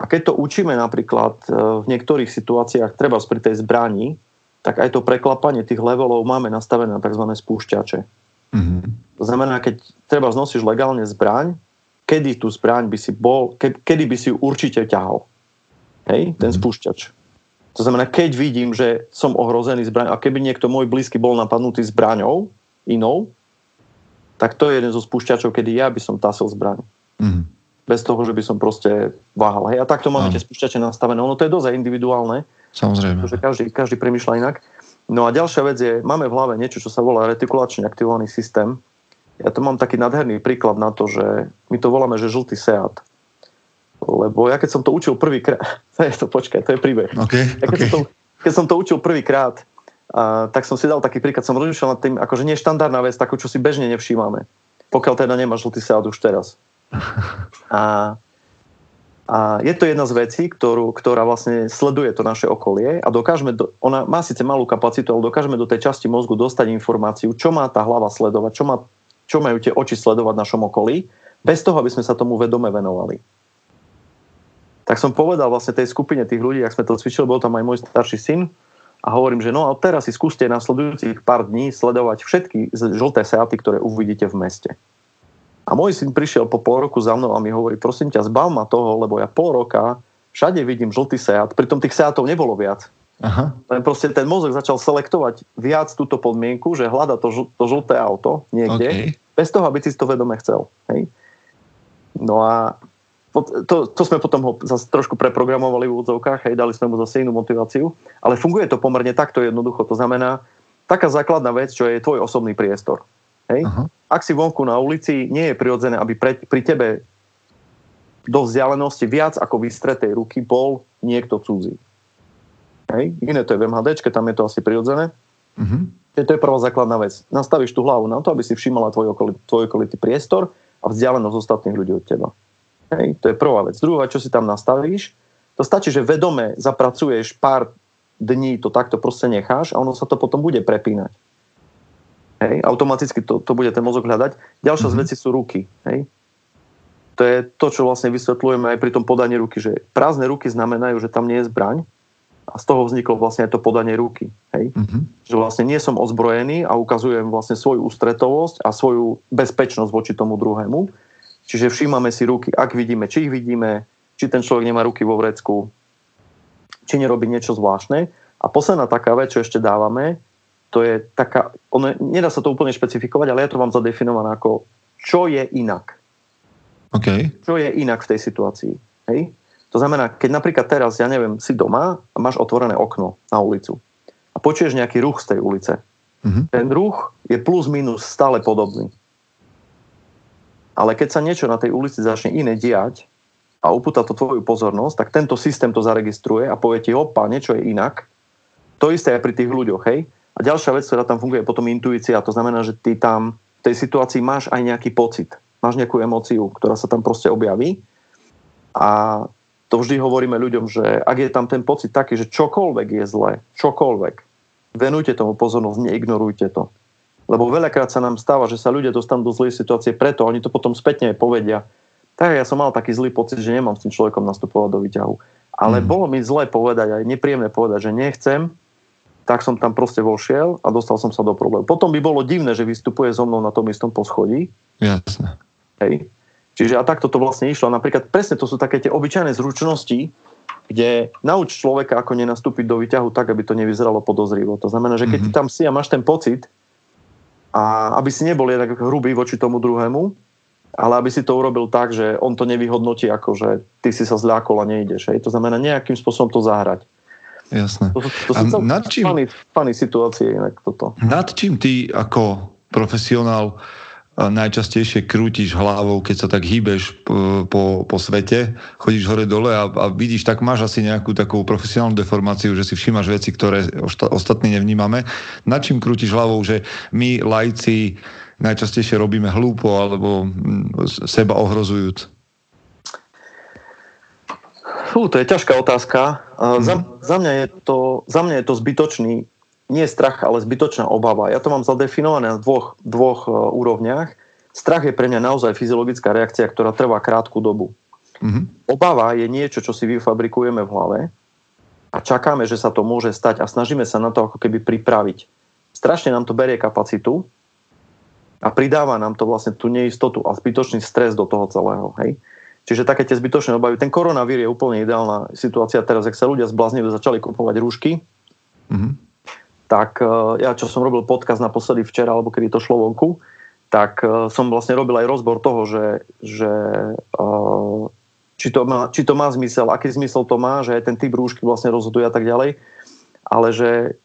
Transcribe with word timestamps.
A 0.00 0.08
keď 0.08 0.32
to 0.32 0.38
učíme 0.38 0.72
napríklad 0.72 1.44
e, 1.44 1.48
v 1.82 1.86
niektorých 1.90 2.30
situáciách, 2.30 2.96
treba 2.96 3.20
pri 3.20 3.40
tej 3.42 3.60
zbrani, 3.60 4.16
tak 4.60 4.76
aj 4.80 4.92
to 4.92 5.00
preklapanie 5.00 5.64
tých 5.64 5.80
levelov 5.80 6.20
máme 6.28 6.52
nastavené 6.52 6.92
na 6.92 7.00
tzv. 7.00 7.24
spúšťače. 7.24 7.98
Mm-hmm. 8.50 8.82
To 9.20 9.24
znamená, 9.24 9.60
keď 9.60 9.80
treba 10.08 10.28
znosíš 10.32 10.64
legálne 10.64 11.04
zbraň, 11.04 11.56
kedy 12.10 12.42
tú 12.42 12.50
zbraň 12.50 12.90
by 12.90 12.98
si 12.98 13.14
bol, 13.14 13.54
ke, 13.54 13.78
kedy 13.86 14.04
by 14.10 14.16
si 14.18 14.34
ju 14.34 14.36
určite 14.42 14.82
ťahol. 14.90 15.22
Hej, 16.10 16.34
ten 16.34 16.50
mm. 16.50 16.58
spúšťač. 16.58 16.98
To 17.78 17.80
znamená, 17.86 18.10
keď 18.10 18.34
vidím, 18.34 18.74
že 18.74 19.06
som 19.14 19.38
ohrozený 19.38 19.86
zbraň 19.86 20.10
a 20.10 20.18
keby 20.18 20.42
niekto 20.42 20.66
môj 20.66 20.90
blízky 20.90 21.22
bol 21.22 21.38
napadnutý 21.38 21.86
zbraňou 21.86 22.50
inou, 22.90 23.30
tak 24.42 24.58
to 24.58 24.72
je 24.72 24.82
jeden 24.82 24.90
zo 24.90 24.98
spúšťačov, 24.98 25.54
kedy 25.54 25.78
ja 25.78 25.86
by 25.86 26.00
som 26.02 26.18
tasil 26.18 26.50
zbraň. 26.50 26.82
Mm. 27.22 27.46
Bez 27.86 28.02
toho, 28.02 28.18
že 28.26 28.34
by 28.34 28.42
som 28.42 28.58
proste 28.58 29.14
váhal. 29.38 29.70
Hej, 29.70 29.78
a 29.78 29.86
takto 29.86 30.10
máme 30.10 30.34
tie 30.34 30.42
spúšťače 30.42 30.82
nastavené. 30.82 31.22
Ono 31.22 31.38
to 31.38 31.46
je 31.46 31.54
dosť 31.54 31.76
individuálne. 31.78 32.42
Samozrejme. 32.74 33.26
Pretože 33.26 33.38
každý, 33.42 33.64
každý 33.70 33.96
premyšľa 33.98 34.38
inak. 34.38 34.56
No 35.10 35.26
a 35.26 35.34
ďalšia 35.34 35.62
vec 35.66 35.78
je, 35.82 35.94
máme 36.06 36.30
v 36.30 36.34
hlave 36.34 36.54
niečo, 36.54 36.78
čo 36.78 36.86
sa 36.86 37.02
volá 37.02 37.26
retikulačne 37.26 37.82
aktivovaný 37.82 38.30
systém. 38.30 38.78
Ja 39.42 39.50
to 39.50 39.64
mám 39.64 39.80
taký 39.80 39.98
nádherný 39.98 40.38
príklad 40.38 40.78
na 40.78 40.94
to, 40.94 41.10
že 41.10 41.50
my 41.72 41.76
to 41.80 41.88
voláme, 41.90 42.14
že 42.20 42.30
žltý 42.30 42.54
seat. 42.54 43.02
Lebo 44.00 44.48
ja 44.48 44.56
keď 44.56 44.70
som 44.70 44.82
to 44.86 44.94
učil 44.94 45.18
prvýkrát, 45.18 45.60
to 45.98 46.06
je 46.06 46.14
to, 46.14 46.26
počkaj, 46.30 46.62
to 46.62 46.76
je 46.76 46.78
príbeh. 46.78 47.10
Okay, 47.10 47.44
ja 47.58 47.66
keď, 47.66 47.78
okay. 47.78 47.88
Som 47.90 47.90
to, 47.90 47.98
keď 48.40 48.52
som 48.54 48.66
to 48.70 48.74
učil 48.78 48.98
prvýkrát, 49.02 49.66
tak 50.50 50.66
som 50.66 50.74
si 50.74 50.90
dal 50.90 50.98
taký 50.98 51.22
príklad, 51.22 51.46
som 51.46 51.54
rozmýšľal 51.54 51.90
nad 51.94 52.00
tým, 52.02 52.14
akože 52.18 52.42
nie 52.42 52.58
štandardná 52.58 52.98
vec, 53.02 53.14
takú, 53.14 53.38
čo 53.38 53.46
si 53.46 53.62
bežne 53.62 53.86
nevšímame. 53.90 54.42
Pokiaľ 54.90 55.14
teda 55.14 55.34
nemá 55.38 55.54
žltý 55.54 55.78
seat 55.78 56.02
už 56.02 56.18
teraz. 56.18 56.58
A, 57.70 58.14
a 59.30 59.62
je 59.62 59.70
to 59.78 59.86
jedna 59.86 60.10
z 60.10 60.16
vecí, 60.18 60.42
ktorú, 60.50 60.90
ktorá 60.90 61.22
vlastne 61.22 61.70
sleduje 61.70 62.10
to 62.10 62.26
naše 62.26 62.50
okolie 62.50 62.98
a 62.98 63.08
dokážeme, 63.14 63.54
do, 63.54 63.70
ona 63.78 64.02
má 64.02 64.26
síce 64.26 64.42
malú 64.42 64.66
kapacitu, 64.66 65.14
ale 65.14 65.22
dokážeme 65.22 65.54
do 65.54 65.70
tej 65.70 65.86
časti 65.86 66.10
mozgu 66.10 66.34
dostať 66.34 66.66
informáciu, 66.74 67.30
čo 67.38 67.54
má 67.54 67.70
tá 67.70 67.86
hlava 67.86 68.10
sledovať, 68.10 68.52
čo, 68.58 68.64
má, 68.66 68.82
čo 69.30 69.38
majú 69.38 69.62
tie 69.62 69.70
oči 69.70 69.94
sledovať 69.94 70.34
v 70.34 70.42
našom 70.42 70.66
okolí, 70.66 70.96
bez 71.46 71.62
toho, 71.62 71.78
aby 71.78 71.94
sme 71.94 72.02
sa 72.02 72.18
tomu 72.18 72.34
vedome 72.34 72.74
venovali 72.74 73.22
tak 74.90 74.98
som 74.98 75.14
povedal 75.14 75.46
vlastne 75.54 75.70
tej 75.70 75.86
skupine 75.86 76.26
tých 76.26 76.42
ľudí, 76.42 76.66
ak 76.66 76.74
sme 76.74 76.82
to 76.82 76.98
cvičili, 76.98 77.22
bol 77.22 77.38
tam 77.38 77.54
aj 77.54 77.62
môj 77.62 77.78
starší 77.86 78.18
syn 78.18 78.40
a 79.06 79.14
hovorím, 79.14 79.38
že 79.38 79.54
no 79.54 79.70
a 79.70 79.78
teraz 79.78 80.10
si 80.10 80.12
skúste 80.12 80.50
nasledujúcich 80.50 81.22
pár 81.22 81.46
dní 81.46 81.70
sledovať 81.70 82.26
všetky 82.26 82.74
žlté 82.74 83.22
seaty, 83.22 83.54
ktoré 83.54 83.78
uvidíte 83.78 84.26
v 84.26 84.42
meste. 84.42 84.70
A 85.70 85.78
môj 85.78 85.94
syn 85.94 86.10
prišiel 86.10 86.50
po 86.50 86.58
pol 86.58 86.82
roku 86.82 86.98
za 86.98 87.14
mnou 87.14 87.30
a 87.30 87.38
mi 87.38 87.54
hovorí, 87.54 87.78
prosím 87.78 88.10
ťa, 88.10 88.26
zbav 88.26 88.50
ma 88.50 88.66
toho, 88.66 88.98
lebo 88.98 89.22
ja 89.22 89.30
pol 89.30 89.54
roka 89.54 90.02
všade 90.34 90.66
vidím 90.66 90.90
žltý 90.90 91.14
seat, 91.14 91.54
pritom 91.54 91.78
tých 91.78 91.94
seatov 91.94 92.26
nebolo 92.26 92.58
viac. 92.58 92.90
Aha. 93.22 93.52
Len 93.68 93.80
proste 93.84 94.10
ten 94.10 94.24
mozog 94.24 94.56
začal 94.56 94.80
selektovať 94.80 95.44
viac 95.54 95.92
túto 95.92 96.16
podmienku, 96.16 96.72
že 96.74 96.88
hľada 96.88 97.20
to, 97.20 97.28
žl- 97.30 97.50
to 97.54 97.64
žlté 97.68 97.94
auto 98.00 98.48
niekde, 98.50 98.88
okay. 98.88 99.06
bez 99.36 99.52
toho, 99.52 99.68
aby 99.68 99.78
si 99.78 99.92
to 99.92 100.08
vedome 100.08 100.32
chcel. 100.40 100.72
Hej? 100.88 101.06
No 102.16 102.42
a 102.42 102.80
to, 103.30 103.86
to 103.86 104.02
sme 104.02 104.18
potom 104.18 104.42
ho 104.42 104.52
zase 104.66 104.90
trošku 104.90 105.14
preprogramovali 105.14 105.86
v 105.86 105.94
úvodzovkách, 105.94 106.50
hej, 106.50 106.58
dali 106.58 106.74
sme 106.74 106.90
mu 106.90 106.96
zase 106.98 107.22
inú 107.22 107.30
motiváciu, 107.30 107.94
ale 108.18 108.34
funguje 108.34 108.66
to 108.66 108.80
pomerne 108.80 109.14
takto 109.14 109.38
jednoducho. 109.38 109.86
To 109.86 109.94
znamená, 109.94 110.42
taká 110.90 111.06
základná 111.06 111.54
vec, 111.54 111.70
čo 111.70 111.86
je 111.86 112.02
tvoj 112.02 112.26
osobný 112.26 112.58
priestor. 112.58 113.06
Hej? 113.50 113.66
Uh-huh. 113.66 113.86
Ak 114.06 114.22
si 114.22 114.32
vonku 114.32 114.62
na 114.62 114.78
ulici, 114.78 115.26
nie 115.26 115.50
je 115.50 115.58
prirodzené, 115.58 115.98
aby 115.98 116.14
pre, 116.14 116.38
pri 116.38 116.62
tebe 116.62 116.86
do 118.24 118.46
vzdialenosti 118.46 119.06
viac 119.10 119.34
ako 119.36 119.66
vystretej 119.66 120.14
ruky 120.14 120.38
bol 120.38 120.86
niekto 121.02 121.42
cudzí. 121.42 121.74
Hej? 122.94 123.14
Iné 123.18 123.42
to 123.42 123.54
je 123.54 123.60
v 123.60 123.66
MHD, 123.66 123.98
tam 124.10 124.30
je 124.30 124.34
to 124.38 124.46
asi 124.46 124.60
prirodzené. 124.62 125.10
Uh-huh. 125.58 125.90
To 126.14 126.30
je 126.30 126.42
prvá 126.42 126.58
základná 126.58 126.98
vec. 127.00 127.22
Nastavíš 127.30 127.74
tú 127.74 127.86
hlavu 127.86 128.06
na 128.10 128.22
to, 128.22 128.34
aby 128.34 128.42
si 128.42 128.54
všimala 128.54 128.94
tvoj, 128.94 129.14
okolitý, 129.14 129.40
tvoj 129.46 129.66
okolitý 129.70 129.96
priestor 129.98 130.50
a 130.82 130.86
vzdialenosť 130.90 131.36
ostatných 131.36 131.76
ľudí 131.76 131.92
od 131.96 132.04
teba. 132.04 132.28
Hej, 132.90 133.22
to 133.22 133.30
je 133.30 133.36
prvá 133.38 133.62
vec. 133.62 133.78
Druhá, 133.78 134.10
čo 134.10 134.18
si 134.18 134.26
tam 134.26 134.50
nastavíš, 134.50 135.14
to 135.54 135.62
stačí, 135.62 135.94
že 135.94 136.02
vedome 136.02 136.58
zapracuješ 136.58 137.38
pár 137.38 137.70
dní, 138.18 138.58
to 138.58 138.68
takto 138.68 138.98
proste 138.98 139.30
necháš 139.30 139.72
a 139.72 139.80
ono 139.80 139.94
sa 139.94 140.04
to 140.04 140.18
potom 140.18 140.42
bude 140.42 140.60
prepínať. 140.66 141.14
Hej, 142.40 142.64
automaticky 142.64 143.20
to, 143.20 143.44
to 143.44 143.52
bude 143.52 143.68
ten 143.70 143.84
mozog 143.84 144.08
hľadať. 144.08 144.36
Ďalšia 144.64 144.88
mm-hmm. 144.88 145.04
z 145.04 145.12
vecí 145.12 145.14
sú 145.14 145.28
ruky. 145.28 145.68
Hej. 145.84 146.08
To 147.20 147.22
je 147.28 147.44
to, 147.44 147.66
čo 147.68 147.84
vlastne 147.84 148.08
vysvetľujeme 148.08 148.72
aj 148.72 148.78
pri 148.80 148.90
tom 148.96 149.04
podaní 149.04 149.36
ruky, 149.36 149.60
že 149.60 149.84
prázdne 149.92 150.24
ruky 150.24 150.48
znamenajú, 150.48 150.96
že 151.04 151.12
tam 151.12 151.28
nie 151.28 151.44
je 151.44 151.52
zbraň 151.52 151.84
a 152.48 152.56
z 152.56 152.64
toho 152.64 152.88
vzniklo 152.88 153.20
vlastne 153.20 153.44
aj 153.44 153.52
to 153.52 153.60
podanie 153.60 153.92
ruky. 153.92 154.32
Hej. 154.56 154.72
Mm-hmm. 154.72 155.00
Že 155.28 155.34
vlastne 155.36 155.64
nie 155.68 155.76
som 155.76 156.00
ozbrojený 156.00 156.64
a 156.64 156.72
ukazujem 156.80 157.28
vlastne 157.28 157.60
svoju 157.60 157.84
ústretovosť 157.84 158.64
a 158.64 158.72
svoju 158.72 159.20
bezpečnosť 159.28 159.92
voči 159.92 160.16
tomu 160.16 160.40
druhému 160.40 160.88
Čiže 161.50 161.66
všímame 161.66 162.14
si 162.14 162.22
ruky, 162.30 162.54
ak 162.54 162.78
vidíme, 162.78 163.10
či 163.10 163.26
ich 163.26 163.32
vidíme, 163.34 163.82
či 164.14 164.30
ten 164.30 164.38
človek 164.38 164.70
nemá 164.70 164.86
ruky 164.86 165.02
vo 165.02 165.18
vrecku, 165.18 165.66
či 166.86 166.94
nerobí 166.94 167.26
niečo 167.26 167.58
zvláštne. 167.58 168.06
A 168.38 168.46
posledná 168.46 168.86
taká 168.86 169.18
vec, 169.18 169.34
čo 169.34 169.42
ešte 169.42 169.58
dávame, 169.58 170.22
to 170.70 170.86
je 170.86 171.02
taká, 171.18 171.50
ono, 171.74 171.94
nedá 171.98 172.30
sa 172.30 172.42
to 172.42 172.54
úplne 172.54 172.70
špecifikovať, 172.70 173.26
ale 173.30 173.42
ja 173.42 173.50
to 173.50 173.58
mám 173.58 173.74
zadefinované 173.74 174.34
ako, 174.34 174.62
čo 175.02 175.26
je 175.26 175.42
inak. 175.58 175.98
Okay. 176.94 177.30
Čo 177.42 177.58
je 177.58 177.70
inak 177.70 178.02
v 178.02 178.10
tej 178.14 178.18
situácii. 178.22 178.74
Hej? 179.10 179.34
To 179.70 179.78
znamená, 179.78 180.10
keď 180.14 180.30
napríklad 180.34 180.66
teraz, 180.66 180.98
ja 180.98 181.06
neviem, 181.06 181.38
si 181.38 181.54
doma 181.54 181.98
a 181.98 182.18
máš 182.18 182.38
otvorené 182.38 182.74
okno 182.74 183.18
na 183.30 183.38
ulicu 183.38 183.78
a 184.34 184.38
počuješ 184.38 184.78
nejaký 184.78 185.02
ruch 185.02 185.22
z 185.22 185.34
tej 185.34 185.40
ulice. 185.42 185.72
Mm-hmm. 186.26 186.44
Ten 186.50 186.66
ruch 186.70 187.14
je 187.26 187.38
plus 187.38 187.66
minus 187.66 188.06
stále 188.06 188.42
podobný. 188.42 188.90
Ale 190.78 190.94
keď 190.94 191.08
sa 191.10 191.20
niečo 191.24 191.50
na 191.50 191.58
tej 191.58 191.74
ulici 191.74 192.02
začne 192.02 192.30
iné 192.34 192.54
diať 192.54 193.06
a 193.62 193.74
upúta 193.74 194.06
to 194.06 194.14
tvoju 194.14 194.42
pozornosť, 194.42 194.96
tak 194.96 195.14
tento 195.14 195.34
systém 195.34 195.74
to 195.74 195.82
zaregistruje 195.82 196.46
a 196.46 196.56
povie 196.56 196.80
ti, 196.80 196.90
opa, 196.94 197.26
niečo 197.30 197.54
je 197.58 197.68
inak. 197.68 198.06
To 198.80 198.88
isté 198.88 199.12
aj 199.12 199.22
pri 199.22 199.32
tých 199.36 199.50
ľuďoch, 199.50 199.82
hej? 199.86 200.08
A 200.40 200.46
ďalšia 200.46 200.72
vec, 200.72 200.88
ktorá 200.88 201.04
tam 201.04 201.20
funguje, 201.20 201.44
je 201.44 201.50
potom 201.52 201.68
intuícia. 201.68 202.16
To 202.24 202.32
znamená, 202.32 202.64
že 202.64 202.72
ty 202.72 202.96
tam 202.96 203.36
v 203.60 203.62
tej 203.68 203.76
situácii 203.76 204.24
máš 204.24 204.48
aj 204.48 204.64
nejaký 204.64 204.88
pocit. 204.96 205.36
Máš 205.60 205.76
nejakú 205.76 206.00
emóciu, 206.00 206.48
ktorá 206.48 206.80
sa 206.80 206.88
tam 206.88 207.04
proste 207.04 207.28
objaví. 207.28 207.84
A 208.72 209.20
to 209.68 209.84
vždy 209.84 210.00
hovoríme 210.00 210.40
ľuďom, 210.40 210.64
že 210.64 211.04
ak 211.04 211.16
je 211.20 211.28
tam 211.28 211.44
ten 211.44 211.60
pocit 211.60 211.92
taký, 211.92 212.16
že 212.16 212.32
čokoľvek 212.32 212.88
je 212.88 213.04
zlé, 213.04 213.32
čokoľvek, 213.60 214.14
venujte 214.80 215.12
tomu 215.12 215.36
pozornosť, 215.36 215.92
neignorujte 215.92 216.48
to. 216.56 216.72
Lebo 217.28 217.52
veľakrát 217.52 217.92
sa 217.92 218.00
nám 218.00 218.16
stáva, 218.16 218.48
že 218.48 218.56
sa 218.56 218.72
ľudia 218.72 218.96
dostanú 218.96 219.28
do 219.28 219.36
zlej 219.36 219.52
situácie 219.52 219.92
preto, 219.92 220.24
oni 220.24 220.40
to 220.40 220.48
potom 220.48 220.72
spätne 220.72 221.12
povedia. 221.12 221.68
Tak 222.16 222.32
ja 222.32 222.48
som 222.48 222.64
mal 222.64 222.72
taký 222.72 222.96
zlý 222.96 223.12
pocit, 223.12 223.44
že 223.44 223.52
nemám 223.52 223.76
s 223.76 223.84
tým 223.84 223.92
človekom 223.92 224.24
nastupovať 224.24 224.70
do 224.72 224.80
výťahu. 224.80 225.14
Ale 225.52 225.78
mm. 225.78 225.86
bolo 225.86 226.08
mi 226.08 226.24
zle 226.24 226.48
povedať, 226.48 226.96
aj 226.96 227.04
nepríjemné 227.04 227.52
povedať, 227.52 227.92
že 227.92 227.92
nechcem, 227.92 228.40
tak 229.30 229.46
som 229.46 229.54
tam 229.54 229.78
proste 229.78 230.02
vošiel 230.02 230.58
a 230.66 230.74
dostal 230.74 230.98
som 230.98 231.14
sa 231.14 231.22
do 231.22 231.38
problému. 231.38 231.62
Potom 231.62 231.94
by 231.94 232.02
bolo 232.02 232.26
divné, 232.26 232.50
že 232.50 232.66
vystupuje 232.66 233.14
so 233.14 233.22
mnou 233.22 233.38
na 233.38 233.54
tom 233.54 233.62
istom 233.70 233.94
poschodí. 233.94 234.50
Jasne. 234.82 235.38
Hej. 235.78 236.10
Čiže 236.58 236.74
a 236.74 236.82
takto 236.82 237.06
to 237.06 237.22
vlastne 237.22 237.46
išlo. 237.46 237.70
Napríklad 237.70 238.10
presne 238.10 238.34
to 238.34 238.50
sú 238.50 238.58
také 238.58 238.82
tie 238.82 238.90
obyčajné 238.90 239.30
zručnosti, 239.30 240.10
kde 240.66 241.14
nauč 241.22 241.62
človeka, 241.62 241.94
ako 242.02 242.18
nenastúpiť 242.18 242.66
do 242.66 242.82
výťahu 242.82 243.14
tak, 243.14 243.30
aby 243.30 243.46
to 243.46 243.54
nevyzeralo 243.54 244.02
podozrivo. 244.02 244.58
To 244.58 244.66
znamená, 244.66 244.98
že 244.98 245.06
keď 245.06 245.30
mm-hmm. 245.30 245.36
tam 245.38 245.46
si 245.46 245.62
a 245.62 245.70
máš 245.70 245.86
ten 245.86 246.02
pocit, 246.02 246.50
a 247.54 247.94
aby 248.02 248.10
si 248.10 248.26
nebol 248.26 248.50
jednak 248.50 248.78
hrubý 248.78 249.14
voči 249.14 249.38
tomu 249.38 249.62
druhému, 249.62 250.14
ale 250.74 250.92
aby 250.98 251.10
si 251.10 251.22
to 251.22 251.34
urobil 251.34 251.66
tak, 251.70 251.94
že 251.94 252.18
on 252.18 252.34
to 252.34 252.46
nevyhodnotí 252.46 253.10
ako, 253.10 253.34
že 253.34 253.48
ty 253.82 253.90
si 253.94 254.06
sa 254.06 254.18
zľakol 254.18 254.62
a 254.62 254.66
neideš. 254.66 255.10
Hej. 255.10 255.26
To 255.26 255.30
znamená 255.34 255.58
nejakým 255.58 255.98
spôsobom 255.98 256.30
to 256.30 256.42
zahrať. 256.42 256.82
Jasné. 257.50 257.90
To, 257.92 258.00
to, 258.00 258.32
a 258.38 258.40
nad 258.62 258.86
čím, 258.86 259.04
funny, 259.10 259.24
funny 259.50 259.74
situácie 259.74 260.30
inak 260.38 260.62
toto. 260.62 260.94
Nad 261.02 261.34
čím 261.34 261.58
ty 261.58 261.90
ako 261.90 262.54
profesionál 262.70 263.58
najčastejšie 264.28 265.08
krútiš 265.08 265.56
hlavou, 265.56 266.04
keď 266.04 266.16
sa 266.26 266.28
tak 266.28 266.44
hýbeš 266.44 266.92
po, 267.08 267.48
po, 267.48 267.88
po 267.88 267.96
svete, 267.96 268.52
chodíš 268.76 269.08
hore-dole 269.08 269.48
a, 269.54 269.64
a 269.70 269.86
vidíš, 269.88 270.28
tak 270.28 270.44
máš 270.44 270.68
asi 270.68 270.84
nejakú 270.84 271.16
takú 271.16 271.40
profesionálnu 271.46 271.96
deformáciu, 271.96 272.52
že 272.52 272.68
si 272.68 272.76
všímaš 272.76 273.06
veci, 273.08 273.32
ktoré 273.32 273.64
ostatní 274.12 274.52
nevnímame. 274.52 275.08
Na 275.48 275.56
čím 275.62 275.80
krútiš 275.80 276.12
hlavou, 276.12 276.36
že 276.44 276.60
my, 276.92 277.24
lajci, 277.24 277.96
najčastejšie 278.44 279.00
robíme 279.00 279.32
hlúpo 279.32 279.80
alebo 279.80 280.28
seba 281.08 281.40
ohrozujúc? 281.40 282.19
Fú, 284.90 285.06
to 285.06 285.22
je 285.22 285.30
ťažká 285.30 285.54
otázka. 285.54 286.26
Hmm. 286.34 286.60
Za, 286.66 286.82
za, 286.98 287.16
mňa 287.22 287.32
je 287.32 287.46
to, 287.62 288.02
za 288.10 288.20
mňa 288.26 288.42
je 288.42 288.44
to 288.44 288.54
zbytočný 288.58 289.14
nie 289.70 289.86
strach, 289.86 290.26
ale 290.26 290.42
zbytočná 290.42 290.82
obava. 290.90 291.30
Ja 291.30 291.38
to 291.38 291.46
mám 291.46 291.62
zadefinované 291.62 292.34
na 292.34 292.38
dvoch, 292.42 292.74
dvoch 292.82 293.30
e, 293.30 293.32
úrovniach. 293.32 294.18
Strach 294.50 294.82
je 294.82 294.90
pre 294.90 295.06
mňa 295.06 295.22
naozaj 295.22 295.54
fyziologická 295.54 296.10
reakcia, 296.10 296.50
ktorá 296.50 296.74
trvá 296.74 296.98
krátku 296.98 297.38
dobu. 297.38 297.70
Mm-hmm. 298.18 298.66
Obava 298.66 299.14
je 299.14 299.30
niečo, 299.30 299.62
čo 299.62 299.70
si 299.70 299.86
vyfabrikujeme 299.86 300.66
v 300.66 300.72
hlave 300.74 301.00
a 301.94 301.98
čakáme, 301.98 302.46
že 302.50 302.58
sa 302.58 302.74
to 302.74 302.82
môže 302.82 303.14
stať 303.14 303.42
a 303.42 303.46
snažíme 303.46 303.86
sa 303.86 304.02
na 304.02 304.10
to 304.10 304.26
ako 304.26 304.42
keby 304.42 304.58
pripraviť. 304.58 305.26
Strašne 305.70 306.10
nám 306.10 306.26
to 306.26 306.34
berie 306.34 306.58
kapacitu 306.58 307.22
A 308.42 308.48
pridáva 308.50 308.98
nám 308.98 309.14
to 309.14 309.28
vlastne 309.28 309.54
tú 309.54 309.70
neistotu 309.70 310.24
a 310.26 310.34
zbytočný 310.34 310.82
stres 310.82 311.14
do 311.14 311.28
toho 311.30 311.46
celého. 311.46 311.94
Hej? 312.02 312.16
Čiže 312.70 312.86
také 312.86 313.02
tie 313.02 313.18
zbytočné 313.18 313.58
obavy. 313.58 313.82
Ten 313.82 313.90
koronavír 313.90 314.46
je 314.46 314.46
úplne 314.46 314.86
ideálna 314.86 315.34
situácia 315.34 315.82
teraz, 315.82 316.06
ak 316.06 316.14
sa 316.14 316.30
ľudia 316.30 316.46
zbláznili, 316.46 316.86
začali 316.86 317.18
kupovať 317.18 317.58
rúšky, 317.58 317.98
mm-hmm. 318.70 318.92
tak 319.66 319.98
e, 319.98 320.38
ja, 320.38 320.54
čo 320.54 320.70
som 320.70 320.86
robil 320.86 321.02
podcast 321.02 321.42
naposledy 321.42 321.82
včera, 321.82 322.14
alebo 322.14 322.30
kedy 322.30 322.46
to 322.46 322.62
šlo 322.62 322.86
vonku, 322.86 323.18
tak 323.74 324.06
e, 324.06 324.30
som 324.30 324.54
vlastne 324.54 324.78
robil 324.78 325.02
aj 325.02 325.10
rozbor 325.10 325.42
toho, 325.42 325.66
že, 325.66 326.06
že 326.22 326.52
či 328.38 328.54
to, 328.54 328.62
má, 328.62 328.86
či 328.94 329.02
to 329.02 329.18
má 329.18 329.26
zmysel, 329.34 329.66
aký 329.74 329.90
zmysel 329.90 330.22
to 330.22 330.38
má, 330.38 330.62
že 330.62 330.78
aj 330.78 330.86
ten 330.86 330.94
typ 330.94 331.10
rúšky 331.10 331.42
vlastne 331.42 331.74
rozhoduje 331.74 332.06
a 332.06 332.14
tak 332.14 332.22
ďalej, 332.22 332.54
ale 333.26 333.48
že 333.50 333.98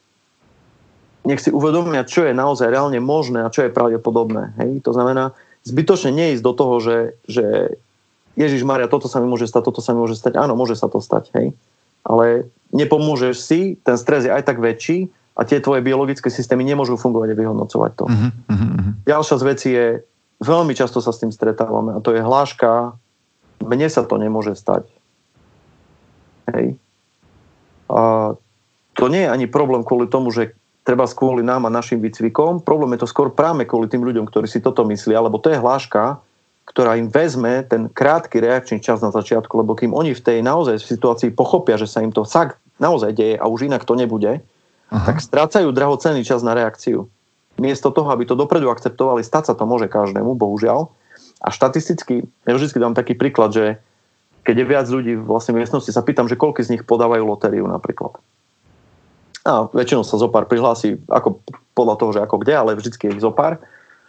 nech 1.22 1.38
si 1.38 1.54
uvedomia, 1.54 2.02
čo 2.02 2.26
je 2.26 2.34
naozaj 2.34 2.74
reálne 2.74 2.98
možné 2.98 3.46
a 3.46 3.54
čo 3.54 3.62
je 3.62 3.70
pravdepodobné. 3.70 4.58
Hej? 4.58 4.82
To 4.90 4.90
znamená, 4.90 5.38
zbytočne 5.70 6.10
neísť 6.18 6.42
do 6.42 6.54
toho, 6.58 6.76
že, 6.82 6.98
že 7.30 7.78
Ježiš 8.36 8.68
Maria, 8.68 8.92
toto 8.92 9.08
sa 9.08 9.24
mi 9.24 9.28
môže 9.28 9.48
stať, 9.48 9.64
toto 9.72 9.80
sa 9.80 9.96
mi 9.96 10.04
môže 10.04 10.20
stať. 10.20 10.36
Áno, 10.36 10.60
môže 10.60 10.76
sa 10.76 10.92
to 10.92 11.00
stať, 11.00 11.32
hej. 11.36 11.56
Ale 12.06 12.52
nepomôžeš 12.76 13.36
si, 13.40 13.60
ten 13.82 13.96
stres 13.96 14.28
je 14.28 14.32
aj 14.32 14.46
tak 14.46 14.62
väčší 14.62 15.10
a 15.36 15.44
tie 15.44 15.60
tvoje 15.60 15.82
biologické 15.82 16.30
systémy 16.30 16.64
nemôžu 16.64 16.96
fungovať 17.00 17.34
a 17.34 17.40
vyhodnocovať 17.40 17.92
to. 17.98 18.06
Uh-huh, 18.06 18.32
uh-huh. 18.52 18.92
Ďalšia 19.04 19.36
z 19.36 19.44
vecí 19.44 19.70
je, 19.74 19.88
veľmi 20.44 20.76
často 20.78 21.02
sa 21.02 21.12
s 21.12 21.20
tým 21.24 21.32
stretávame 21.34 21.96
a 21.96 22.04
to 22.04 22.14
je 22.14 22.22
hláška, 22.22 22.96
mne 23.64 23.88
sa 23.90 24.04
to 24.04 24.16
nemôže 24.20 24.54
stať. 24.56 24.88
Hej. 26.54 26.78
A 27.90 28.36
to 28.96 29.06
nie 29.12 29.26
je 29.26 29.34
ani 29.34 29.48
problém 29.50 29.82
kvôli 29.82 30.08
tomu, 30.08 30.30
že 30.30 30.56
treba 30.86 31.10
kvôli 31.10 31.42
nám 31.42 31.66
a 31.66 31.74
našim 31.74 31.98
výcvikom. 31.98 32.62
Problém 32.62 32.94
je 32.96 33.04
to 33.04 33.12
skôr 33.12 33.34
práve 33.34 33.66
kvôli 33.66 33.90
tým 33.90 34.06
ľuďom, 34.06 34.30
ktorí 34.30 34.46
si 34.46 34.62
toto 34.62 34.86
myslia, 34.86 35.26
lebo 35.26 35.42
to 35.42 35.50
je 35.50 35.58
hláška, 35.58 36.22
ktorá 36.66 36.98
im 36.98 37.08
vezme 37.08 37.62
ten 37.66 37.88
krátky 37.88 38.42
reakčný 38.42 38.82
čas 38.82 39.00
na 39.00 39.14
začiatku, 39.14 39.54
lebo 39.62 39.78
kým 39.78 39.94
oni 39.94 40.18
v 40.18 40.22
tej 40.26 40.38
naozaj 40.42 40.82
situácii 40.82 41.32
pochopia, 41.32 41.78
že 41.78 41.86
sa 41.86 42.02
im 42.02 42.10
to 42.10 42.26
sak 42.26 42.58
naozaj 42.82 43.16
deje 43.16 43.38
a 43.38 43.46
už 43.46 43.70
inak 43.70 43.86
to 43.86 43.94
nebude, 43.96 44.42
Aha. 44.92 45.06
tak 45.06 45.22
strácajú 45.22 45.72
drahocenný 45.72 46.26
čas 46.26 46.42
na 46.42 46.58
reakciu. 46.58 47.08
Miesto 47.56 47.94
toho, 47.94 48.12
aby 48.12 48.28
to 48.28 48.36
dopredu 48.36 48.68
akceptovali, 48.68 49.24
stať 49.24 49.50
sa 49.50 49.54
to 49.56 49.64
môže 49.64 49.88
každému, 49.88 50.36
bohužiaľ, 50.36 50.92
a 51.46 51.54
štatisticky, 51.54 52.26
ja 52.26 52.52
vždy 52.58 52.80
dám 52.80 52.98
taký 52.98 53.14
príklad, 53.14 53.54
že 53.54 53.78
keď 54.46 54.56
je 54.62 54.66
viac 54.66 54.88
ľudí 54.90 55.14
v 55.18 55.26
vlastnej 55.26 55.58
miestnosti, 55.58 55.90
sa 55.90 56.06
pýtam, 56.06 56.30
že 56.30 56.38
koľko 56.38 56.62
z 56.62 56.78
nich 56.78 56.84
podávajú 56.86 57.26
lotériu 57.26 57.66
napríklad. 57.66 58.18
A 59.46 59.70
väčšinou 59.70 60.02
sa 60.02 60.18
zopár 60.18 60.50
prihlási, 60.50 60.98
ako 61.06 61.42
podľa 61.78 61.96
toho, 62.02 62.12
že 62.18 62.24
ako 62.26 62.42
kde, 62.42 62.54
ale 62.54 62.78
vždycky 62.78 63.10
je 63.10 63.14
ich 63.18 63.26
zopár. 63.26 63.62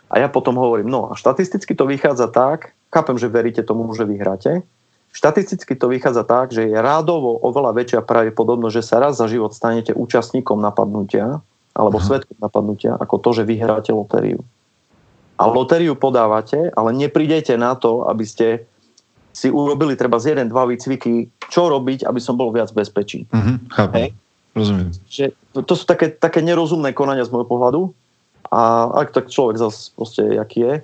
A 0.06 0.22
ja 0.22 0.28
potom 0.30 0.54
hovorím, 0.56 0.86
no 0.86 1.10
a 1.10 1.18
štatisticky 1.18 1.74
to 1.74 1.86
vychádza 1.86 2.30
tak, 2.30 2.72
chápem, 2.94 3.18
že 3.18 3.26
veríte 3.26 3.62
tomu, 3.66 3.90
že 3.94 4.06
vyhráte, 4.06 4.62
štatisticky 5.10 5.74
to 5.74 5.90
vychádza 5.90 6.22
tak, 6.22 6.54
že 6.54 6.68
je 6.70 6.78
rádovo 6.78 7.40
oveľa 7.42 7.74
väčšia 7.74 8.00
pravdepodobnosť, 8.06 8.74
že 8.74 8.86
sa 8.86 9.02
raz 9.02 9.18
za 9.18 9.26
život 9.26 9.50
stanete 9.50 9.90
účastníkom 9.96 10.62
napadnutia 10.62 11.42
alebo 11.76 12.00
svetkom 12.00 12.38
napadnutia, 12.40 12.96
ako 12.96 13.20
to, 13.20 13.30
že 13.36 13.42
vyhráte 13.44 13.92
lotériu 13.92 14.40
a 15.36 15.44
lotériu 15.44 15.94
podávate, 15.94 16.72
ale 16.72 16.96
neprídete 16.96 17.54
na 17.60 17.76
to, 17.76 18.08
aby 18.08 18.24
ste 18.24 18.64
si 19.36 19.52
urobili 19.52 19.92
treba 19.92 20.16
z 20.16 20.32
jeden, 20.32 20.48
dva 20.48 20.64
výcviky, 20.64 21.28
čo 21.52 21.68
robiť, 21.68 22.08
aby 22.08 22.16
som 22.16 22.40
bol 22.40 22.48
viac 22.48 22.72
bezpečí. 22.72 23.28
Mm-hmm, 23.28 23.56
chápem. 23.68 23.96
Hej? 24.00 24.08
Rozumiem. 24.56 24.88
Že 25.04 25.24
to, 25.52 25.58
to 25.60 25.74
sú 25.76 25.84
také, 25.84 26.08
také 26.08 26.40
nerozumné 26.40 26.96
konania 26.96 27.28
z 27.28 27.32
môjho 27.36 27.44
pohľadu 27.44 27.80
a 28.50 28.90
ak 28.94 29.10
tak 29.10 29.32
človek 29.32 29.58
zase 29.58 29.90
proste 29.94 30.22
jaký 30.22 30.58
je, 30.60 30.74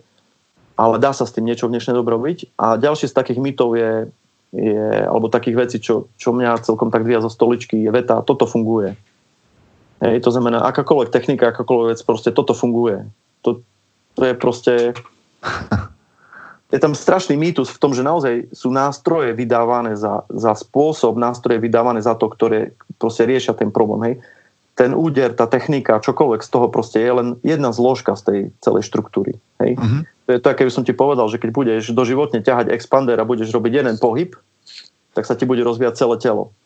ale 0.76 0.94
dá 0.98 1.12
sa 1.12 1.28
s 1.28 1.34
tým 1.36 1.46
niečo 1.46 1.68
v 1.68 1.76
dnešnej 1.76 1.94
dobe 1.94 2.10
robiť. 2.10 2.58
A 2.58 2.80
ďalší 2.80 3.06
z 3.06 3.14
takých 3.14 3.40
mytov 3.42 3.76
je, 3.76 4.08
je 4.56 4.86
alebo 5.06 5.30
takých 5.30 5.56
vecí, 5.56 5.76
čo, 5.78 6.10
čo 6.16 6.32
mňa 6.32 6.64
celkom 6.64 6.90
tak 6.90 7.04
dvíja 7.04 7.22
zo 7.22 7.30
stoličky, 7.30 7.78
je 7.84 7.90
veta, 7.92 8.24
toto 8.24 8.48
funguje. 8.48 8.96
Hej, 10.02 10.26
to 10.26 10.34
znamená, 10.34 10.66
akákoľvek 10.66 11.14
technika, 11.14 11.54
akákoľvek 11.54 11.94
vec, 11.94 12.00
proste 12.02 12.34
toto 12.34 12.56
funguje. 12.56 13.06
To, 13.46 13.62
to 14.18 14.22
je 14.26 14.34
proste... 14.34 14.74
Je 16.72 16.80
tam 16.80 16.96
strašný 16.96 17.36
mýtus 17.36 17.68
v 17.68 17.80
tom, 17.84 17.92
že 17.92 18.00
naozaj 18.00 18.48
sú 18.48 18.72
nástroje 18.72 19.36
vydávané 19.36 19.92
za, 19.92 20.24
za 20.32 20.56
spôsob, 20.56 21.20
nástroje 21.20 21.60
vydávané 21.60 22.00
za 22.00 22.16
to, 22.16 22.32
ktoré 22.32 22.72
proste 22.96 23.28
riešia 23.28 23.52
ten 23.52 23.68
problém. 23.68 24.00
Hej. 24.08 24.14
Ten 24.72 24.96
úder, 24.96 25.36
tá 25.36 25.44
technika, 25.44 26.00
čokoľvek 26.00 26.40
z 26.40 26.48
toho 26.48 26.66
proste 26.72 26.96
je 26.96 27.12
len 27.12 27.28
jedna 27.44 27.76
zložka 27.76 28.16
z 28.16 28.22
tej 28.24 28.38
celej 28.64 28.88
štruktúry. 28.88 29.36
Hej. 29.60 29.76
Uh-huh. 29.76 30.00
To 30.26 30.30
je 30.32 30.38
to, 30.40 30.48
keby 30.48 30.70
som 30.72 30.82
ti 30.86 30.96
povedal, 30.96 31.28
že 31.28 31.36
keď 31.36 31.50
budeš 31.52 31.92
doživotne 31.92 32.40
ťahať 32.40 32.72
expander 32.72 33.20
a 33.20 33.28
budeš 33.28 33.52
robiť 33.52 33.72
jeden 33.84 33.96
pohyb, 34.00 34.32
tak 35.12 35.28
sa 35.28 35.36
ti 35.36 35.44
bude 35.44 35.60
rozvíjať 35.60 36.00
celé 36.00 36.16
telo. 36.16 36.56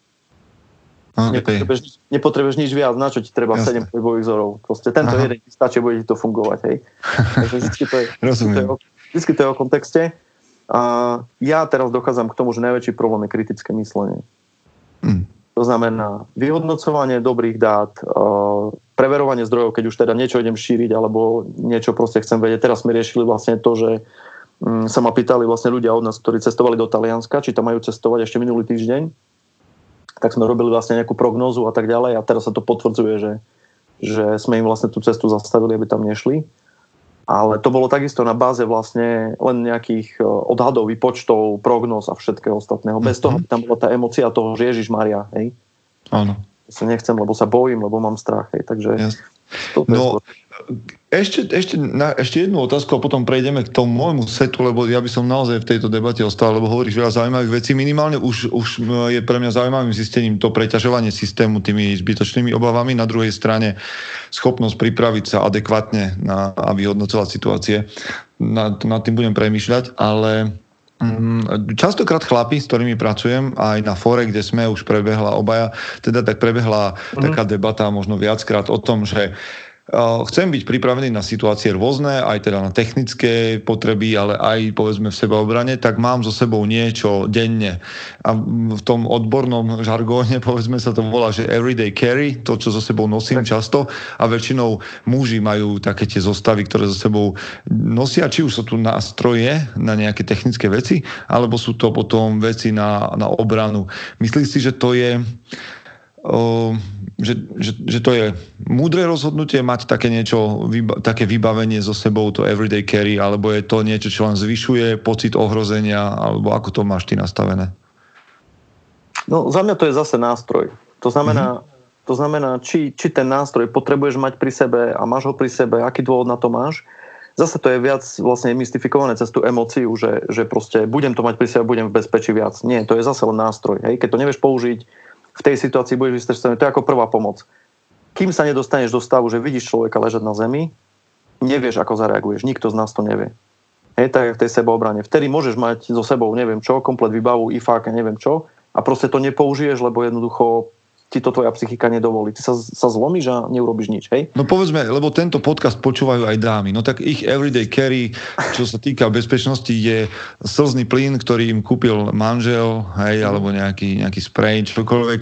Okay. 1.17 1.41
Nepotrebuješ, 1.41 1.81
nepotrebuješ 2.13 2.57
nič 2.61 2.71
viac, 2.77 2.93
na 3.01 3.09
čo 3.09 3.25
ti 3.25 3.33
treba 3.33 3.57
Jasne. 3.57 3.89
7 3.89 3.93
pohybových 3.93 4.25
vzorov. 4.29 4.51
Proste 4.61 4.93
tento 4.93 5.17
Aha. 5.17 5.25
jeden 5.25 5.41
ti 5.41 5.49
stačí, 5.49 5.81
bude 5.81 6.05
ti 6.05 6.07
to 6.07 6.13
fungovať. 6.13 6.59
Hej. 6.69 6.77
Takže 7.41 7.57
vždy 7.65 7.85
to 7.89 7.97
je, 7.97 8.05
vždy 8.21 8.47
to 8.53 8.59
je, 8.61 8.67
o, 8.69 8.77
vždy 9.17 9.33
to 9.33 9.41
je 9.41 9.49
o 9.49 9.57
kontexte. 9.57 10.03
A 10.69 10.81
ja 11.41 11.65
teraz 11.65 11.89
dochádzam 11.89 12.29
k 12.29 12.37
tomu, 12.37 12.53
že 12.53 12.61
najväčší 12.61 12.93
problém 12.93 13.25
je 13.25 13.31
kritické 13.33 13.73
myslenie. 13.73 14.21
Hmm. 15.01 15.25
To 15.57 15.65
znamená 15.65 16.29
vyhodnocovanie 16.37 17.25
dobrých 17.25 17.57
dát, 17.57 17.97
preverovanie 18.93 19.49
zdrojov, 19.49 19.73
keď 19.73 19.85
už 19.89 19.97
teda 19.97 20.13
niečo 20.13 20.37
idem 20.37 20.53
šíriť, 20.53 20.93
alebo 20.93 21.49
niečo 21.57 21.97
proste 21.97 22.21
chcem 22.21 22.37
vedieť. 22.37 22.69
Teraz 22.69 22.85
sme 22.85 22.93
riešili 22.93 23.25
vlastne 23.25 23.57
to, 23.57 23.73
že 23.73 23.91
mm, 24.61 24.93
sa 24.93 25.01
ma 25.01 25.17
pýtali 25.17 25.49
vlastne 25.49 25.73
ľudia 25.73 25.97
od 25.97 26.05
nás, 26.05 26.21
ktorí 26.21 26.45
cestovali 26.45 26.77
do 26.77 26.85
Talianska, 26.85 27.41
či 27.41 27.57
tam 27.57 27.73
majú 27.73 27.81
cestovať 27.81 28.29
ešte 28.29 28.37
minulý 28.37 28.69
týždeň 28.69 29.09
tak 30.17 30.33
sme 30.33 30.49
robili 30.49 30.73
vlastne 30.73 30.97
nejakú 30.97 31.13
prognózu 31.13 31.69
a 31.69 31.73
tak 31.77 31.89
ďalej 31.89 32.17
a 32.17 32.25
teraz 32.25 32.49
sa 32.49 32.53
to 32.53 32.65
potvrdzuje, 32.65 33.15
že, 33.21 33.33
že 34.01 34.25
sme 34.41 34.61
im 34.61 34.67
vlastne 34.67 34.89
tú 34.89 35.05
cestu 35.05 35.29
zastavili, 35.29 35.77
aby 35.77 35.85
tam 35.85 36.05
nešli. 36.05 36.49
Ale 37.27 37.59
to 37.59 37.75
bolo 37.75 37.91
takisto 37.91 38.23
na 38.23 38.39
báze 38.39 38.63
vlastne 38.63 39.35
len 39.35 39.57
nejakých 39.67 40.23
e, 40.23 40.27
odhadov, 40.27 40.87
výpočtov, 40.87 41.59
prognóz 41.59 42.07
a 42.07 42.15
všetkého 42.15 42.63
ostatného. 42.63 43.03
Bez 43.03 43.19
toho, 43.19 43.43
aby 43.43 43.51
tam 43.51 43.67
bola 43.67 43.83
tá 43.83 43.91
emocia 43.91 44.31
toho, 44.31 44.55
že 44.55 44.71
Ježiš 44.71 44.95
Maria, 44.95 45.27
hej. 45.35 45.51
Áno. 46.15 46.39
Ja 46.39 46.73
sa 46.73 46.87
nechcem, 46.87 47.19
lebo 47.19 47.35
sa 47.35 47.51
bojím, 47.51 47.83
lebo 47.83 47.99
mám 47.99 48.15
strach, 48.15 48.51
hej. 48.55 48.63
Takže... 48.63 48.91
Yes. 48.95 49.19
No, 49.87 50.19
ešte, 51.07 51.47
ešte, 51.55 51.79
na, 51.79 52.11
ešte 52.19 52.45
jednu 52.45 52.67
otázku 52.67 52.99
a 52.99 53.03
potom 53.03 53.23
prejdeme 53.23 53.63
k 53.63 53.71
tomu 53.71 53.95
môjmu 53.95 54.27
setu, 54.27 54.67
lebo 54.67 54.91
ja 54.91 54.99
by 54.99 55.07
som 55.07 55.31
naozaj 55.31 55.63
v 55.63 55.69
tejto 55.69 55.87
debate 55.87 56.27
ostal, 56.27 56.59
lebo 56.59 56.67
hovoríš 56.67 56.99
veľa 56.99 57.13
zaujímavých 57.15 57.53
vecí. 57.63 57.71
Minimálne 57.79 58.19
už, 58.19 58.51
už 58.51 58.69
je 59.15 59.21
pre 59.23 59.39
mňa 59.39 59.55
zaujímavým 59.55 59.95
zistením 59.95 60.43
to 60.43 60.51
preťažovanie 60.51 61.15
systému 61.15 61.63
tými 61.63 61.95
zbytočnými 61.95 62.51
obavami. 62.51 62.99
Na 62.99 63.07
druhej 63.07 63.31
strane 63.31 63.79
schopnosť 64.35 64.75
pripraviť 64.75 65.25
sa 65.31 65.47
adekvátne 65.47 66.19
na, 66.19 66.51
a 66.57 66.75
vyhodnocovať 66.75 67.29
situácie. 67.31 67.87
Nad, 68.43 68.83
nad 68.83 69.01
tým 69.07 69.15
budem 69.15 69.33
premýšľať, 69.33 69.95
ale 69.97 70.59
Častokrát 71.77 72.25
chlapi, 72.25 72.57
s 72.57 72.73
ktorými 72.73 72.97
pracujem, 72.97 73.53
aj 73.61 73.85
na 73.85 73.93
fore, 73.93 74.25
kde 74.25 74.41
sme 74.41 74.65
už 74.65 74.89
prebehla 74.89 75.37
obaja, 75.37 75.69
teda 76.01 76.25
tak 76.25 76.41
prebehla 76.41 76.97
mm. 76.97 77.21
taká 77.21 77.45
debata 77.45 77.85
možno 77.93 78.17
viackrát 78.17 78.73
o 78.73 78.81
tom, 78.81 79.05
že 79.05 79.37
uh, 79.37 79.66
Chcem 79.95 80.51
byť 80.51 80.67
pripravený 80.67 81.15
na 81.15 81.23
situácie 81.23 81.71
rôzne, 81.71 82.19
aj 82.19 82.51
teda 82.51 82.59
na 82.59 82.75
technické 82.75 83.63
potreby, 83.63 84.19
ale 84.19 84.35
aj 84.35 84.75
povedzme 84.75 85.15
v 85.15 85.19
sebaobrane, 85.23 85.79
tak 85.79 86.03
mám 86.03 86.27
so 86.27 86.35
sebou 86.35 86.67
niečo 86.67 87.31
denne. 87.31 87.79
A 88.27 88.35
v 88.35 88.83
tom 88.83 89.07
odbornom 89.07 89.87
žargóne 89.87 90.43
povedzme 90.47 90.83
sa 90.83 90.91
to 90.91 91.07
volá, 91.07 91.31
že 91.31 91.47
everyday 91.47 91.95
carry, 91.95 92.35
to, 92.43 92.59
čo 92.59 92.75
so 92.75 92.83
sebou 92.83 93.07
nosím 93.07 93.47
často 93.47 93.87
a 94.19 94.27
väčšinou 94.27 94.83
muži 95.07 95.39
majú 95.39 95.79
také 95.79 96.11
tie 96.11 96.19
zostavy, 96.19 96.67
ktoré 96.67 96.91
so 96.91 96.99
sebou 96.99 97.39
nosia, 97.71 98.27
či 98.27 98.43
už 98.43 98.59
sú 98.59 98.63
tu 98.67 98.75
nástroje 98.83 99.55
na 99.79 99.95
nejaké 99.95 100.27
technické 100.27 100.67
veci, 100.67 101.07
alebo 101.31 101.55
sú 101.55 101.79
to 101.79 101.95
potom 101.95 102.43
veci 102.43 102.75
na, 102.75 103.15
na 103.15 103.31
obranu. 103.31 103.87
Myslíš 104.19 104.47
si, 104.51 104.59
že 104.59 104.75
to 104.75 104.99
je 104.99 105.23
že, 107.17 107.35
že, 107.57 107.73
že 107.81 108.01
to 108.03 108.11
je 108.13 108.25
múdre 108.69 109.07
rozhodnutie 109.09 109.63
mať 109.65 109.89
také 109.89 110.13
niečo, 110.13 110.69
také 111.01 111.25
vybavenie 111.25 111.81
so 111.81 111.97
sebou, 111.97 112.29
to 112.35 112.45
everyday 112.45 112.85
carry, 112.85 113.17
alebo 113.17 113.55
je 113.55 113.65
to 113.65 113.81
niečo, 113.87 114.13
čo 114.13 114.29
len 114.29 114.37
zvyšuje 114.37 115.01
pocit 115.01 115.33
ohrozenia, 115.39 116.03
alebo 116.13 116.53
ako 116.53 116.69
to 116.75 116.83
máš 116.85 117.09
ty 117.09 117.17
nastavené? 117.17 117.73
No 119.31 119.49
za 119.49 119.65
mňa 119.65 119.75
to 119.81 119.89
je 119.89 119.95
zase 119.97 120.21
nástroj. 120.21 120.71
To 121.01 121.09
znamená, 121.09 121.63
mm-hmm. 121.63 122.05
to 122.05 122.15
znamená 122.15 122.51
či, 122.61 122.93
či 122.93 123.09
ten 123.09 123.27
nástroj 123.27 123.73
potrebuješ 123.73 124.21
mať 124.21 124.35
pri 124.37 124.53
sebe 124.53 124.81
a 124.93 125.03
máš 125.09 125.31
ho 125.31 125.35
pri 125.35 125.49
sebe, 125.49 125.81
aký 125.83 126.05
dôvod 126.05 126.29
na 126.29 126.37
to 126.37 126.53
máš. 126.53 126.85
Zase 127.37 127.61
to 127.61 127.69
je 127.69 127.85
viac 127.85 128.01
vlastne 128.17 128.57
mystifikované 128.57 129.13
cez 129.13 129.29
tú 129.29 129.45
emóciu, 129.45 129.93
že, 129.93 130.25
že 130.33 130.49
proste 130.49 130.89
budem 130.89 131.13
to 131.13 131.21
mať 131.21 131.37
pri 131.37 131.49
sebe, 131.49 131.69
budem 131.69 131.93
v 131.93 132.01
bezpečí 132.01 132.33
viac. 132.33 132.57
Nie, 132.65 132.89
to 132.89 132.97
je 132.97 133.05
zase 133.05 133.29
len 133.29 133.37
nástroj. 133.37 133.85
Hej? 133.85 134.01
Keď 134.01 134.09
to 134.09 134.21
nevieš 134.25 134.41
použiť, 134.41 134.89
v 135.37 135.45
tej 135.45 135.57
situácii 135.61 136.01
budeš 136.01 136.25
vystresovaný. 136.25 136.57
To 136.57 136.65
je 136.65 136.73
ako 136.73 136.89
prvá 136.89 137.07
pomoc. 137.13 137.45
Kým 138.17 138.33
sa 138.33 138.49
nedostaneš 138.49 138.97
do 138.97 139.01
stavu, 139.05 139.29
že 139.29 139.43
vidíš 139.43 139.69
človeka 139.69 140.01
ležať 140.01 140.25
na 140.25 140.33
zemi, 140.33 140.73
nevieš, 141.45 141.77
ako 141.77 142.01
zareaguješ. 142.01 142.49
Nikto 142.49 142.73
z 142.73 142.79
nás 142.79 142.93
to 142.97 143.05
nevie. 143.05 143.37
Hej, 143.97 144.13
tak 144.13 144.37
v 144.37 144.41
tej 144.41 144.51
sebeobrane. 144.53 145.05
Vtedy 145.05 145.29
môžeš 145.29 145.57
mať 145.57 145.93
so 145.93 146.05
sebou, 146.05 146.29
neviem 146.37 146.61
čo, 146.61 146.85
komplet 146.85 147.13
výbavu, 147.13 147.53
IFAK, 147.53 147.93
neviem 147.93 148.17
čo, 148.17 148.49
a 148.77 148.85
proste 148.85 149.09
to 149.09 149.17
nepoužiješ, 149.21 149.81
lebo 149.81 150.05
jednoducho 150.05 150.73
ti 151.07 151.23
to 151.23 151.31
tvoja 151.31 151.55
psychika 151.55 151.87
nedovolí. 151.87 152.35
Ty 152.35 152.43
sa, 152.43 152.53
sa 152.59 152.89
zlomíš 152.91 153.31
a 153.31 153.37
neurobiš 153.47 153.89
nič, 153.89 154.05
hej? 154.11 154.27
No 154.35 154.43
povedzme, 154.43 154.83
lebo 154.83 155.15
tento 155.15 155.39
podcast 155.39 155.79
počúvajú 155.79 156.27
aj 156.27 156.37
dámy. 156.43 156.75
No 156.75 156.83
tak 156.83 156.99
ich 156.99 157.23
everyday 157.23 157.71
carry, 157.71 158.11
čo 158.59 158.67
sa 158.67 158.77
týka 158.83 159.07
bezpečnosti, 159.07 159.71
je 159.71 160.11
slzný 160.43 160.83
plyn, 160.83 161.15
ktorý 161.23 161.49
im 161.55 161.63
kúpil 161.63 162.11
manžel, 162.11 162.83
hej, 162.99 163.23
alebo 163.23 163.55
nejaký, 163.55 164.03
nejaký 164.03 164.19
spray, 164.19 164.67
čokoľvek, 164.67 165.21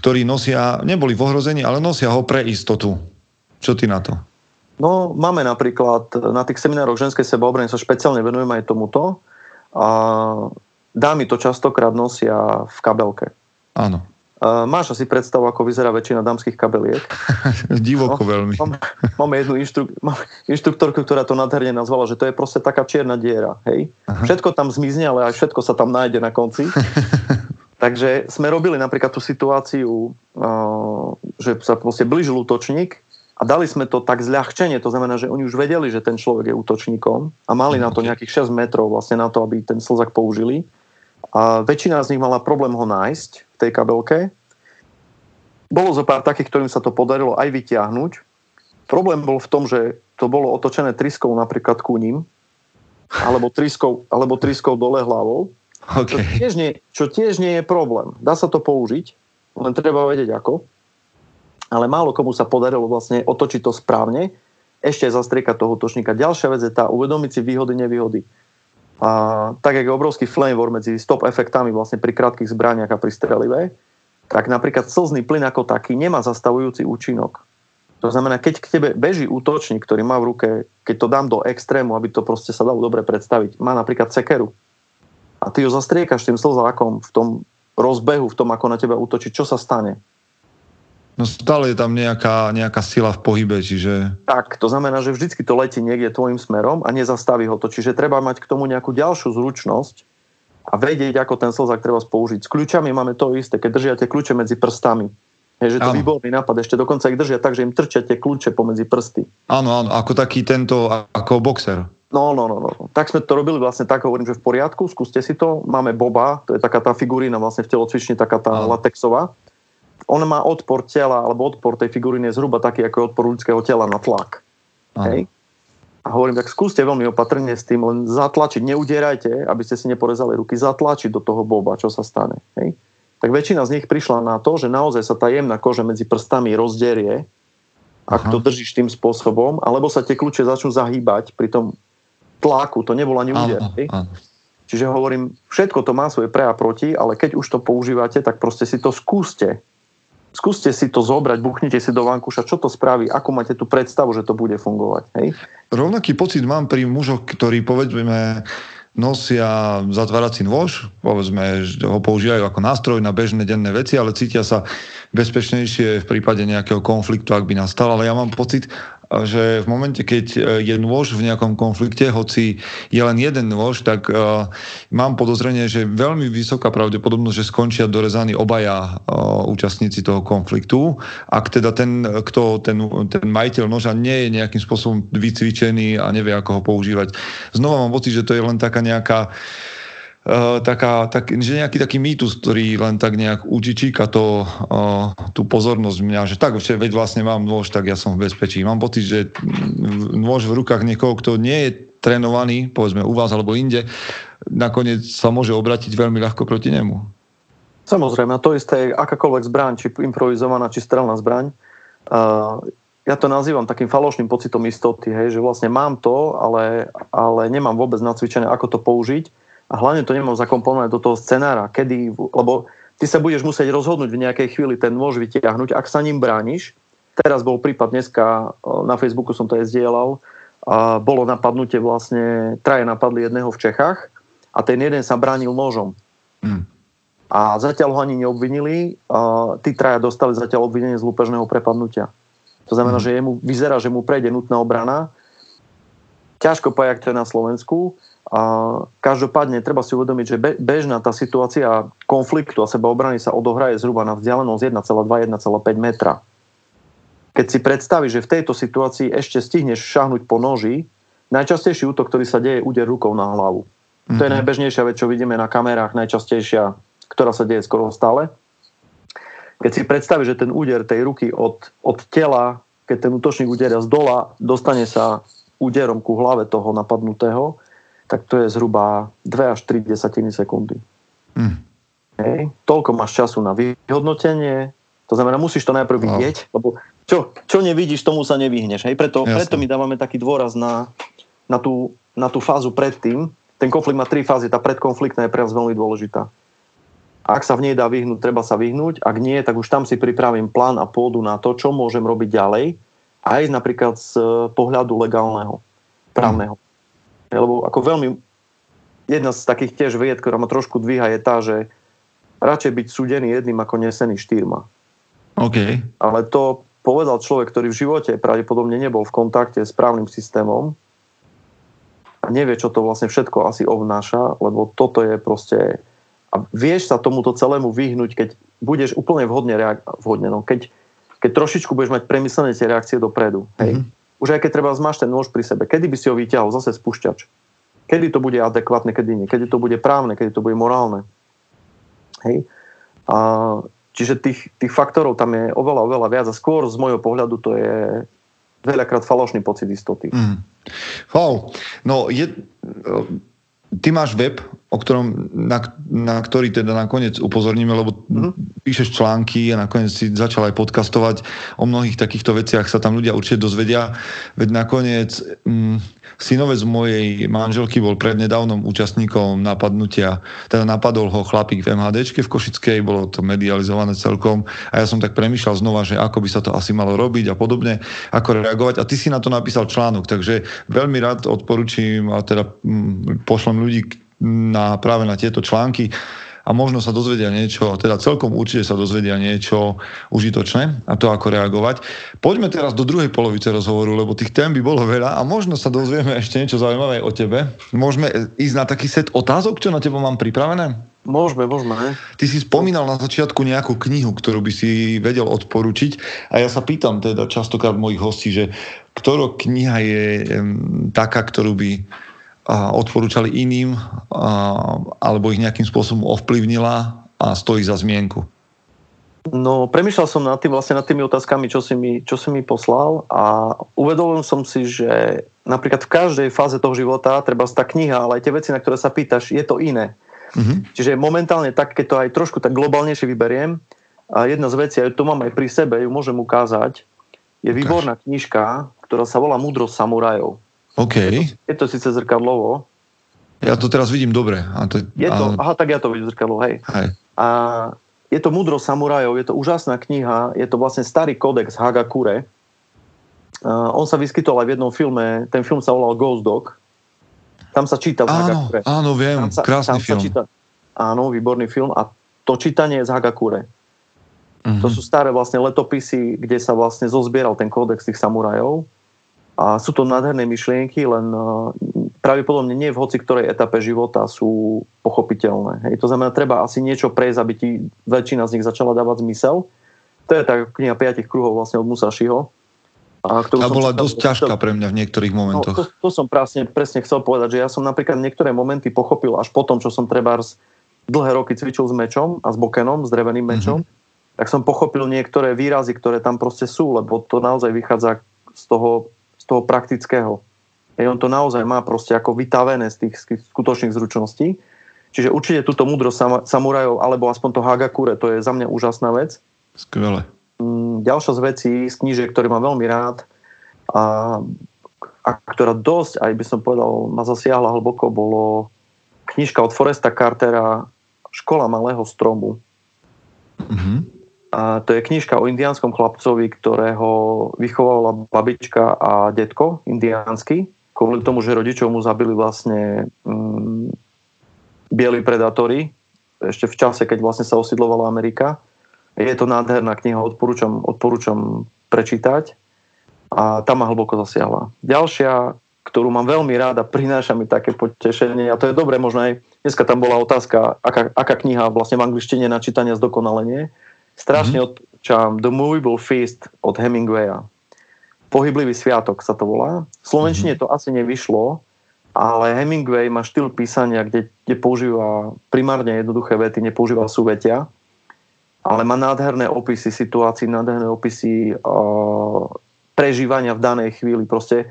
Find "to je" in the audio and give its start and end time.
22.14-22.34, 116.46-116.62, 188.26-188.44, 247.04-247.16, 264.20-264.30, 278.24-278.48, 347.40-348.04, 441.10-441.54, 444.66-445.10, 480.10-480.22, 508.00-508.24, 524.60-524.84, 548.40-548.58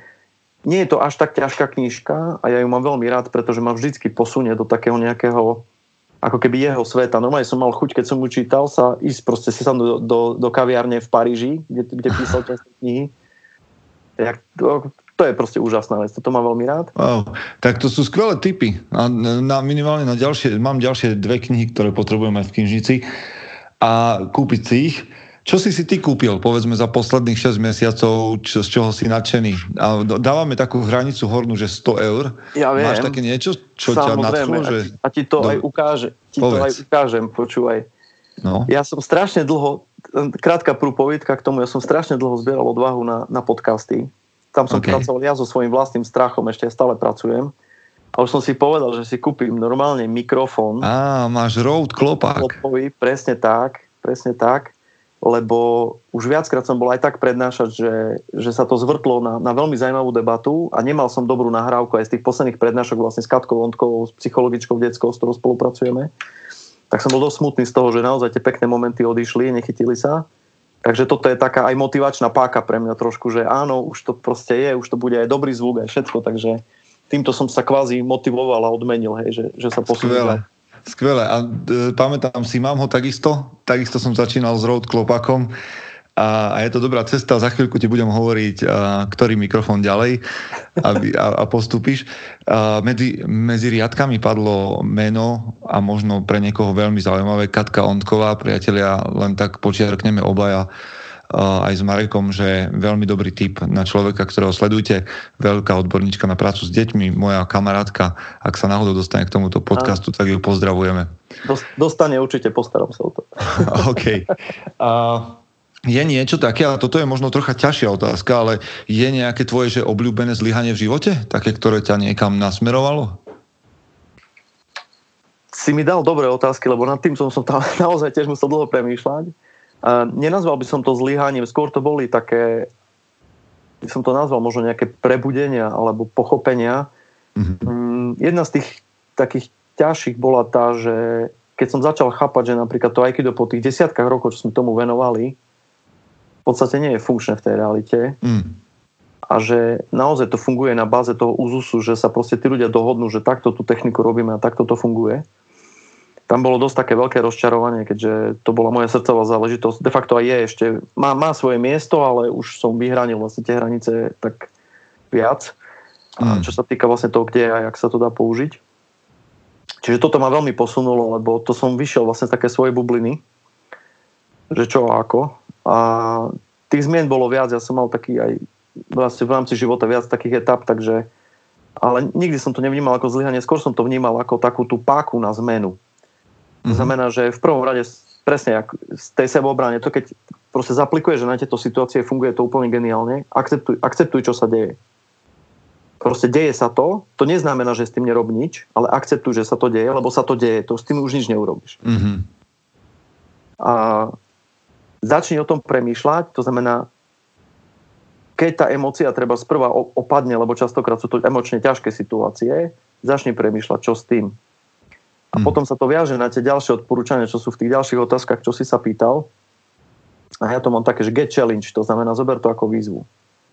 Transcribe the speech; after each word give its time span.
nie 0.67 0.83
je 0.83 0.91
to 0.91 0.99
až 0.99 1.15
tak 1.15 1.33
ťažká 1.33 1.71
knižka 1.71 2.43
a 2.43 2.45
ja 2.51 2.59
ju 2.59 2.67
mám 2.67 2.83
veľmi 2.83 3.07
rád, 3.07 3.31
pretože 3.31 3.63
ma 3.63 3.71
vždycky 3.71 4.11
posunie 4.11 4.51
do 4.53 4.67
takého 4.67 4.99
nejakého 4.99 5.63
ako 6.21 6.37
keby 6.41 6.65
jeho 6.65 6.83
sveta. 6.83 7.21
Normálne 7.21 7.45
som 7.45 7.61
mal 7.61 7.69
chuť, 7.73 7.93
keď 7.93 8.05
som 8.09 8.17
mu 8.17 8.27
čítal, 8.27 8.65
sa 8.65 8.97
ísť 8.97 9.21
proste 9.21 9.49
si 9.53 9.61
do, 9.61 10.01
do, 10.01 10.33
do 10.33 10.49
kaviárne 10.49 10.97
v 10.97 11.09
Paríži, 11.09 11.53
kde, 11.69 11.83
kde 11.93 12.09
písal 12.09 12.41
časté 12.41 12.69
knihy. 12.81 13.03
Jak, 14.17 14.41
to, 14.57 14.89
to 15.13 15.21
je 15.29 15.33
proste 15.37 15.61
úžasná 15.61 16.01
vec, 16.01 16.09
toto 16.09 16.33
mám 16.33 16.45
veľmi 16.45 16.65
rád. 16.65 16.89
Wow, 16.97 17.37
tak 17.61 17.77
to 17.77 17.85
sú 17.85 18.01
skvelé 18.01 18.37
tipy. 18.41 18.81
A 18.89 19.05
na, 19.09 19.61
minimálne 19.61 20.09
na 20.09 20.17
ďalšie, 20.17 20.57
mám 20.57 20.81
ďalšie 20.81 21.21
dve 21.21 21.37
knihy, 21.37 21.69
ktoré 21.69 21.93
potrebujeme 21.93 22.41
v 22.41 22.53
knižnici 22.53 23.05
a 23.77 24.25
kúpiť 24.33 24.61
si 24.65 24.75
ich. 24.89 24.97
Čo 25.47 25.55
si 25.55 25.71
si 25.71 25.87
ty 25.87 26.03
kúpil, 26.03 26.43
povedzme, 26.43 26.75
za 26.75 26.91
posledných 26.91 27.39
6 27.39 27.55
mesiacov, 27.55 28.43
čo, 28.43 28.59
z 28.59 28.67
čoho 28.67 28.91
si 28.91 29.07
nadšený? 29.07 29.79
A 29.79 30.03
dávame 30.03 30.59
takú 30.59 30.83
hranicu 30.83 31.23
hornú, 31.23 31.55
že 31.55 31.71
100 31.71 32.03
eur. 32.03 32.35
Ja 32.51 32.75
viem. 32.75 32.83
Máš 32.83 32.99
také 32.99 33.23
niečo, 33.23 33.55
čo 33.79 33.95
ťa 33.95 34.19
nadchlo? 34.19 34.59
Že... 34.67 34.79
A, 34.83 34.83
ti, 34.83 34.91
a 34.99 35.07
ti 35.07 35.21
to 35.23 35.37
Do... 35.39 35.47
aj 35.47 35.57
ukáže. 35.63 36.09
Ti 36.35 36.39
Povedz. 36.43 36.51
to 36.51 36.65
aj 36.67 36.73
ukážem, 36.83 37.25
počúvaj. 37.31 37.79
No. 38.43 38.67
Ja 38.67 38.83
som 38.83 38.99
strašne 38.99 39.47
dlho, 39.47 39.87
krátka 40.35 40.75
prúpovidka 40.75 41.39
k 41.39 41.41
tomu, 41.41 41.63
ja 41.63 41.69
som 41.71 41.79
strašne 41.79 42.19
dlho 42.19 42.35
zbieral 42.43 42.67
odvahu 42.67 43.07
na, 43.07 43.23
na 43.31 43.39
podcasty. 43.39 44.03
Tam 44.51 44.67
som 44.67 44.83
okay. 44.83 44.91
pracoval 44.91 45.23
ja 45.23 45.31
so 45.31 45.47
svojím 45.47 45.71
vlastným 45.71 46.03
strachom, 46.03 46.43
ešte 46.51 46.67
stále 46.67 46.99
pracujem. 46.99 47.55
A 48.11 48.17
už 48.19 48.35
som 48.35 48.41
si 48.43 48.51
povedal, 48.51 48.91
že 48.99 49.07
si 49.07 49.15
kúpim 49.15 49.55
normálne 49.55 50.11
mikrofón. 50.11 50.83
Á, 50.83 51.31
máš 51.31 51.55
Rode 51.63 51.95
klopák. 51.95 52.43
Klopový, 52.43 52.91
presne 52.91 53.39
tak, 53.39 53.87
presne 54.03 54.35
tak 54.35 54.75
lebo 55.17 55.57
už 56.13 56.29
viackrát 56.29 56.61
som 56.61 56.77
bol 56.77 56.93
aj 56.93 57.01
tak 57.01 57.15
prednášať, 57.17 57.69
že, 57.73 57.93
že 58.37 58.51
sa 58.53 58.69
to 58.69 58.77
zvrtlo 58.77 59.17
na, 59.17 59.33
na 59.41 59.51
veľmi 59.51 59.73
zaujímavú 59.73 60.13
debatu 60.13 60.69
a 60.69 60.85
nemal 60.85 61.09
som 61.09 61.25
dobrú 61.25 61.49
nahrávku 61.49 61.97
aj 61.97 62.07
z 62.07 62.11
tých 62.17 62.23
posledných 62.23 62.61
prednášok 62.61 63.01
vlastne 63.01 63.25
s 63.25 63.31
Katkou 63.31 63.65
Ondkovou, 63.65 64.05
s 64.05 64.13
psychologičkou 64.13 64.77
detskou, 64.77 65.09
s 65.09 65.17
ktorou 65.17 65.33
spolupracujeme. 65.33 66.13
Tak 66.87 67.01
som 67.01 67.11
bol 67.11 67.19
dosť 67.25 67.37
smutný 67.43 67.63
z 67.65 67.73
toho, 67.73 67.89
že 67.91 68.05
naozaj 68.05 68.37
tie 68.37 68.45
pekné 68.45 68.69
momenty 68.69 69.01
odišli, 69.03 69.51
nechytili 69.51 69.97
sa. 69.97 70.29
Takže 70.85 71.09
toto 71.09 71.27
je 71.27 71.35
taká 71.35 71.65
aj 71.67 71.75
motivačná 71.75 72.29
páka 72.31 72.63
pre 72.63 72.77
mňa 72.79 72.95
trošku, 72.95 73.33
že 73.33 73.43
áno, 73.43 73.83
už 73.83 73.97
to 74.07 74.11
proste 74.15 74.55
je, 74.55 74.71
už 74.77 74.87
to 74.87 74.95
bude 74.95 75.17
aj 75.17 75.27
dobrý 75.27 75.51
zvuk, 75.51 75.83
aj 75.83 75.89
všetko, 75.91 76.23
takže 76.23 76.63
týmto 77.11 77.35
som 77.35 77.51
sa 77.51 77.65
kvázi 77.65 77.99
motivoval 78.05 78.63
a 78.63 78.71
odmenil, 78.71 79.17
hej, 79.25 79.29
že, 79.33 79.45
že 79.57 79.69
sa 79.73 79.83
posunul. 79.83 80.47
Skvelé. 80.87 81.27
A 81.27 81.43
e, 81.43 81.91
pamätám 81.91 82.47
si, 82.47 82.63
mám 82.63 82.79
ho 82.79 82.87
takisto. 82.87 83.59
Takisto 83.67 83.99
som 83.99 84.15
začínal 84.15 84.55
s 84.55 84.63
Rode 84.63 84.87
klopakom. 84.87 85.51
A, 86.17 86.57
a 86.57 86.57
je 86.65 86.73
to 86.73 86.79
dobrá 86.81 87.05
cesta. 87.05 87.37
Za 87.37 87.51
chvíľku 87.53 87.77
ti 87.77 87.91
budem 87.91 88.07
hovoriť, 88.07 88.57
a, 88.63 89.03
ktorý 89.05 89.35
mikrofón 89.35 89.83
ďalej 89.83 90.23
aby, 90.81 91.13
a, 91.13 91.43
a 91.43 91.45
postupíš. 91.45 92.07
A, 92.47 92.79
medzi, 92.81 93.19
medzi 93.27 93.67
riadkami 93.69 94.17
padlo 94.17 94.81
meno 94.81 95.59
a 95.67 95.83
možno 95.83 96.23
pre 96.23 96.39
niekoho 96.39 96.71
veľmi 96.71 97.03
zaujímavé 97.03 97.51
Katka 97.51 97.83
Ondková. 97.83 98.39
Priatelia, 98.39 99.03
len 99.11 99.35
tak 99.35 99.59
počiarkneme 99.59 100.23
obaja 100.23 100.71
aj 101.35 101.73
s 101.75 101.83
Marekom, 101.83 102.31
že 102.31 102.71
veľmi 102.71 103.03
dobrý 103.03 103.35
tip 103.35 103.59
na 103.67 103.83
človeka, 103.83 104.23
ktorého 104.23 104.55
sledujete, 104.55 105.03
veľká 105.43 105.75
odborníčka 105.75 106.23
na 106.23 106.39
prácu 106.39 106.63
s 106.63 106.71
deťmi, 106.71 107.11
moja 107.19 107.43
kamarátka, 107.43 108.15
ak 108.39 108.55
sa 108.55 108.71
náhodou 108.71 108.95
dostane 108.95 109.27
k 109.27 109.33
tomuto 109.35 109.59
podcastu, 109.59 110.15
tak 110.15 110.31
ju 110.31 110.39
pozdravujeme. 110.39 111.11
Dostane 111.75 112.15
určite, 112.15 112.47
postaram 112.55 112.95
sa 112.95 113.01
o 113.03 113.11
to. 113.11 113.21
OK. 113.91 114.23
A 114.79 114.89
je 115.83 116.03
niečo 116.03 116.39
také, 116.39 116.63
a 116.63 116.79
toto 116.79 116.99
je 116.99 117.07
možno 117.07 117.27
trocha 117.27 117.55
ťažšia 117.55 117.91
otázka, 117.91 118.31
ale 118.33 118.53
je 118.87 119.07
nejaké 119.07 119.43
tvoje 119.43 119.79
že 119.79 119.87
obľúbené 119.87 120.31
zlyhanie 120.33 120.71
v 120.71 120.87
živote? 120.87 121.27
Také, 121.27 121.51
ktoré 121.51 121.83
ťa 121.83 121.99
niekam 121.99 122.39
nasmerovalo? 122.39 123.19
Si 125.51 125.73
mi 125.73 125.83
dal 125.83 126.05
dobré 126.05 126.29
otázky, 126.29 126.69
lebo 126.69 126.87
nad 126.87 127.01
tým 127.03 127.19
som, 127.19 127.27
som 127.27 127.43
tam 127.43 127.59
naozaj 127.83 128.15
tiež 128.15 128.31
musel 128.31 128.47
dlho 128.47 128.71
premýšľať. 128.71 129.31
Nenazval 129.85 130.57
by 130.57 130.65
som 130.65 130.81
to 130.81 130.97
zlyhaním, 130.97 131.45
skôr 131.45 131.69
to 131.69 131.79
boli 131.79 132.09
také, 132.09 132.65
by 133.77 133.87
som 133.87 134.01
to 134.01 134.09
nazval 134.09 134.41
možno 134.41 134.65
nejaké 134.65 134.89
prebudenia 134.89 135.69
alebo 135.69 136.09
pochopenia. 136.09 136.89
Mm-hmm. 137.37 138.17
Jedna 138.17 138.43
z 138.43 138.59
tých 138.59 138.67
takých 139.13 139.53
ťažších 139.77 140.17
bola 140.17 140.41
tá, 140.49 140.73
že 140.73 141.29
keď 141.57 141.67
som 141.69 141.85
začal 141.85 142.09
chápať, 142.09 142.53
že 142.53 142.61
napríklad 142.61 142.93
to 142.93 143.05
Aikido 143.05 143.33
po 143.37 143.45
tých 143.45 143.61
desiatkách 143.61 144.09
rokov, 144.09 144.33
čo 144.33 144.49
sme 144.49 144.53
tomu 144.53 144.73
venovali, 144.73 145.37
v 145.37 146.43
podstate 146.45 146.81
nie 146.81 146.97
je 146.97 147.03
funkčné 147.03 147.37
v 147.37 147.43
tej 147.45 147.53
realite. 147.53 147.99
Mm. 148.25 148.57
A 149.27 149.43
že 149.43 149.83
naozaj 149.91 150.31
to 150.31 150.39
funguje 150.39 150.71
na 150.73 150.87
báze 150.87 151.11
toho 151.13 151.35
úzusu, 151.35 151.83
že 151.83 151.99
sa 151.99 152.07
proste 152.07 152.39
tí 152.39 152.47
ľudia 152.47 152.71
dohodnú, 152.71 153.11
že 153.11 153.19
takto 153.19 153.51
tú 153.53 153.61
techniku 153.61 154.01
robíme 154.01 154.33
a 154.33 154.41
takto 154.41 154.63
to 154.65 154.73
funguje 154.73 155.27
tam 156.27 156.43
bolo 156.43 156.59
dosť 156.59 156.83
také 156.83 156.93
veľké 156.99 157.23
rozčarovanie, 157.23 157.87
keďže 157.87 158.43
to 158.43 158.51
bola 158.51 158.67
moja 158.67 158.91
srdcová 158.91 159.23
záležitosť. 159.23 159.79
De 159.79 159.87
facto 159.87 160.19
aj 160.19 160.25
je 160.27 160.37
ešte, 160.43 160.65
má, 160.99 161.15
má 161.15 161.31
svoje 161.31 161.55
miesto, 161.55 162.03
ale 162.03 162.27
už 162.27 162.59
som 162.59 162.75
vyhranil 162.75 163.15
vlastne 163.15 163.47
tie 163.47 163.55
hranice 163.55 164.11
tak 164.19 164.51
viac. 165.07 165.55
A 166.19 166.37
mm. 166.37 166.43
čo 166.43 166.51
sa 166.51 166.67
týka 166.67 166.83
vlastne 166.83 167.15
toho, 167.15 167.23
kde 167.23 167.47
a 167.47 167.57
jak 167.71 167.79
sa 167.79 167.87
to 167.87 167.95
dá 167.95 168.11
použiť. 168.11 168.59
Čiže 169.87 170.03
toto 170.03 170.19
ma 170.19 170.27
veľmi 170.27 170.51
posunulo, 170.51 171.15
lebo 171.15 171.39
to 171.39 171.55
som 171.55 171.79
vyšiel 171.79 172.03
vlastne 172.03 172.27
z 172.27 172.35
také 172.35 172.51
svojej 172.51 172.75
bubliny, 172.75 173.23
že 174.51 174.67
čo 174.67 174.91
a 174.91 174.99
ako. 174.99 175.31
A 175.63 175.77
tých 176.67 176.91
zmien 176.91 177.07
bolo 177.07 177.31
viac, 177.31 177.55
ja 177.55 177.63
som 177.63 177.79
mal 177.79 177.87
taký 177.87 178.19
aj 178.19 178.35
vlastne 178.91 179.23
v 179.23 179.31
rámci 179.31 179.55
života 179.55 179.87
viac 179.87 180.03
takých 180.11 180.43
etap, 180.43 180.67
takže 180.67 181.07
ale 181.77 182.09
nikdy 182.11 182.35
som 182.35 182.51
to 182.51 182.59
nevnímal 182.59 182.99
ako 182.99 183.07
zlyhanie, 183.15 183.39
skôr 183.39 183.63
som 183.63 183.71
to 183.71 183.85
vnímal 183.85 184.17
ako 184.19 184.41
takú 184.41 184.67
tú 184.67 184.75
páku 184.75 185.15
na 185.23 185.31
zmenu 185.31 185.79
to 186.67 186.75
mhm. 186.75 186.79
znamená, 186.83 187.05
že 187.07 187.31
v 187.31 187.39
prvom 187.39 187.63
rade 187.63 187.87
presne 188.27 188.59
jak 188.59 188.75
z 188.91 189.07
tej 189.15 189.27
sebeobrane, 189.39 189.79
to 189.79 189.87
keď 189.87 190.11
proste 190.51 190.75
zaplikuješ, 190.75 191.23
že 191.23 191.31
na 191.31 191.39
tieto 191.39 191.55
situácie 191.55 192.03
funguje 192.03 192.35
to 192.35 192.43
úplne 192.43 192.67
geniálne, 192.67 193.23
akceptuj, 193.31 193.79
akceptuj, 193.79 194.27
čo 194.27 194.35
sa 194.35 194.51
deje. 194.51 194.75
Proste 195.97 196.27
deje 196.27 196.51
sa 196.51 196.67
to, 196.67 197.07
to 197.15 197.23
neznamená, 197.23 197.71
že 197.71 197.87
s 197.87 197.93
tým 197.95 198.03
nerob 198.03 198.29
nič, 198.29 198.67
ale 198.75 198.91
akceptuj, 198.91 199.31
že 199.31 199.47
sa 199.47 199.55
to 199.55 199.71
deje, 199.71 199.87
lebo 199.87 200.11
sa 200.11 200.27
to 200.27 200.35
deje, 200.35 200.67
to 200.67 200.75
s 200.75 200.83
tým 200.83 200.99
už 200.99 201.15
nič 201.15 201.31
neurobíš. 201.31 201.79
Mm-hmm. 201.81 202.17
A 203.63 203.73
začni 205.01 205.39
o 205.41 205.47
tom 205.47 205.63
premýšľať, 205.63 206.35
to 206.35 206.45
znamená, 206.45 206.91
keď 208.37 208.51
tá 208.53 208.65
emocia 208.69 209.09
treba 209.15 209.33
sprva 209.33 209.73
opadne, 209.73 210.37
lebo 210.37 210.53
častokrát 210.53 211.01
sú 211.01 211.09
to 211.09 211.17
emočne 211.25 211.57
ťažké 211.57 211.89
situácie, 211.89 212.69
začni 213.01 213.33
premýšľať, 213.33 213.79
čo 213.81 213.97
s 213.97 214.05
tým. 214.05 214.37
A 215.33 215.37
mm. 215.39 215.43
potom 215.43 215.67
sa 215.67 215.75
to 215.75 215.85
viaže 215.89 216.15
na 216.15 216.31
tie 216.31 216.39
ďalšie 216.39 216.83
odporúčania, 216.83 217.27
čo 217.27 217.41
sú 217.41 217.51
v 217.51 217.65
tých 217.65 217.71
ďalších 217.73 217.99
otázkach, 217.99 218.39
čo 218.43 218.55
si 218.55 218.63
sa 218.63 218.79
pýtal. 218.79 219.27
A 220.39 220.53
ja 220.53 220.59
to 220.61 220.69
mám 220.71 220.85
také, 220.85 221.03
že 221.03 221.15
get 221.15 221.33
challenge, 221.33 221.73
to 221.73 221.81
znamená 221.83 222.13
zober 222.15 222.37
to 222.39 222.47
ako 222.47 222.69
výzvu. 222.69 223.01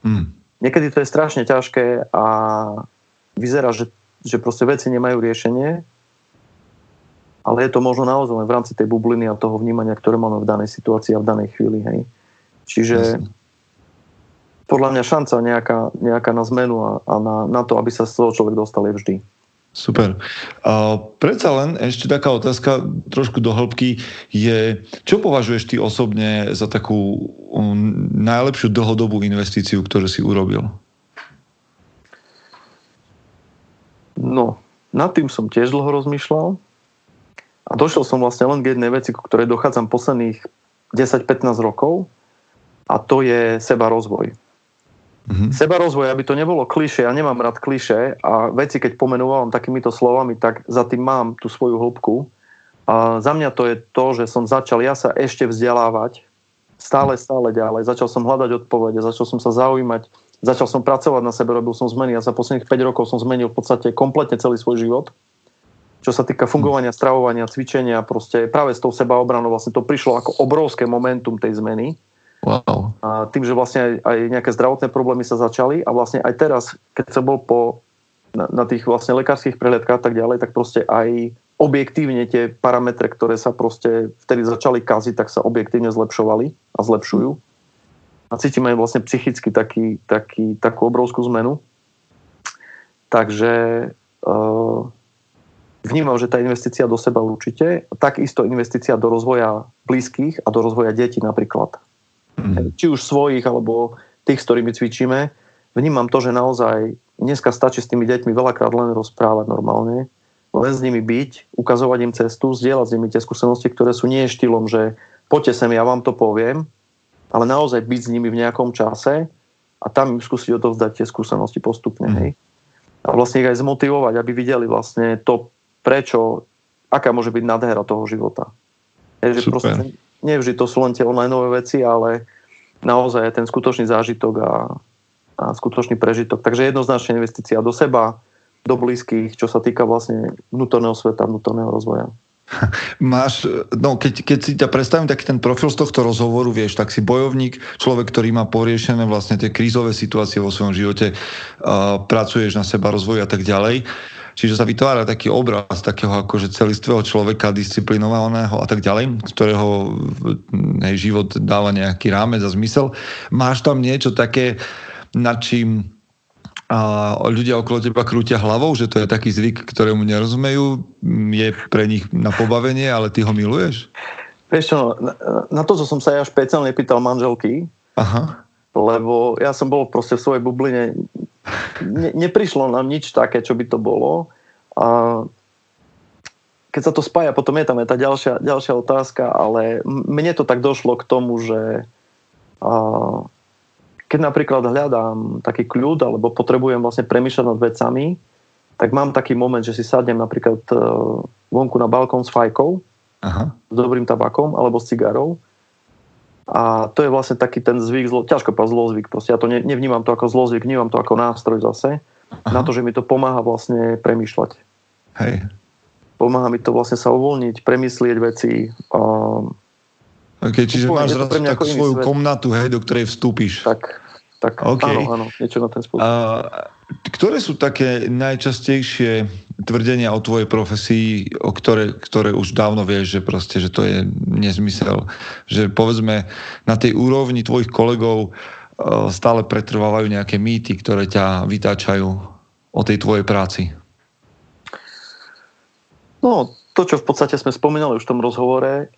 Mm. 0.04 0.30
Niekedy 0.62 0.92
to 0.94 1.02
je 1.02 1.08
strašne 1.08 1.42
ťažké 1.44 2.08
a 2.14 2.24
vyzerá, 3.34 3.74
že, 3.74 3.90
že 4.22 4.38
proste 4.38 4.64
veci 4.64 4.88
nemajú 4.88 5.18
riešenie, 5.18 5.82
ale 7.44 7.58
je 7.60 7.70
to 7.70 7.84
možno 7.84 8.08
naozaj 8.08 8.40
len 8.40 8.48
v 8.48 8.54
rámci 8.56 8.72
tej 8.72 8.88
bubliny 8.88 9.28
a 9.28 9.36
toho 9.36 9.60
vnímania, 9.60 9.92
ktoré 9.92 10.16
máme 10.16 10.40
v 10.40 10.48
danej 10.48 10.72
situácii 10.72 11.12
a 11.12 11.20
v 11.20 11.28
danej 11.28 11.48
chvíli. 11.52 11.84
Hej. 11.84 11.98
Čiže 12.64 12.96
Jasne. 12.96 13.28
podľa 14.64 14.88
mňa 14.96 15.02
šanca 15.04 15.34
nejaká, 15.44 15.78
nejaká 16.00 16.30
na 16.32 16.44
zmenu 16.48 16.76
a, 16.80 16.90
a 17.04 17.14
na, 17.20 17.36
na 17.44 17.62
to, 17.68 17.76
aby 17.76 17.92
sa 17.92 18.08
z 18.08 18.16
toho 18.16 18.32
človek 18.32 18.56
dostal 18.56 18.88
je 18.88 18.96
vždy. 18.96 19.14
Super. 19.74 20.22
A 20.62 21.02
predsa 21.18 21.50
len 21.50 21.74
ešte 21.82 22.06
taká 22.06 22.30
otázka 22.30 22.86
trošku 23.10 23.42
do 23.42 23.50
hĺbky 23.50 23.98
je, 24.30 24.86
čo 25.02 25.18
považuješ 25.18 25.74
ty 25.74 25.76
osobne 25.82 26.54
za 26.54 26.70
takú 26.70 27.26
um, 27.50 28.06
najlepšiu 28.14 28.70
dlhodobú 28.70 29.18
investíciu, 29.26 29.82
ktorú 29.82 30.06
si 30.06 30.22
urobil? 30.22 30.70
No, 34.14 34.62
nad 34.94 35.10
tým 35.10 35.26
som 35.26 35.50
tiež 35.50 35.74
dlho 35.74 35.90
rozmýšľal 35.90 36.54
a 37.66 37.72
došiel 37.74 38.06
som 38.06 38.22
vlastne 38.22 38.46
len 38.46 38.62
k 38.62 38.78
jednej 38.78 38.94
veci, 38.94 39.10
ku 39.10 39.26
ktorej 39.26 39.50
dochádzam 39.50 39.90
posledných 39.90 40.38
10-15 40.94 41.50
rokov 41.58 42.06
a 42.86 43.02
to 43.02 43.26
je 43.26 43.58
seba 43.58 43.90
rozvoj. 43.90 44.38
Mm-hmm. 45.24 45.56
Seba 45.56 45.80
rozvoj, 45.80 46.12
aby 46.12 46.20
to 46.20 46.36
nebolo 46.36 46.68
kliše, 46.68 47.08
ja 47.08 47.12
nemám 47.12 47.40
rád 47.40 47.56
kliše 47.56 48.20
a 48.20 48.52
veci, 48.52 48.76
keď 48.76 49.00
pomenúvam 49.00 49.48
takýmito 49.48 49.88
slovami, 49.88 50.36
tak 50.36 50.68
za 50.68 50.84
tým 50.84 51.00
mám 51.00 51.40
tú 51.40 51.48
svoju 51.48 51.80
hĺbku. 51.80 52.28
A 52.84 53.24
za 53.24 53.32
mňa 53.32 53.48
to 53.56 53.64
je 53.64 53.80
to, 53.80 54.06
že 54.12 54.28
som 54.28 54.44
začal 54.44 54.84
ja 54.84 54.92
sa 54.92 55.16
ešte 55.16 55.48
vzdelávať 55.48 56.20
stále, 56.76 57.16
stále 57.16 57.56
ďalej. 57.56 57.88
Začal 57.88 58.12
som 58.12 58.28
hľadať 58.28 58.64
odpovede, 58.64 59.00
začal 59.00 59.24
som 59.24 59.40
sa 59.40 59.48
zaujímať, 59.48 60.04
začal 60.44 60.68
som 60.68 60.84
pracovať 60.84 61.22
na 61.24 61.32
sebe, 61.32 61.56
robil 61.56 61.72
som 61.72 61.88
zmeny 61.88 62.12
a 62.12 62.20
za 62.20 62.36
posledných 62.36 62.68
5 62.68 62.88
rokov 62.92 63.08
som 63.08 63.16
zmenil 63.16 63.48
v 63.48 63.56
podstate 63.56 63.96
kompletne 63.96 64.36
celý 64.36 64.60
svoj 64.60 64.76
život. 64.84 65.06
Čo 66.04 66.12
sa 66.12 66.20
týka 66.28 66.44
fungovania, 66.44 66.92
stravovania, 66.92 67.48
cvičenia, 67.48 68.04
proste 68.04 68.44
práve 68.44 68.76
s 68.76 68.82
tou 68.84 68.92
sebaobranou 68.92 69.48
vlastne 69.48 69.72
to 69.72 69.80
prišlo 69.80 70.20
ako 70.20 70.36
obrovské 70.36 70.84
momentum 70.84 71.40
tej 71.40 71.56
zmeny 71.56 71.96
Wow. 72.44 72.92
A 73.00 73.24
tým, 73.32 73.48
že 73.48 73.56
vlastne 73.56 73.80
aj, 73.80 73.92
aj 74.04 74.18
nejaké 74.28 74.50
zdravotné 74.52 74.92
problémy 74.92 75.24
sa 75.24 75.40
začali 75.40 75.80
a 75.80 75.90
vlastne 75.96 76.20
aj 76.20 76.34
teraz, 76.36 76.76
keď 76.92 77.06
som 77.08 77.24
bol 77.24 77.40
po, 77.40 77.80
na, 78.36 78.44
na 78.52 78.64
tých 78.68 78.84
vlastne 78.84 79.16
lekárskych 79.16 79.56
prehľadkách 79.56 79.96
a 79.96 80.04
tak 80.04 80.12
ďalej, 80.12 80.44
tak 80.44 80.52
proste 80.52 80.84
aj 80.84 81.32
objektívne 81.56 82.28
tie 82.28 82.52
parametre, 82.52 83.08
ktoré 83.08 83.40
sa 83.40 83.54
proste 83.54 84.12
vtedy 84.28 84.44
začali 84.44 84.84
kaziť, 84.84 85.14
tak 85.16 85.32
sa 85.32 85.40
objektívne 85.40 85.88
zlepšovali 85.88 86.52
a 86.76 86.80
zlepšujú. 86.84 87.30
A 88.28 88.34
cítime 88.36 88.74
vlastne 88.74 89.00
psychicky 89.06 89.48
taký, 89.54 90.02
taký, 90.10 90.58
takú 90.58 90.90
obrovskú 90.90 91.22
zmenu. 91.30 91.62
Takže 93.06 93.52
uh, 94.26 94.80
vnímam, 95.86 96.18
že 96.18 96.26
tá 96.26 96.42
investícia 96.42 96.90
do 96.90 96.98
seba 96.98 97.22
určite, 97.22 97.86
takisto 98.02 98.42
investícia 98.42 98.98
do 98.98 99.06
rozvoja 99.06 99.70
blízkych 99.86 100.42
a 100.42 100.48
do 100.50 100.60
rozvoja 100.66 100.90
detí 100.90 101.22
napríklad. 101.22 101.78
Mm. 102.44 102.76
Či 102.76 102.92
už 102.92 103.00
svojich, 103.00 103.44
alebo 103.48 103.96
tých, 104.28 104.40
s 104.40 104.46
ktorými 104.46 104.76
cvičíme. 104.76 105.32
Vnímam 105.74 106.12
to, 106.12 106.20
že 106.20 106.36
naozaj 106.36 106.94
dneska 107.16 107.50
stačí 107.50 107.80
s 107.80 107.88
tými 107.88 108.04
deťmi 108.04 108.30
veľakrát 108.36 108.70
len 108.76 108.92
rozprávať 108.92 109.48
normálne, 109.48 110.06
len 110.54 110.72
s 110.72 110.84
nimi 110.84 111.00
byť, 111.00 111.56
ukazovať 111.56 111.98
im 112.04 112.12
cestu, 112.14 112.54
zdieľať 112.54 112.86
s 112.86 112.94
nimi 112.94 113.08
tie 113.10 113.18
skúsenosti, 113.18 113.72
ktoré 113.72 113.90
sú 113.90 114.06
nie 114.06 114.28
štýlom, 114.28 114.70
že 114.70 114.94
poďte 115.26 115.56
sem, 115.56 115.72
ja 115.74 115.82
vám 115.82 116.04
to 116.04 116.14
poviem, 116.14 116.68
ale 117.34 117.44
naozaj 117.48 117.82
byť 117.82 118.00
s 118.06 118.12
nimi 118.12 118.30
v 118.30 118.44
nejakom 118.44 118.70
čase 118.70 119.26
a 119.82 119.86
tam 119.90 120.14
im 120.14 120.22
skúsiť 120.22 120.60
odovzdať 120.60 121.02
tie 121.02 121.06
skúsenosti 121.08 121.58
postupne. 121.58 122.06
Mm. 122.06 122.16
Hej 122.20 122.30
a 123.04 123.12
vlastne 123.12 123.44
ich 123.44 123.50
aj 123.52 123.60
zmotivovať, 123.60 124.16
aby 124.16 124.30
videli 124.32 124.64
vlastne 124.64 125.20
to, 125.20 125.52
prečo, 125.84 126.48
aká 126.88 127.12
môže 127.12 127.28
byť 127.28 127.44
nádhera 127.44 127.84
toho 127.84 128.08
života. 128.08 128.48
Je, 129.20 129.36
že 129.36 129.52
proste 129.52 129.92
nevždy 130.24 130.56
to 130.56 130.64
sú 130.64 130.80
len 130.82 130.96
tie 130.96 131.04
online 131.04 131.30
veci, 131.52 131.84
ale 131.84 132.24
naozaj 132.80 133.36
ten 133.36 133.44
skutočný 133.44 133.84
zážitok 133.84 134.34
a, 134.40 134.52
a 135.38 135.44
skutočný 135.52 136.00
prežitok. 136.00 136.40
Takže 136.40 136.72
jednoznačne 136.72 137.20
investícia 137.20 137.60
do 137.60 137.70
seba, 137.70 138.18
do 138.64 138.74
blízkych, 138.80 139.36
čo 139.36 139.44
sa 139.44 139.60
týka 139.60 139.84
vlastne 139.84 140.32
vnútorného 140.48 140.96
sveta, 140.96 141.28
vnútorného 141.28 141.68
rozvoja. 141.68 142.08
Máš, 143.00 143.48
no 143.72 143.96
keď, 143.96 144.14
keď 144.20 144.38
si 144.40 144.52
ťa 144.56 144.68
predstavím 144.68 145.08
taký 145.08 145.24
ten 145.28 145.40
profil 145.40 145.72
z 145.72 145.80
tohto 145.80 146.04
rozhovoru, 146.04 146.52
vieš, 146.52 146.76
tak 146.76 146.92
si 146.92 147.00
bojovník, 147.00 147.60
človek, 147.80 148.08
ktorý 148.12 148.36
má 148.36 148.44
poriešené 148.48 149.04
vlastne 149.08 149.40
tie 149.40 149.52
krízové 149.52 149.96
situácie 149.96 150.40
vo 150.40 150.52
svojom 150.52 150.76
živote, 150.76 151.12
uh, 151.12 152.00
pracuješ 152.04 152.56
na 152.56 152.64
seba, 152.64 152.92
rozvoj 152.92 153.24
a 153.24 153.28
tak 153.28 153.44
ďalej. 153.44 153.84
Čiže 154.34 154.58
sa 154.58 154.66
vytvára 154.66 155.06
taký 155.06 155.30
obraz 155.30 155.78
takého 155.80 156.26
akože 156.26 156.50
celistvého 156.50 157.06
človeka, 157.06 157.54
disciplinovaného 157.54 158.58
a 158.58 158.66
tak 158.66 158.82
ďalej, 158.82 159.22
ktorého 159.30 159.94
hej, 160.82 160.96
život 160.98 161.38
dáva 161.38 161.70
nejaký 161.70 162.10
rámec 162.10 162.42
a 162.42 162.50
zmysel. 162.50 162.90
Máš 163.30 163.62
tam 163.62 163.78
niečo 163.78 164.10
také, 164.10 164.58
nad 165.14 165.38
čím 165.38 165.94
a 166.72 167.12
ľudia 167.28 167.60
okolo 167.60 167.78
teba 167.78 168.02
krútia 168.08 168.40
hlavou, 168.40 168.72
že 168.72 168.88
to 168.88 169.04
je 169.04 169.06
taký 169.06 169.28
zvyk, 169.28 169.68
ktorému 169.68 170.00
nerozumejú, 170.02 170.80
je 171.30 171.52
pre 171.68 171.84
nich 171.84 172.08
na 172.08 172.32
pobavenie, 172.32 172.88
ale 172.88 173.12
ty 173.12 173.20
ho 173.20 173.36
miluješ? 173.36 173.92
Vieš 174.48 174.64
čo, 174.72 174.78
na, 175.52 175.62
to, 175.62 175.76
čo 175.76 175.84
som 175.84 176.00
sa 176.00 176.16
ja 176.16 176.22
špeciálne 176.24 176.72
pýtal 176.72 177.04
manželky, 177.04 177.68
Aha. 178.00 178.48
lebo 178.72 179.36
ja 179.44 179.52
som 179.52 179.68
bol 179.68 179.92
proste 179.92 180.16
v 180.16 180.24
svojej 180.24 180.42
bubline, 180.42 180.82
ne, 181.84 182.10
neprišlo 182.14 182.68
nám 182.70 182.88
nič 182.88 183.12
také, 183.12 183.44
čo 183.44 183.52
by 183.56 183.64
to 183.68 183.78
bolo. 183.78 184.32
A 184.74 185.22
keď 186.74 186.82
sa 186.90 186.92
to 186.92 187.06
spája, 187.06 187.30
potom 187.30 187.54
je 187.60 187.66
tam 187.68 187.78
aj 187.78 187.86
tá 187.86 187.96
ďalšia, 187.96 188.42
ďalšia 188.42 188.74
otázka, 188.74 189.30
ale 189.30 189.84
mne 189.86 190.32
to 190.34 190.42
tak 190.42 190.58
došlo 190.58 190.98
k 190.98 191.06
tomu, 191.06 191.38
že 191.38 191.86
a, 192.58 192.72
keď 194.10 194.20
napríklad 194.20 194.62
hľadám 194.66 195.44
taký 195.46 195.66
kľud 195.70 196.02
alebo 196.02 196.34
potrebujem 196.34 196.82
vlastne 196.82 197.06
premýšľať 197.06 197.46
nad 197.46 197.58
vecami, 197.62 198.06
tak 198.74 198.90
mám 198.90 199.14
taký 199.14 199.38
moment, 199.38 199.62
že 199.62 199.70
si 199.70 199.86
sadnem 199.86 200.18
napríklad 200.18 200.66
e, 200.66 200.76
vonku 201.54 201.78
na 201.78 201.86
balkón 201.86 202.26
s 202.26 202.30
fajkou, 202.34 202.82
Aha. 203.22 203.54
s 203.54 203.74
dobrým 203.74 204.02
tabakom 204.02 204.58
alebo 204.58 204.82
s 204.82 204.90
cigarou 204.90 205.38
a 206.44 206.92
to 206.92 207.00
je 207.00 207.08
vlastne 207.08 207.40
taký 207.40 207.64
ten 207.64 207.80
zvyk, 207.80 208.12
zlo, 208.12 208.20
ťažko 208.28 208.52
povedať 208.52 208.72
zlozvyk, 208.76 209.06
proste 209.08 209.32
ja 209.32 209.40
to 209.40 209.48
ne, 209.48 209.64
nevnímam 209.64 210.04
to 210.04 210.12
ako 210.12 210.28
zlozvyk, 210.28 210.68
vnímam 210.68 210.92
to 210.92 211.00
ako 211.00 211.16
nástroj 211.16 211.64
zase, 211.64 212.04
Aha. 212.28 212.52
na 212.52 212.60
to, 212.60 212.76
že 212.76 212.84
mi 212.84 212.92
to 212.92 213.00
pomáha 213.00 213.40
vlastne 213.40 213.96
premýšľať. 213.96 214.60
Hej. 215.24 215.48
Pomáha 216.20 216.52
mi 216.52 216.60
to 216.60 216.76
vlastne 216.76 217.00
sa 217.00 217.08
uvoľniť, 217.16 217.64
premyslieť 217.64 218.16
veci. 218.20 218.68
Um, 218.92 219.56
okay, 220.44 220.68
čiže 220.68 220.86
máš 220.92 221.16
zrazu 221.16 221.40
takú 221.40 221.64
svoju 221.64 221.94
svet. 221.96 222.04
komnatu, 222.04 222.52
hej, 222.52 222.68
do 222.68 222.78
ktorej 222.84 223.08
vstúpiš. 223.08 223.64
Tak, 223.64 224.04
tak 224.44 224.54
okay. 224.60 225.00
áno, 225.00 225.00
áno, 225.16 225.26
niečo 225.40 225.64
na 225.64 225.72
ten 225.72 225.80
spôsob. 225.80 226.04
A, 226.04 226.10
ktoré 227.08 227.40
sú 227.40 227.56
také 227.56 228.04
najčastejšie 228.12 229.26
tvrdenia 229.62 230.10
o 230.10 230.24
tvojej 230.24 230.50
profesii, 230.50 231.38
o 231.38 231.54
ktoré, 231.54 231.94
ktoré 231.94 232.34
už 232.34 232.58
dávno 232.58 232.82
vieš, 232.82 233.18
že 233.18 233.20
proste, 233.22 233.62
že 233.62 233.70
to 233.70 233.86
je 233.86 234.02
nezmysel. 234.26 235.06
Že 235.46 235.70
povedzme, 235.70 236.26
na 236.66 236.74
tej 236.74 236.98
úrovni 236.98 237.46
tvojich 237.46 237.70
kolegov 237.70 238.30
e, 238.30 238.30
stále 239.14 239.46
pretrvávajú 239.46 240.10
nejaké 240.10 240.42
mýty, 240.42 240.74
ktoré 240.78 241.06
ťa 241.06 241.46
vytáčajú 241.46 242.08
o 242.74 242.82
tej 242.82 242.98
tvojej 242.98 243.22
práci. 243.22 243.70
No, 246.18 246.50
to, 246.74 246.82
čo 246.82 246.98
v 246.98 247.06
podstate 247.06 247.38
sme 247.38 247.54
spomínali 247.54 247.94
už 247.94 248.02
v 248.02 248.10
tom 248.10 248.18
rozhovore, 248.24 248.90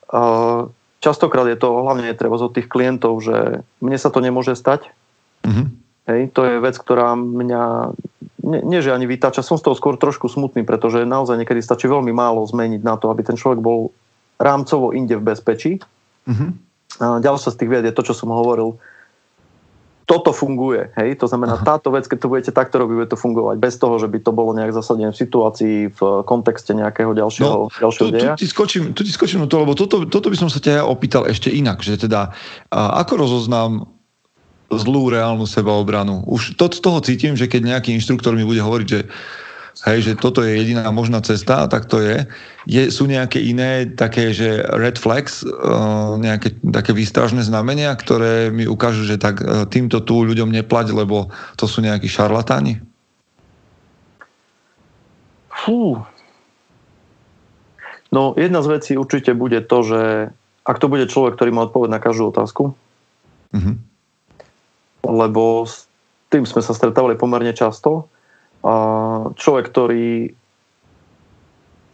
častokrát 1.02 1.44
je 1.50 1.58
to 1.58 1.68
hlavne 1.84 2.08
treba 2.16 2.38
od 2.38 2.54
tých 2.54 2.70
klientov, 2.70 3.20
že 3.20 3.60
mne 3.84 3.98
sa 4.00 4.08
to 4.08 4.24
nemôže 4.24 4.56
stať, 4.56 4.88
Mm-hmm. 5.46 5.66
Hej, 6.06 6.30
to 6.30 6.46
je 6.46 6.62
vec, 6.62 6.78
ktorá 6.78 7.18
mňa, 7.18 7.90
nie, 8.46 8.60
nie 8.62 8.78
že 8.78 8.94
ani 8.94 9.10
vytáča, 9.10 9.42
som 9.42 9.58
z 9.58 9.66
toho 9.66 9.74
skôr 9.74 9.98
trošku 9.98 10.30
smutný, 10.30 10.62
pretože 10.62 11.02
naozaj 11.02 11.34
niekedy 11.34 11.58
stačí 11.58 11.90
veľmi 11.90 12.14
málo 12.14 12.46
zmeniť 12.46 12.82
na 12.86 12.94
to, 12.94 13.10
aby 13.10 13.26
ten 13.26 13.34
človek 13.34 13.58
bol 13.58 13.90
rámcovo 14.38 14.94
inde 14.94 15.18
v 15.18 15.26
bezpečí. 15.26 15.72
Mm-hmm. 16.30 16.50
A 17.02 17.18
ďalšia 17.18 17.50
z 17.52 17.58
tých 17.58 17.70
vied 17.74 17.84
je 17.84 17.94
to, 17.94 18.06
čo 18.06 18.14
som 18.14 18.30
hovoril. 18.30 18.78
Toto 20.06 20.30
funguje, 20.30 20.94
hej, 20.94 21.18
to 21.18 21.26
znamená, 21.26 21.58
Aha. 21.58 21.66
táto 21.66 21.90
vec, 21.90 22.06
keď 22.06 22.18
to 22.22 22.30
budete 22.30 22.52
takto 22.54 22.78
robiť, 22.78 22.94
bude 22.94 23.10
to 23.10 23.18
fungovať 23.18 23.58
bez 23.58 23.74
toho, 23.74 23.98
že 23.98 24.06
by 24.06 24.22
to 24.22 24.30
bolo 24.30 24.54
nejak 24.54 24.70
zasadené 24.70 25.10
v 25.10 25.18
situácii, 25.18 25.90
v 25.90 26.00
kontexte 26.22 26.70
nejakého 26.78 27.10
ďalšieho, 27.10 27.66
no, 27.66 27.74
ďalšieho 27.74 28.06
tu, 28.06 28.14
deja. 28.14 28.32
Tu 28.38 28.46
ti, 28.46 28.48
skočím, 28.54 28.94
tu 28.94 29.02
ti 29.02 29.10
skočím 29.10 29.42
na 29.42 29.50
to, 29.50 29.66
lebo 29.66 29.74
toto, 29.74 30.06
toto 30.06 30.30
by 30.30 30.38
som 30.38 30.46
sa 30.46 30.62
ťa 30.62 30.86
opýtal 30.86 31.26
ešte 31.26 31.50
inak, 31.50 31.82
že 31.82 31.98
teda 31.98 32.30
ako 32.70 33.12
rozoznám 33.18 33.95
zlú 34.70 35.08
reálnu 35.14 35.46
sebaobranu. 35.46 36.26
Už 36.26 36.58
to, 36.58 36.66
toho 36.66 36.98
cítim, 36.98 37.38
že 37.38 37.46
keď 37.46 37.76
nejaký 37.76 37.94
inštruktor 37.94 38.34
mi 38.34 38.42
bude 38.42 38.58
hovoriť, 38.58 38.88
že 38.88 39.00
hej, 39.86 39.98
že 40.02 40.12
toto 40.18 40.42
je 40.42 40.58
jediná 40.58 40.90
možná 40.90 41.22
cesta, 41.22 41.70
tak 41.70 41.86
to 41.86 42.02
je. 42.02 42.26
je 42.66 42.90
sú 42.90 43.06
nejaké 43.06 43.38
iné 43.38 43.86
také, 43.86 44.34
že 44.34 44.66
red 44.74 44.98
flags, 44.98 45.46
uh, 45.46 46.18
nejaké 46.18 46.58
také 46.74 46.90
výstražné 46.90 47.46
znamenia, 47.46 47.94
ktoré 47.94 48.50
mi 48.50 48.66
ukážu, 48.66 49.06
že 49.06 49.20
tak 49.20 49.38
uh, 49.38 49.68
týmto 49.70 50.02
tu 50.02 50.26
ľuďom 50.26 50.50
neplať, 50.50 50.90
lebo 50.90 51.30
to 51.54 51.70
sú 51.70 51.84
nejakí 51.84 52.10
šarlatáni? 52.10 52.82
Fú. 55.52 56.02
No, 58.10 58.34
jedna 58.34 58.62
z 58.62 58.70
vecí 58.80 58.92
určite 58.98 59.34
bude 59.34 59.62
to, 59.66 59.78
že 59.82 60.00
ak 60.66 60.76
to 60.82 60.90
bude 60.90 61.06
človek, 61.06 61.38
ktorý 61.38 61.50
má 61.54 61.70
odpoveď 61.70 61.90
na 61.94 62.00
každú 62.02 62.34
otázku, 62.34 62.74
mm-hmm 63.54 63.95
lebo 65.06 65.64
s 65.64 65.86
tým 66.28 66.42
sme 66.42 66.60
sa 66.60 66.74
stretávali 66.74 67.14
pomerne 67.14 67.54
často. 67.54 68.10
A 68.66 68.74
človek, 69.38 69.70
ktorý 69.70 70.34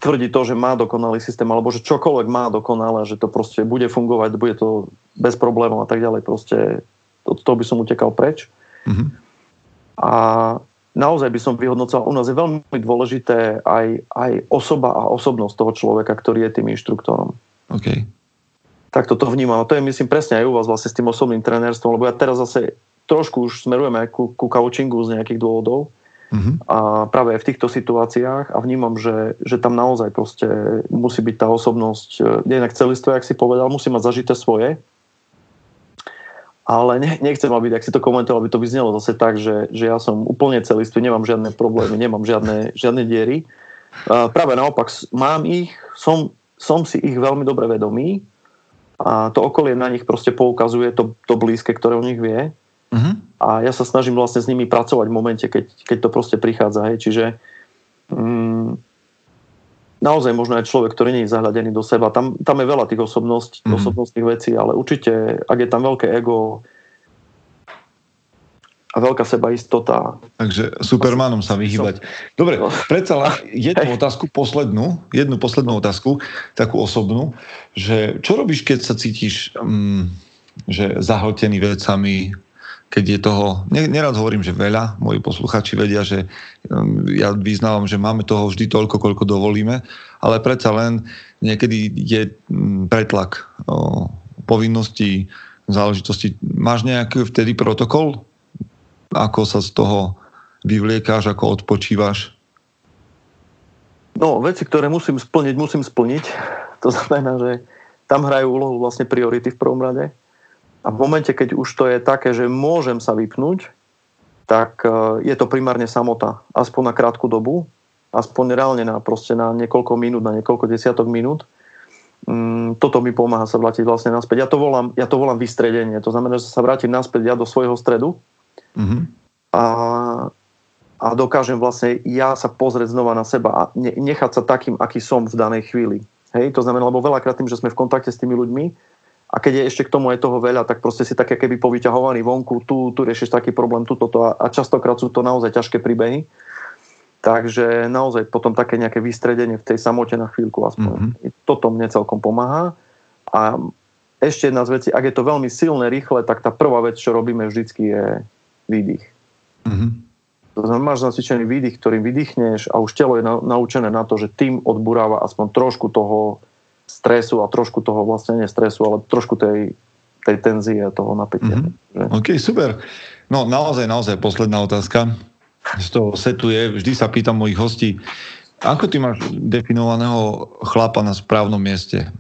tvrdí 0.02 0.28
to, 0.34 0.40
že 0.42 0.58
má 0.58 0.74
dokonalý 0.74 1.22
systém, 1.22 1.46
alebo 1.46 1.70
že 1.70 1.84
čokoľvek 1.86 2.26
má 2.26 2.50
dokonalé, 2.50 3.06
že 3.06 3.20
to 3.20 3.30
proste 3.30 3.62
bude 3.62 3.86
fungovať, 3.86 4.34
bude 4.34 4.58
to 4.58 4.90
bez 5.14 5.38
problémov 5.38 5.84
a 5.84 5.88
tak 5.88 6.02
ďalej, 6.02 6.26
proste 6.26 6.82
od 7.22 7.38
toho 7.38 7.54
by 7.54 7.64
som 7.64 7.78
utekal 7.78 8.10
preč. 8.10 8.50
Mm-hmm. 8.82 9.08
A 10.02 10.12
naozaj 10.98 11.30
by 11.30 11.38
som 11.38 11.54
vyhodnocoval, 11.54 12.10
u 12.10 12.14
nás 12.18 12.26
je 12.26 12.34
veľmi 12.34 12.78
dôležité 12.82 13.62
aj, 13.62 14.02
aj 14.10 14.32
osoba 14.50 14.90
a 14.90 15.06
osobnosť 15.06 15.54
toho 15.54 15.72
človeka, 15.72 16.18
ktorý 16.18 16.50
je 16.50 16.58
tým 16.58 16.66
inštruktorom. 16.74 17.38
Okay. 17.70 18.02
Tak 18.90 19.06
toto 19.06 19.30
vnímam. 19.30 19.62
A 19.62 19.68
to 19.68 19.78
je 19.78 19.86
myslím 19.86 20.10
presne 20.10 20.42
aj 20.42 20.50
u 20.50 20.52
vás 20.52 20.66
vlastne 20.66 20.90
s 20.90 20.96
tým 20.98 21.06
osobným 21.06 21.40
trenérstvom, 21.40 21.94
lebo 21.94 22.10
ja 22.10 22.14
teraz 22.16 22.42
zase 22.42 22.74
trošku 23.12 23.52
už 23.52 23.68
smerujeme 23.68 24.08
ku, 24.08 24.32
ku 24.32 24.48
coachingu 24.48 25.04
z 25.04 25.20
nejakých 25.20 25.36
dôvodov. 25.36 25.92
Mm-hmm. 26.32 26.64
A 26.64 27.04
práve 27.12 27.36
v 27.36 27.44
týchto 27.44 27.68
situáciách 27.68 28.56
a 28.56 28.58
vnímam, 28.64 28.96
že, 28.96 29.36
že 29.44 29.60
tam 29.60 29.76
naozaj 29.76 30.16
proste 30.16 30.48
musí 30.88 31.20
byť 31.20 31.36
tá 31.36 31.52
osobnosť 31.52 32.24
jednak 32.48 32.72
celistvá, 32.72 33.20
jak 33.20 33.28
si 33.28 33.36
povedal, 33.36 33.68
musí 33.68 33.92
mať 33.92 34.08
zažité 34.08 34.32
svoje. 34.32 34.80
Ale 36.64 36.96
ne, 37.04 37.20
nechcem, 37.20 37.52
aby, 37.52 37.68
ak 37.76 37.84
si 37.84 37.92
to 37.92 38.00
komentoval, 38.00 38.40
aby 38.40 38.48
to 38.48 38.62
vyznelo 38.62 38.96
zase 38.96 39.12
tak, 39.12 39.36
že, 39.36 39.68
že 39.76 39.92
ja 39.92 40.00
som 40.00 40.24
úplne 40.24 40.64
celistvý, 40.64 41.04
nemám 41.04 41.28
žiadne 41.28 41.52
problémy, 41.52 42.00
nemám 42.00 42.24
žiadne, 42.24 42.72
žiadne 42.72 43.04
diery. 43.04 43.44
A 44.08 44.32
práve 44.32 44.56
naopak, 44.56 44.88
mám 45.12 45.44
ich, 45.44 45.68
som, 45.92 46.32
som 46.56 46.88
si 46.88 46.96
ich 46.96 47.18
veľmi 47.18 47.44
dobre 47.44 47.68
vedomý 47.68 48.24
a 48.96 49.34
to 49.34 49.42
okolie 49.42 49.76
na 49.76 49.90
nich 49.90 50.06
proste 50.08 50.32
poukazuje 50.32 50.94
to, 50.96 51.18
to 51.26 51.34
blízke, 51.36 51.74
ktoré 51.74 51.98
o 51.98 52.06
nich 52.06 52.16
vie. 52.16 52.54
Uh-huh. 52.92 53.16
A 53.40 53.64
ja 53.64 53.72
sa 53.72 53.88
snažím 53.88 54.14
vlastne 54.14 54.44
s 54.44 54.50
nimi 54.50 54.68
pracovať 54.68 55.06
v 55.08 55.16
momente, 55.16 55.46
keď, 55.48 55.72
keď 55.88 55.98
to 56.04 56.08
proste 56.12 56.36
prichádza. 56.38 56.92
Hej. 56.92 56.96
Čiže 57.08 57.24
mm, 58.12 58.76
naozaj 60.04 60.32
možno 60.36 60.60
aj 60.60 60.68
človek, 60.68 60.92
ktorý 60.92 61.16
nie 61.16 61.24
je 61.24 61.32
zahľadený 61.32 61.72
do 61.72 61.80
seba. 61.80 62.12
Tam, 62.12 62.36
tam 62.44 62.60
je 62.60 62.66
veľa 62.68 62.84
tých 62.86 63.00
osobnosť, 63.00 63.64
uh-huh. 63.64 63.76
osobnostných 63.80 64.26
vecí, 64.28 64.50
ale 64.52 64.76
určite, 64.76 65.42
ak 65.48 65.58
je 65.58 65.68
tam 65.72 65.82
veľké 65.88 66.12
ego, 66.12 66.62
a 68.92 69.00
veľká 69.00 69.24
sebaistota. 69.24 70.20
Takže 70.36 70.84
Supermanom 70.84 71.40
sa 71.40 71.56
vyhýbať. 71.56 72.04
Dobre, 72.36 72.60
no. 72.60 72.68
predsa 72.92 73.40
jednu 73.48 73.96
otázku, 73.96 74.28
poslednú, 74.28 75.00
jednu 75.16 75.40
poslednú 75.40 75.80
otázku, 75.80 76.20
takú 76.52 76.76
osobnú, 76.76 77.32
že 77.72 78.20
čo 78.20 78.36
robíš, 78.36 78.68
keď 78.68 78.84
sa 78.84 78.92
cítiš 78.92 79.56
um, 79.56 80.12
že 80.68 81.00
zahltený 81.00 81.64
vecami, 81.64 82.36
keď 82.92 83.04
je 83.08 83.20
toho, 83.24 83.64
nerad 83.72 84.12
hovorím, 84.12 84.44
že 84.44 84.52
veľa, 84.52 85.00
moji 85.00 85.16
posluchači 85.24 85.80
vedia, 85.80 86.04
že 86.04 86.28
um, 86.68 87.08
ja 87.08 87.32
vyznávam, 87.32 87.88
že 87.88 87.96
máme 87.96 88.20
toho 88.20 88.52
vždy 88.52 88.68
toľko, 88.68 89.00
koľko 89.00 89.24
dovolíme, 89.24 89.80
ale 90.20 90.36
predsa 90.44 90.76
len 90.76 91.00
niekedy 91.40 91.88
je 91.96 92.28
um, 92.52 92.84
pretlak 92.92 93.48
o, 93.64 94.12
povinností, 94.44 95.32
záležitosti. 95.72 96.36
Máš 96.44 96.84
nejaký 96.84 97.24
vtedy 97.24 97.56
protokol, 97.56 98.28
ako 99.16 99.48
sa 99.48 99.64
z 99.64 99.72
toho 99.72 100.20
vyvliekáš, 100.68 101.32
ako 101.32 101.64
odpočívaš? 101.64 102.36
No, 104.20 104.44
veci, 104.44 104.68
ktoré 104.68 104.92
musím 104.92 105.16
splniť, 105.16 105.54
musím 105.56 105.80
splniť. 105.80 106.24
To 106.84 106.92
znamená, 106.92 107.40
že 107.40 107.50
tam 108.04 108.28
hrajú 108.28 108.52
úlohu 108.52 108.76
vlastne 108.76 109.08
priority 109.08 109.48
v 109.48 109.56
prvom 109.56 109.80
rade. 109.80 110.12
A 110.82 110.88
v 110.90 110.96
momente, 110.98 111.30
keď 111.30 111.54
už 111.54 111.68
to 111.78 111.86
je 111.86 111.98
také, 112.02 112.34
že 112.34 112.50
môžem 112.50 112.98
sa 112.98 113.14
vypnúť, 113.14 113.70
tak 114.50 114.82
e, 114.82 115.22
je 115.22 115.34
to 115.38 115.46
primárne 115.46 115.86
samota. 115.86 116.42
Aspoň 116.52 116.90
na 116.90 116.94
krátku 116.94 117.30
dobu, 117.30 117.70
aspoň 118.10 118.58
reálne 118.58 118.84
na, 118.84 118.98
proste 118.98 119.38
na 119.38 119.54
niekoľko 119.54 119.94
minút, 119.94 120.22
na 120.26 120.34
niekoľko 120.42 120.66
desiatok 120.66 121.06
minút. 121.06 121.46
Mm, 122.26 122.78
toto 122.82 122.98
mi 122.98 123.14
pomáha 123.14 123.46
sa 123.46 123.58
vrátiť 123.62 123.86
vlastne 123.86 124.10
naspäť. 124.10 124.46
Ja 124.46 124.48
to 124.50 124.58
volám, 124.58 124.90
ja 124.98 125.06
to 125.06 125.18
volám 125.18 125.38
vystredenie. 125.38 126.02
To 126.02 126.10
znamená, 126.10 126.42
že 126.42 126.50
sa 126.50 126.62
vrátim 126.62 126.90
naspäť 126.90 127.30
ja 127.30 127.34
do 127.38 127.46
svojho 127.46 127.78
stredu, 127.78 128.18
Mm-hmm. 128.76 129.00
A, 129.52 129.64
a 130.96 131.06
dokážem 131.12 131.60
vlastne 131.60 132.00
ja 132.08 132.32
sa 132.32 132.48
pozrieť 132.48 132.96
znova 132.96 133.12
na 133.12 133.24
seba 133.24 133.50
a 133.52 133.62
ne, 133.76 133.92
nechať 133.92 134.40
sa 134.40 134.42
takým, 134.44 134.80
aký 134.80 134.98
som 135.00 135.28
v 135.28 135.36
danej 135.36 135.68
chvíli. 135.68 136.00
Hej, 136.32 136.56
to 136.56 136.64
znamená, 136.64 136.88
lebo 136.88 137.04
veľakrát 137.04 137.36
tým, 137.36 137.48
že 137.48 137.60
sme 137.60 137.68
v 137.68 137.76
kontakte 137.76 138.08
s 138.08 138.16
tými 138.16 138.32
ľuďmi 138.32 138.64
a 139.32 139.36
keď 139.40 139.52
je 139.64 139.68
ešte 139.72 139.82
k 139.88 139.92
tomu 139.96 140.12
aj 140.12 140.20
toho 140.20 140.44
veľa, 140.44 140.68
tak 140.68 140.84
proste 140.84 141.08
si 141.08 141.16
také 141.16 141.40
keby 141.40 141.56
povyťahovaný 141.56 142.20
vonku, 142.20 142.68
tu, 142.68 142.92
tu 142.92 143.00
riešiš 143.00 143.32
taký 143.32 143.48
problém, 143.48 143.88
tu, 143.88 143.96
toto 143.96 144.28
a, 144.28 144.36
a 144.36 144.52
častokrát 144.52 145.00
sú 145.00 145.08
to 145.08 145.24
naozaj 145.24 145.56
ťažké 145.56 145.80
príbehy. 145.80 146.28
Takže 147.22 147.88
naozaj 147.88 148.28
potom 148.28 148.52
také 148.52 148.76
nejaké 148.76 149.00
vystredenie 149.00 149.56
v 149.56 149.64
tej 149.64 149.78
samote 149.80 150.18
na 150.20 150.28
chvíľku 150.28 150.66
aspoň. 150.68 151.16
Mm-hmm. 151.16 151.32
Toto 151.48 151.72
mne 151.72 151.88
celkom 151.88 152.20
pomáha. 152.20 152.76
A 153.30 153.56
ešte 154.20 154.52
jedna 154.52 154.68
z 154.68 154.76
vecí, 154.76 154.88
ak 154.92 155.06
je 155.06 155.14
to 155.16 155.24
veľmi 155.24 155.48
silné, 155.48 155.88
rýchle, 155.88 156.26
tak 156.28 156.44
tá 156.44 156.52
prvá 156.52 156.84
vec, 156.84 157.00
čo 157.00 157.14
robíme 157.16 157.48
vždycky 157.48 157.82
je 157.88 158.04
výdych. 158.68 159.06
Mm-hmm. 159.64 159.90
To 160.52 160.60
znamená, 160.68 160.92
máš 160.92 161.08
zacvičený 161.08 161.48
výdych, 161.48 161.80
ktorým 161.80 162.04
vydýchneš 162.04 162.68
a 162.68 162.76
už 162.82 162.92
telo 162.92 163.16
je 163.16 163.24
na, 163.24 163.40
naučené 163.40 163.88
na 163.88 164.04
to, 164.04 164.20
že 164.20 164.28
tým 164.28 164.60
odburáva 164.60 165.24
aspoň 165.24 165.46
trošku 165.56 165.88
toho 165.88 166.44
stresu 166.92 167.40
a 167.40 167.48
trošku 167.48 167.80
toho 167.80 168.04
vlastne 168.04 168.36
nie 168.36 168.48
stresu, 168.48 168.84
ale 168.84 168.96
trošku 169.08 169.40
tej, 169.40 169.72
tej 170.28 170.36
tenzie 170.44 170.84
a 170.84 170.92
toho 170.92 171.16
napätia. 171.16 171.64
Mm-hmm. 171.64 172.12
OK, 172.12 172.36
super. 172.36 172.78
No 173.32 173.48
naozaj, 173.48 173.88
naozaj 173.88 174.20
posledná 174.20 174.60
otázka. 174.60 175.16
Z 175.80 175.88
toho 175.94 176.12
setu 176.18 176.52
je, 176.52 176.76
vždy 176.76 176.92
sa 176.92 177.08
pýtam 177.08 177.38
mojich 177.38 177.56
hostí, 177.56 177.96
ako 178.62 178.86
ty 178.86 179.02
máš 179.02 179.18
definovaného 179.32 180.46
chlapa 180.62 181.02
na 181.02 181.16
správnom 181.16 181.58
mieste? 181.58 182.06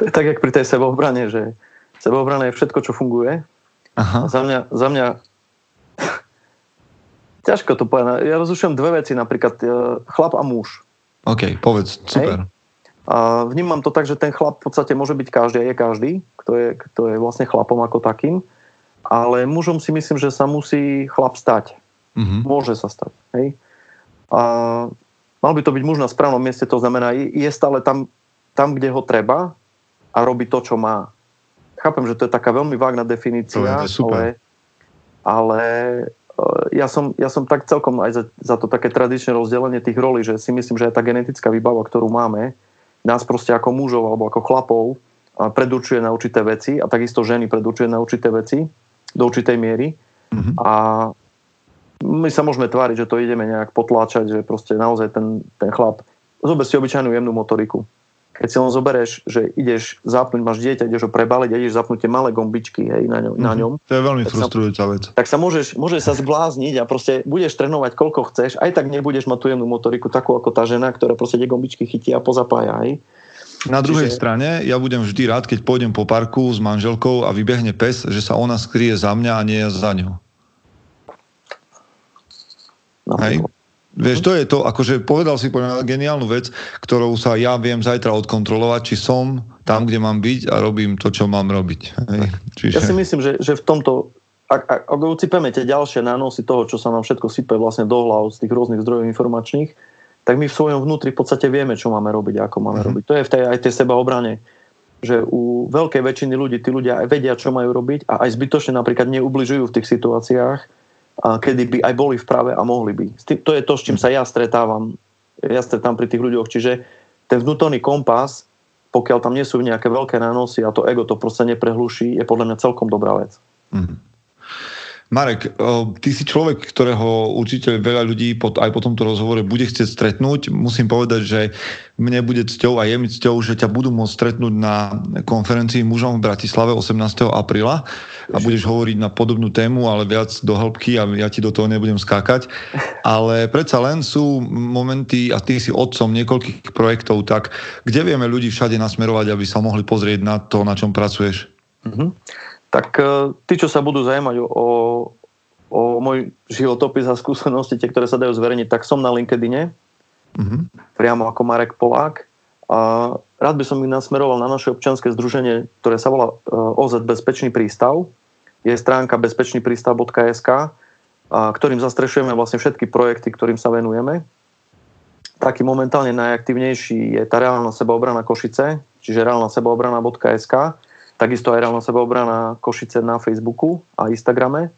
To 0.00 0.08
je 0.08 0.14
tak, 0.18 0.24
jak 0.24 0.42
pri 0.42 0.50
tej 0.50 0.66
sebeobrane, 0.66 1.30
že 1.30 1.54
sebeobrana 2.02 2.50
je 2.50 2.56
všetko, 2.56 2.80
čo 2.82 2.96
funguje 2.96 3.44
Aha. 3.96 4.28
Za 4.28 4.40
mňa, 4.40 4.58
za 4.72 4.86
mňa 4.88 5.06
ťažko 7.48 7.72
to 7.76 7.84
povedať. 7.84 8.24
Ja 8.24 8.40
rozlišujem 8.40 8.74
dve 8.76 9.02
veci, 9.02 9.12
napríklad 9.12 9.54
e, 9.60 9.66
chlap 10.08 10.32
a 10.32 10.42
muž. 10.44 10.80
OK, 11.26 11.58
povedz, 11.62 12.02
super. 12.06 12.46
Hej. 12.46 12.50
A 13.02 13.42
vnímam 13.50 13.82
to 13.82 13.90
tak, 13.90 14.06
že 14.06 14.14
ten 14.14 14.30
chlap 14.30 14.62
v 14.62 14.70
podstate 14.70 14.94
môže 14.94 15.14
byť 15.18 15.28
každý 15.30 15.58
a 15.58 15.66
je 15.66 15.74
každý, 15.74 16.10
kto 16.38 16.52
je, 16.54 16.68
kto 16.78 17.02
je 17.10 17.16
vlastne 17.18 17.50
chlapom 17.50 17.82
ako 17.82 17.98
takým, 17.98 18.46
ale 19.02 19.42
mužom 19.42 19.82
si 19.82 19.90
myslím, 19.90 20.22
že 20.22 20.30
sa 20.30 20.46
musí 20.46 21.10
chlap 21.10 21.34
stať. 21.34 21.74
Mm-hmm. 22.14 22.40
Môže 22.46 22.78
sa 22.78 22.86
stať. 22.86 23.10
Hej? 23.34 23.58
A 24.30 24.42
mal 25.42 25.52
by 25.52 25.62
to 25.66 25.74
byť 25.74 25.82
muž 25.82 25.98
na 25.98 26.06
správnom 26.06 26.38
mieste, 26.38 26.62
to 26.62 26.78
znamená, 26.78 27.10
je 27.14 27.50
stále 27.50 27.82
tam, 27.82 28.06
tam, 28.54 28.78
kde 28.78 28.94
ho 28.94 29.02
treba 29.02 29.58
a 30.14 30.18
robí 30.22 30.46
to, 30.46 30.62
čo 30.62 30.78
má 30.78 31.10
chápem, 31.82 32.06
že 32.06 32.14
to 32.14 32.30
je 32.30 32.36
taká 32.38 32.54
veľmi 32.54 32.78
vágna 32.78 33.02
definícia, 33.02 33.82
to 33.82 33.90
je 33.90 33.90
super. 33.90 34.14
ale, 34.14 34.38
ale 35.26 35.60
ja 36.72 36.88
som, 36.88 37.12
ja 37.20 37.28
som 37.28 37.44
tak 37.44 37.68
celkom 37.68 38.00
aj 38.00 38.10
za, 38.12 38.22
za 38.40 38.56
to 38.56 38.66
také 38.66 38.88
tradičné 38.88 39.36
rozdelenie 39.36 39.84
tých 39.84 39.98
rolí, 39.98 40.24
že 40.24 40.40
si 40.40 40.50
myslím, 40.50 40.80
že 40.80 40.88
aj 40.88 40.96
tá 40.96 41.02
genetická 41.04 41.52
výbava, 41.52 41.84
ktorú 41.84 42.08
máme, 42.08 42.56
nás 43.04 43.22
proste 43.26 43.52
ako 43.52 43.74
mužov 43.74 44.06
alebo 44.08 44.30
ako 44.30 44.40
chlapov 44.40 44.84
predurčuje 45.36 45.98
na 45.98 46.12
určité 46.12 46.44
veci 46.44 46.78
a 46.78 46.86
takisto 46.86 47.24
ženy 47.24 47.48
predurčuje 47.48 47.88
na 47.88 47.98
určité 47.98 48.28
veci 48.28 48.62
do 49.12 49.22
určitej 49.26 49.56
miery. 49.58 49.96
Mm-hmm. 50.32 50.54
A 50.60 50.72
my 52.02 52.28
sa 52.28 52.42
môžeme 52.42 52.68
tváriť, 52.68 53.04
že 53.04 53.08
to 53.08 53.20
ideme 53.20 53.46
nejak 53.46 53.74
potláčať, 53.74 54.28
že 54.28 54.38
proste 54.46 54.74
naozaj 54.74 55.14
ten, 55.14 55.44
ten 55.56 55.70
chlap 55.70 56.04
zober 56.42 56.66
si 56.66 56.74
obyčajnú 56.74 57.14
jemnú 57.14 57.30
motoriku 57.30 57.86
keď 58.32 58.48
si 58.48 58.56
len 58.56 58.72
zoberieš, 58.72 59.10
že 59.28 59.52
ideš 59.54 60.00
zapnúť, 60.08 60.40
máš 60.40 60.58
dieťa, 60.64 60.88
ideš 60.88 61.06
ho 61.06 61.10
prebaliť 61.12 61.50
a 61.52 61.56
ideš 61.60 61.76
zapnúť 61.76 62.04
tie 62.04 62.10
malé 62.10 62.32
gombičky 62.32 62.88
hej, 62.88 63.04
na, 63.06 63.20
ňom, 63.20 63.36
mm-hmm. 63.36 63.44
na 63.44 63.52
mhm. 63.52 63.58
ňom. 63.60 63.72
To 63.84 63.92
je 63.92 64.02
veľmi 64.02 64.24
frustrujúca 64.24 64.84
vec. 64.88 65.02
Tak 65.12 65.28
sa 65.28 65.36
môžeš, 65.36 65.76
môžeš 65.76 66.00
sa 66.08 66.12
zblázniť 66.16 66.74
a 66.80 66.88
proste 66.88 67.20
budeš 67.28 67.54
trénovať 67.60 67.92
koľko 67.92 68.32
chceš, 68.32 68.56
aj 68.58 68.72
tak 68.72 68.88
nebudeš 68.88 69.28
mať 69.28 69.38
tú 69.38 69.46
jemnú 69.52 69.68
motoriku 69.68 70.08
takú 70.08 70.34
ako 70.34 70.48
tá 70.50 70.64
žena, 70.64 70.88
ktorá 70.90 71.12
proste 71.12 71.36
tie 71.36 71.46
gombičky 71.46 71.84
chytí 71.84 72.10
a 72.16 72.24
pozapája. 72.24 72.80
Hej. 72.82 73.04
Na 73.70 73.78
druhej 73.78 74.10
Čiže... 74.10 74.18
strane, 74.18 74.48
ja 74.66 74.74
budem 74.80 75.06
vždy 75.06 75.22
rád, 75.30 75.46
keď 75.46 75.62
pôjdem 75.62 75.94
po 75.94 76.02
parku 76.02 76.50
s 76.50 76.58
manželkou 76.58 77.22
a 77.22 77.30
vybehne 77.30 77.70
pes, 77.70 78.02
že 78.02 78.18
sa 78.18 78.34
ona 78.34 78.58
skrie 78.58 78.90
za 78.98 79.14
mňa 79.14 79.32
a 79.38 79.42
nie 79.46 79.60
ja 79.62 79.70
za 79.70 79.94
ňou. 79.94 80.18
No, 83.06 83.14
Hej? 83.22 83.46
Vieš, 83.92 84.24
to 84.24 84.32
je 84.32 84.44
to, 84.48 84.64
akože 84.64 85.04
povedal 85.04 85.36
si 85.36 85.52
povedal 85.52 85.84
geniálnu 85.84 86.24
vec, 86.24 86.48
ktorou 86.80 87.12
sa 87.20 87.36
ja 87.36 87.60
viem 87.60 87.84
zajtra 87.84 88.08
odkontrolovať, 88.24 88.80
či 88.92 88.96
som 88.96 89.44
tam, 89.68 89.84
kde 89.84 90.00
mám 90.00 90.24
byť 90.24 90.48
a 90.48 90.64
robím 90.64 90.96
to, 90.96 91.12
čo 91.12 91.28
mám 91.28 91.52
robiť. 91.52 91.80
Hej. 92.08 92.28
Čiže... 92.56 92.74
Ja 92.76 92.82
si 92.82 92.96
myslím, 92.96 93.20
že, 93.20 93.36
že 93.38 93.52
v 93.52 93.62
tomto, 93.62 94.16
ak, 94.48 94.64
ak, 94.64 94.80
ak 94.88 95.00
ucipeme 95.00 95.52
tie 95.52 95.68
ďalšie 95.68 96.00
nánosy 96.00 96.42
toho, 96.48 96.64
čo 96.64 96.80
sa 96.80 96.88
nám 96.88 97.04
všetko 97.04 97.28
sype 97.28 97.54
vlastne 97.60 97.84
do 97.84 97.98
hlav 98.00 98.32
z 98.32 98.40
tých 98.42 98.52
rôznych 98.56 98.80
zdrojov 98.80 99.04
informačných, 99.12 99.76
tak 100.24 100.40
my 100.40 100.48
v 100.48 100.56
svojom 100.56 100.80
vnútri 100.88 101.12
v 101.12 101.18
podstate 101.18 101.52
vieme, 101.52 101.76
čo 101.76 101.92
máme 101.92 102.08
robiť 102.14 102.40
a 102.40 102.48
ako 102.48 102.58
máme 102.64 102.80
mm-hmm. 102.80 102.88
robiť. 102.88 103.02
To 103.04 103.14
je 103.18 103.26
v 103.28 103.30
tej, 103.30 103.42
aj 103.44 103.58
tej 103.60 103.72
seba 103.76 103.94
obrane 103.98 104.40
že 105.02 105.18
u 105.18 105.66
veľkej 105.66 105.98
väčšiny 105.98 106.34
ľudí, 106.38 106.62
tí 106.62 106.70
ľudia 106.70 107.02
aj 107.02 107.06
vedia, 107.10 107.34
čo 107.34 107.50
majú 107.50 107.74
robiť 107.74 108.06
a 108.06 108.22
aj 108.22 108.38
zbytočne 108.38 108.78
napríklad 108.78 109.10
neubližujú 109.10 109.66
v 109.66 109.74
tých 109.74 109.90
situáciách, 109.98 110.62
kedy 111.20 111.62
by 111.68 111.78
aj 111.84 111.94
boli 111.94 112.16
v 112.16 112.26
práve 112.26 112.50
a 112.56 112.62
mohli 112.64 112.96
by. 112.96 113.06
To 113.44 113.52
je 113.52 113.62
to, 113.62 113.74
s 113.76 113.84
čím 113.84 113.98
sa 114.00 114.08
ja 114.08 114.24
stretávam. 114.24 114.96
Ja 115.42 115.60
stretám 115.60 115.98
pri 115.98 116.06
tých 116.08 116.22
ľuďoch. 116.22 116.48
Čiže 116.48 116.72
ten 117.28 117.38
vnútorný 117.40 117.80
kompas, 117.80 118.46
pokiaľ 118.92 119.18
tam 119.24 119.32
nie 119.32 119.46
sú 119.46 119.60
nejaké 119.64 119.88
veľké 119.88 120.20
nánosy 120.20 120.62
a 120.62 120.74
to 120.74 120.84
ego 120.84 121.08
to 121.08 121.16
proste 121.16 121.48
neprehluší, 121.48 122.20
je 122.20 122.24
podľa 122.28 122.52
mňa 122.52 122.56
celkom 122.62 122.88
dobrá 122.92 123.16
vec. 123.16 123.36
Mm. 123.72 123.96
Marek, 125.12 125.52
ty 126.00 126.08
si 126.08 126.24
človek, 126.24 126.72
ktorého 126.72 127.36
určite 127.36 127.76
veľa 127.76 128.08
ľudí 128.08 128.32
aj 128.32 128.70
po 128.72 128.80
tomto 128.80 129.04
rozhovore 129.04 129.44
bude 129.44 129.68
chcieť 129.68 129.84
stretnúť. 129.84 130.48
Musím 130.48 130.88
povedať, 130.88 131.20
že 131.20 131.40
mne 132.00 132.24
bude 132.24 132.48
cťou 132.48 132.80
a 132.80 132.88
je 132.88 132.96
mi 132.96 133.12
cťou, 133.12 133.44
že 133.44 133.52
ťa 133.60 133.68
budú 133.68 133.92
môcť 133.92 134.08
stretnúť 134.08 134.54
na 134.56 135.04
konferencii 135.28 135.84
mužom 135.84 136.16
v 136.16 136.32
Bratislave 136.32 136.72
18. 136.72 137.28
apríla 137.28 137.84
a 138.32 138.36
budeš 138.40 138.64
hovoriť 138.64 138.96
na 138.96 139.12
podobnú 139.12 139.52
tému, 139.52 139.84
ale 139.84 140.08
viac 140.08 140.32
do 140.40 140.56
hĺbky 140.56 140.96
a 140.96 141.04
ja 141.04 141.28
ti 141.28 141.44
do 141.44 141.52
toho 141.52 141.68
nebudem 141.68 142.00
skákať. 142.00 142.48
Ale 143.04 143.52
predsa 143.52 143.84
len 143.84 144.00
sú 144.00 144.40
momenty, 144.48 145.28
a 145.28 145.44
ty 145.44 145.60
si 145.60 145.68
otcom 145.68 146.08
niekoľkých 146.08 146.72
projektov, 146.72 147.28
tak 147.28 147.52
kde 147.84 148.00
vieme 148.00 148.24
ľudí 148.24 148.48
všade 148.48 148.80
nasmerovať, 148.80 149.28
aby 149.28 149.44
sa 149.44 149.60
mohli 149.60 149.84
pozrieť 149.84 150.24
na 150.24 150.40
to, 150.40 150.64
na 150.64 150.72
čom 150.72 150.96
pracuješ? 150.96 151.52
Mm-hmm 151.84 152.08
tak 152.72 152.96
e, 152.96 153.36
tí, 153.44 153.60
čo 153.60 153.68
sa 153.68 153.84
budú 153.84 154.00
zaujímať 154.00 154.40
o, 154.40 154.66
o 155.68 155.80
môj 156.00 156.32
životopis 156.48 157.04
a 157.04 157.20
skúsenosti, 157.20 157.76
tie, 157.76 157.92
ktoré 157.92 158.08
sa 158.08 158.16
dajú 158.16 158.32
zverejniť, 158.32 158.72
tak 158.72 158.88
som 158.88 159.04
na 159.04 159.12
LinkedIne, 159.12 159.76
mm-hmm. 160.40 160.96
priamo 160.96 161.28
ako 161.28 161.44
Marek 161.44 161.76
Polák. 161.76 162.24
A 162.72 163.12
rád 163.36 163.56
by 163.60 163.64
som 163.68 163.84
ich 163.84 163.92
nasmeroval 163.92 164.40
na 164.40 164.48
naše 164.48 164.72
občianske 164.72 165.12
združenie, 165.12 165.68
ktoré 165.84 166.00
sa 166.00 166.08
volá 166.08 166.32
OZ 166.48 167.04
Bezpečný 167.04 167.52
prístav. 167.52 168.08
Je 168.64 168.72
stránka 168.72 169.20
bezpečnýprístav.sk, 169.20 170.48
ktorým 171.28 171.80
zastrešujeme 171.84 172.32
vlastne 172.32 172.56
všetky 172.56 172.88
projekty, 172.88 173.28
ktorým 173.28 173.60
sa 173.60 173.68
venujeme. 173.68 174.24
Taký 175.36 175.66
momentálne 175.66 176.14
najaktívnejší 176.14 177.18
je 177.18 177.22
tá 177.28 177.42
reálna 177.42 177.74
sebaobrana 177.74 178.22
Košice, 178.22 178.80
čiže 179.02 179.26
reálna 179.26 179.50
sebaobrana.sk, 179.50 180.78
takisto 181.22 181.54
aj 181.54 181.62
reálna 181.62 181.78
sebaobrana 181.78 182.58
Košice 182.58 182.98
na 182.98 183.22
Facebooku 183.22 183.78
a 183.94 184.10
Instagrame. 184.10 184.74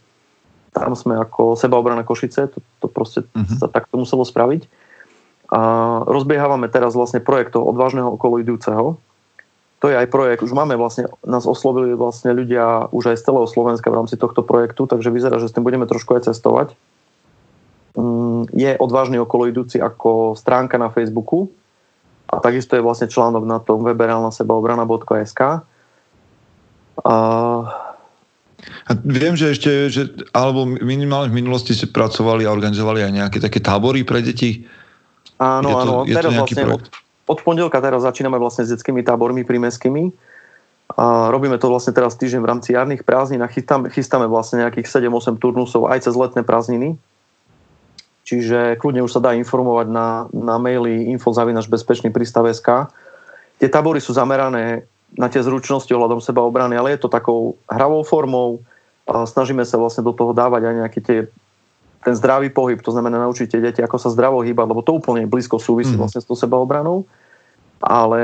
Tam 0.76 0.92
sme 0.92 1.16
ako 1.16 1.56
sebaobrana 1.56 2.04
Košice, 2.04 2.52
to, 2.52 2.60
to 2.84 2.86
proste 2.92 3.24
uh-huh. 3.32 3.56
sa 3.56 3.72
takto 3.72 3.96
muselo 3.96 4.28
spraviť. 4.28 4.68
A 5.48 5.60
rozbiehávame 6.04 6.68
teraz 6.68 6.92
vlastne 6.92 7.24
projekt 7.24 7.56
toho 7.56 7.64
odvážneho 7.64 8.12
okoloidúceho. 8.12 9.00
To 9.80 9.86
je 9.92 9.96
aj 9.96 10.08
projekt, 10.08 10.44
už 10.44 10.56
máme 10.56 10.76
vlastne, 10.80 11.08
nás 11.24 11.44
oslovili 11.44 11.92
vlastne 11.92 12.32
ľudia 12.32 12.88
už 12.88 13.12
aj 13.12 13.16
z 13.20 13.24
celého 13.28 13.48
Slovenska 13.48 13.92
v 13.92 14.00
rámci 14.00 14.16
tohto 14.16 14.40
projektu, 14.40 14.88
takže 14.88 15.12
vyzerá, 15.12 15.36
že 15.40 15.48
s 15.48 15.54
tým 15.56 15.64
budeme 15.64 15.84
trošku 15.84 16.16
aj 16.16 16.32
cestovať. 16.32 16.72
Mm, 17.96 18.48
je 18.52 18.70
odvážny 18.80 19.20
okoloidúci 19.20 19.80
ako 19.80 20.34
stránka 20.40 20.80
na 20.80 20.88
Facebooku 20.88 21.52
a 22.26 22.40
takisto 22.40 22.74
je 22.74 22.82
vlastne 22.82 23.12
článok 23.12 23.44
na 23.44 23.60
tom 23.60 23.84
webe 23.84 24.08
realnasebaobrana.sk. 24.08 25.68
A 27.02 27.14
a 28.84 28.96
viem, 28.96 29.36
že 29.36 29.52
ešte, 29.52 29.72
že, 29.92 30.02
alebo 30.32 30.64
minimálne 30.64 31.28
v 31.32 31.40
minulosti 31.40 31.76
ste 31.76 31.88
pracovali 31.88 32.48
a 32.48 32.52
organizovali 32.52 33.04
aj 33.04 33.12
nejaké 33.12 33.38
také 33.40 33.60
tábory 33.60 34.04
pre 34.04 34.24
deti. 34.24 34.64
Áno, 35.40 35.68
je 35.68 35.74
to, 35.74 35.80
áno. 35.80 35.96
Je 36.04 36.14
teraz 36.16 36.32
to 36.32 36.38
vlastne 36.40 36.64
od, 36.68 36.84
od 37.28 37.38
pondelka 37.44 37.80
teraz 37.80 38.04
začíname 38.04 38.36
vlastne 38.36 38.64
s 38.64 38.72
detskými 38.76 39.04
tábormi 39.04 39.44
prímeskými. 39.44 40.12
A 41.00 41.32
robíme 41.32 41.56
to 41.56 41.72
vlastne 41.72 41.96
teraz 41.96 42.12
týždeň 42.20 42.40
v 42.44 42.48
rámci 42.48 42.68
jarných 42.76 43.08
prázdnin 43.08 43.40
a 43.40 43.48
chystáme, 43.48 43.88
chystáme 43.88 44.28
vlastne 44.28 44.60
nejakých 44.68 45.08
7-8 45.08 45.40
turnusov 45.40 45.88
aj 45.88 46.04
cez 46.04 46.14
letné 46.14 46.44
prázdniny. 46.44 47.00
Čiže 48.24 48.80
kľudne 48.80 49.04
už 49.04 49.16
sa 49.16 49.20
dá 49.20 49.36
informovať 49.36 49.88
na, 49.88 50.28
na 50.32 50.56
maili 50.56 51.08
info.bezpečnýprístav.sk. 51.12 52.68
Tie 53.60 53.68
tábory 53.68 54.00
sú 54.00 54.16
zamerané 54.16 54.88
na 55.14 55.30
tie 55.30 55.42
zručnosti 55.42 55.90
ohľadom 55.90 56.18
seba 56.18 56.42
obrany, 56.42 56.74
ale 56.74 56.94
je 56.94 57.06
to 57.06 57.12
takou 57.12 57.58
hravou 57.70 58.02
formou. 58.02 58.62
A 59.04 59.28
snažíme 59.28 59.62
sa 59.62 59.78
vlastne 59.78 60.02
do 60.02 60.16
toho 60.16 60.32
dávať 60.32 60.64
aj 60.64 60.74
nejaký 60.80 61.00
tie, 61.04 61.18
ten 62.02 62.14
zdravý 62.16 62.50
pohyb, 62.50 62.80
to 62.80 62.90
znamená 62.90 63.20
naučiť 63.20 63.46
tie 63.46 63.60
deti, 63.60 63.80
ako 63.84 64.00
sa 64.00 64.12
zdravo 64.12 64.40
hýbať, 64.40 64.66
lebo 64.68 64.80
to 64.80 64.96
úplne 64.96 65.28
blízko 65.28 65.60
súvisí 65.60 65.94
mm. 65.94 66.00
vlastne 66.00 66.20
s 66.24 66.28
tou 66.28 66.36
sebaobranou. 66.36 67.04
Ale 67.84 68.20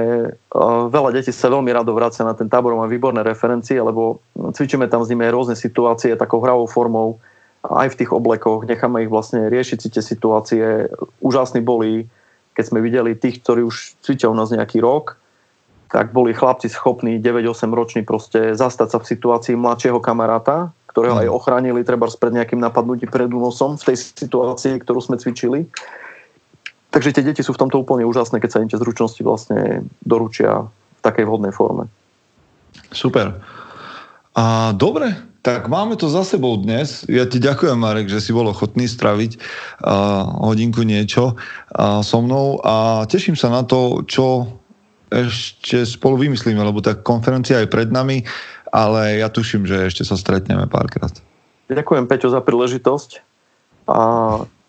uh, 0.57 0.89
veľa 0.89 1.13
detí 1.13 1.37
sa 1.37 1.53
veľmi 1.53 1.69
rado 1.69 1.93
vracia 1.93 2.25
na 2.25 2.33
ten 2.33 2.49
tábor, 2.49 2.73
má 2.81 2.89
výborné 2.89 3.21
referencie, 3.21 3.77
lebo 3.77 4.25
cvičíme 4.33 4.89
tam 4.89 5.05
s 5.05 5.13
nimi 5.13 5.29
rôzne 5.29 5.53
situácie 5.53 6.17
takou 6.17 6.41
hravou 6.41 6.65
formou 6.65 7.21
aj 7.61 7.93
v 7.93 7.99
tých 8.01 8.11
oblekoch, 8.17 8.65
necháme 8.65 9.05
ich 9.05 9.13
vlastne 9.13 9.53
riešiť 9.53 9.79
si 9.85 9.89
tie 9.93 10.01
situácie. 10.01 10.65
Úžasní 11.21 11.61
boli, 11.61 12.09
keď 12.57 12.65
sme 12.73 12.81
videli 12.81 13.13
tých, 13.13 13.45
ktorí 13.45 13.61
už 13.69 14.01
cvičia 14.01 14.33
u 14.33 14.37
nás 14.37 14.49
nejaký 14.49 14.81
rok, 14.81 15.20
tak 15.91 16.15
boli 16.15 16.31
chlapci 16.31 16.71
schopní 16.71 17.19
9-8 17.19 17.75
roční 17.75 18.03
proste 18.07 18.55
zastať 18.55 18.89
sa 18.95 18.99
v 19.03 19.11
situácii 19.11 19.55
mladšieho 19.59 19.99
kamaráta, 19.99 20.71
ktorého 20.87 21.19
aj 21.19 21.29
ochránili 21.31 21.83
treba 21.83 22.07
pred 22.07 22.35
nejakým 22.35 22.63
napadnutím 22.63 23.11
pred 23.11 23.31
nosom 23.31 23.75
v 23.75 23.91
tej 23.91 23.97
situácii, 23.99 24.79
ktorú 24.83 25.03
sme 25.03 25.19
cvičili. 25.19 25.67
Takže 26.91 27.15
tie 27.15 27.27
deti 27.27 27.43
sú 27.43 27.55
v 27.55 27.63
tomto 27.67 27.79
úplne 27.79 28.03
úžasné, 28.07 28.43
keď 28.43 28.51
sa 28.51 28.63
im 28.63 28.71
tie 28.71 28.79
zručnosti 28.79 29.23
vlastne 29.23 29.87
doručia 30.03 30.67
v 30.67 31.01
takej 31.03 31.27
vhodnej 31.27 31.55
forme. 31.55 31.87
Super. 32.91 33.39
A 34.35 34.75
dobre, 34.75 35.15
tak 35.47 35.71
máme 35.71 35.95
to 35.95 36.11
za 36.11 36.27
sebou 36.27 36.59
dnes. 36.59 37.07
Ja 37.07 37.27
ti 37.27 37.39
ďakujem, 37.39 37.79
Marek, 37.79 38.11
že 38.11 38.19
si 38.19 38.35
bol 38.35 38.51
ochotný 38.51 38.91
straviť 38.91 39.39
uh, 39.39 40.51
hodinku 40.51 40.83
niečo 40.83 41.35
uh, 41.35 42.03
so 42.03 42.19
mnou 42.21 42.59
a 42.61 43.07
teším 43.07 43.39
sa 43.39 43.49
na 43.49 43.63
to, 43.63 44.03
čo 44.11 44.60
ešte 45.11 45.83
spolu 45.85 46.17
vymyslíme, 46.27 46.63
lebo 46.63 46.79
tá 46.81 46.95
konferencia 46.95 47.61
je 47.61 47.69
pred 47.69 47.91
nami, 47.91 48.25
ale 48.71 49.19
ja 49.19 49.29
tuším, 49.29 49.67
že 49.67 49.91
ešte 49.91 50.07
sa 50.07 50.15
stretneme 50.15 50.71
párkrát. 50.71 51.11
Ďakujem, 51.67 52.07
Peťo, 52.07 52.31
za 52.31 52.43
príležitosť. 52.43 53.11
A 53.91 53.99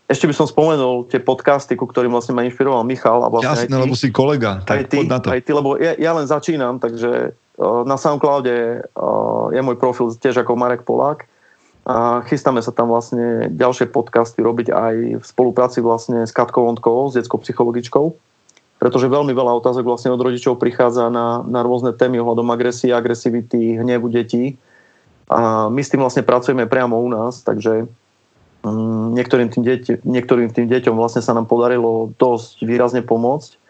ešte 0.09 0.25
by 0.27 0.33
som 0.35 0.49
spomenul 0.49 1.07
tie 1.07 1.21
podcasty, 1.21 1.77
ku 1.77 1.85
ktorým 1.85 2.11
vlastne 2.11 2.33
ma 2.33 2.43
inšpiroval 2.43 2.83
Michal. 2.83 3.23
A 3.23 3.29
vlastne 3.29 3.69
Jasne, 3.69 3.77
lebo 3.77 3.95
si 3.95 4.09
kolega, 4.09 4.59
tak 4.65 4.83
aj 4.83 4.85
ty, 4.91 4.97
na 5.05 5.17
to. 5.21 5.31
Aj 5.31 5.41
ty, 5.41 5.51
lebo 5.53 5.77
ja, 5.79 5.95
ja 5.95 6.11
len 6.11 6.27
začínam, 6.27 6.81
takže 6.81 7.37
na 7.61 7.95
Soundcloude 7.95 8.81
je 9.53 9.61
môj 9.61 9.77
profil 9.77 10.09
tiež 10.17 10.41
ako 10.41 10.57
Marek 10.57 10.81
Polák 10.81 11.29
a 11.85 12.25
chystáme 12.25 12.61
sa 12.61 12.73
tam 12.73 12.89
vlastne 12.89 13.49
ďalšie 13.53 13.89
podcasty 13.89 14.41
robiť 14.41 14.67
aj 14.73 14.95
v 15.21 15.25
spolupráci 15.25 15.81
vlastne 15.81 16.25
s 16.25 16.33
Katkou 16.33 16.65
Ondkovou, 16.65 17.09
s 17.09 17.17
detskou 17.17 17.41
psychologičkou, 17.41 18.05
pretože 18.81 19.05
veľmi 19.05 19.29
veľa 19.37 19.61
otázok 19.61 19.85
vlastne 19.85 20.09
od 20.09 20.17
rodičov 20.17 20.57
prichádza 20.57 21.13
na, 21.13 21.45
na 21.45 21.61
rôzne 21.61 21.93
témy 21.93 22.17
ohľadom 22.17 22.49
agresie, 22.49 22.89
agresivity, 22.89 23.77
hnevu 23.77 24.09
detí 24.09 24.57
a 25.29 25.69
my 25.69 25.85
s 25.85 25.93
tým 25.93 26.01
vlastne 26.01 26.25
pracujeme 26.25 26.65
priamo 26.65 26.97
u 26.97 27.05
nás, 27.13 27.45
takže 27.45 27.85
um, 28.65 29.13
niektorým, 29.13 29.53
tým 29.53 29.61
deť, 29.61 30.01
niektorým 30.01 30.49
tým 30.49 30.65
deťom 30.65 30.97
vlastne 30.97 31.21
sa 31.21 31.37
nám 31.37 31.45
podarilo 31.45 32.09
dosť 32.17 32.65
výrazne 32.65 33.05
pomôcť 33.05 33.61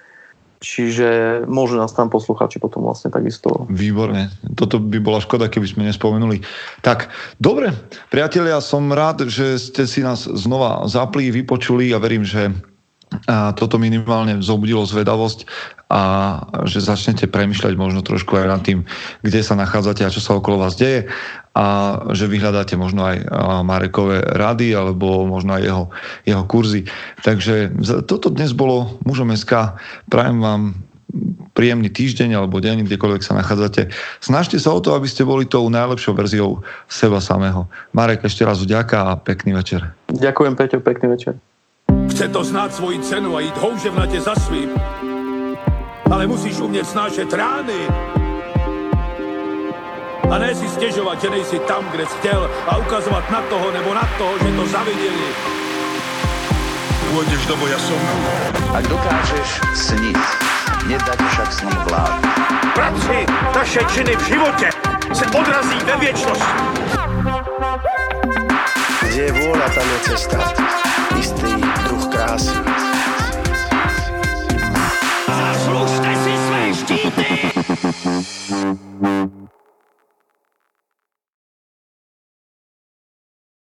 Čiže 0.61 1.41
môžu 1.49 1.73
nás 1.73 1.89
tam 1.89 2.13
posluchači 2.13 2.61
potom 2.61 2.85
vlastne 2.85 3.09
takisto. 3.09 3.65
Výborne. 3.65 4.29
Toto 4.53 4.77
by 4.77 5.01
bola 5.01 5.17
škoda, 5.17 5.49
keby 5.49 5.65
sme 5.65 5.89
nespomenuli. 5.89 6.45
Tak, 6.85 7.09
dobre, 7.41 7.73
priatelia, 8.13 8.61
som 8.61 8.93
rád, 8.93 9.25
že 9.25 9.57
ste 9.57 9.89
si 9.89 10.05
nás 10.05 10.29
znova 10.29 10.85
zapli, 10.85 11.33
vypočuli 11.33 11.89
a 11.89 11.97
verím, 11.97 12.21
že 12.21 12.53
a 13.27 13.51
toto 13.51 13.75
minimálne 13.75 14.39
zobudilo 14.39 14.87
zvedavosť 14.87 15.43
a 15.91 16.01
že 16.63 16.79
začnete 16.79 17.27
premyšľať 17.27 17.75
možno 17.75 17.99
trošku 17.99 18.39
aj 18.39 18.47
nad 18.47 18.61
tým, 18.63 18.87
kde 19.19 19.43
sa 19.43 19.59
nachádzate 19.59 20.07
a 20.07 20.13
čo 20.13 20.23
sa 20.23 20.39
okolo 20.39 20.63
vás 20.63 20.79
deje 20.79 21.11
a 21.51 21.99
že 22.15 22.31
vyhľadáte 22.31 22.79
možno 22.79 23.03
aj 23.03 23.27
Marekové 23.67 24.23
rady 24.23 24.71
alebo 24.71 25.27
možno 25.27 25.59
aj 25.59 25.63
jeho, 25.67 25.83
jeho 26.23 26.43
kurzy. 26.47 26.87
Takže 27.19 27.75
toto 28.07 28.31
dnes 28.31 28.55
bolo 28.55 28.95
mužom 29.03 29.35
SK. 29.35 29.75
Prajem 30.07 30.39
vám 30.39 30.79
príjemný 31.51 31.91
týždeň 31.91 32.39
alebo 32.39 32.63
deň, 32.63 32.87
kdekoľvek 32.87 33.27
sa 33.27 33.35
nachádzate. 33.35 33.91
Snažte 34.23 34.55
sa 34.55 34.71
o 34.71 34.79
to, 34.79 34.95
aby 34.95 35.11
ste 35.11 35.27
boli 35.27 35.43
tou 35.43 35.67
najlepšou 35.67 36.15
verziou 36.15 36.63
seba 36.87 37.19
samého. 37.19 37.67
Marek, 37.91 38.23
ešte 38.23 38.47
raz 38.47 38.63
vďaka 38.63 39.11
a 39.11 39.19
pekný 39.19 39.51
večer. 39.51 39.91
Ďakujem, 40.07 40.55
Peťo, 40.55 40.79
pekný 40.79 41.11
večer. 41.11 41.35
Chce 42.21 42.29
to 42.29 42.43
znát 42.43 42.69
svoji 42.73 42.99
cenu 42.99 43.35
a 43.35 43.39
jít 43.39 43.57
houževnatě 43.57 44.21
za 44.21 44.35
svým. 44.35 44.69
Ale 46.11 46.27
musíš 46.27 46.59
umět 46.59 46.85
snášet 46.85 47.33
rány. 47.33 47.89
A 50.29 50.37
ne 50.37 50.55
si 50.55 50.69
stěžovat, 50.69 51.21
že 51.21 51.29
nejsi 51.29 51.59
tam, 51.59 51.89
kde 51.91 52.05
jsi 52.05 52.17
chtěl 52.17 52.49
a 52.67 52.77
ukazovat 52.77 53.31
na 53.31 53.41
toho 53.41 53.71
nebo 53.71 53.93
na 53.93 54.09
toho, 54.17 54.37
že 54.37 54.55
to 54.55 54.65
zaviděli. 54.67 55.27
Pôjdeš 57.09 57.41
do 57.49 57.57
boja 57.57 57.79
som. 57.81 58.01
Ak 58.77 58.85
dokážeš 58.85 59.49
sniť, 59.73 60.21
nedať 60.93 61.19
však 61.25 61.49
sním 61.53 61.79
vlád. 61.89 62.21
Práci, 62.77 63.25
taše 63.53 63.81
činy 63.97 64.15
v 64.15 64.23
životě 64.29 64.69
se 65.13 65.25
odrazí 65.25 65.77
ve 65.89 65.95
věčnosti. 65.97 66.61
Kde 69.09 69.21
je 69.25 69.31
vôľa, 69.33 69.67
tam 69.73 69.87
je 69.89 69.99
cesta. 70.07 70.37
Istý 71.19 71.53
druh 71.83 72.00
krásy. 72.21 72.51
Zaslužte 75.27 76.15
si 76.23 76.37
své 76.37 76.73
štíty! 76.73 77.25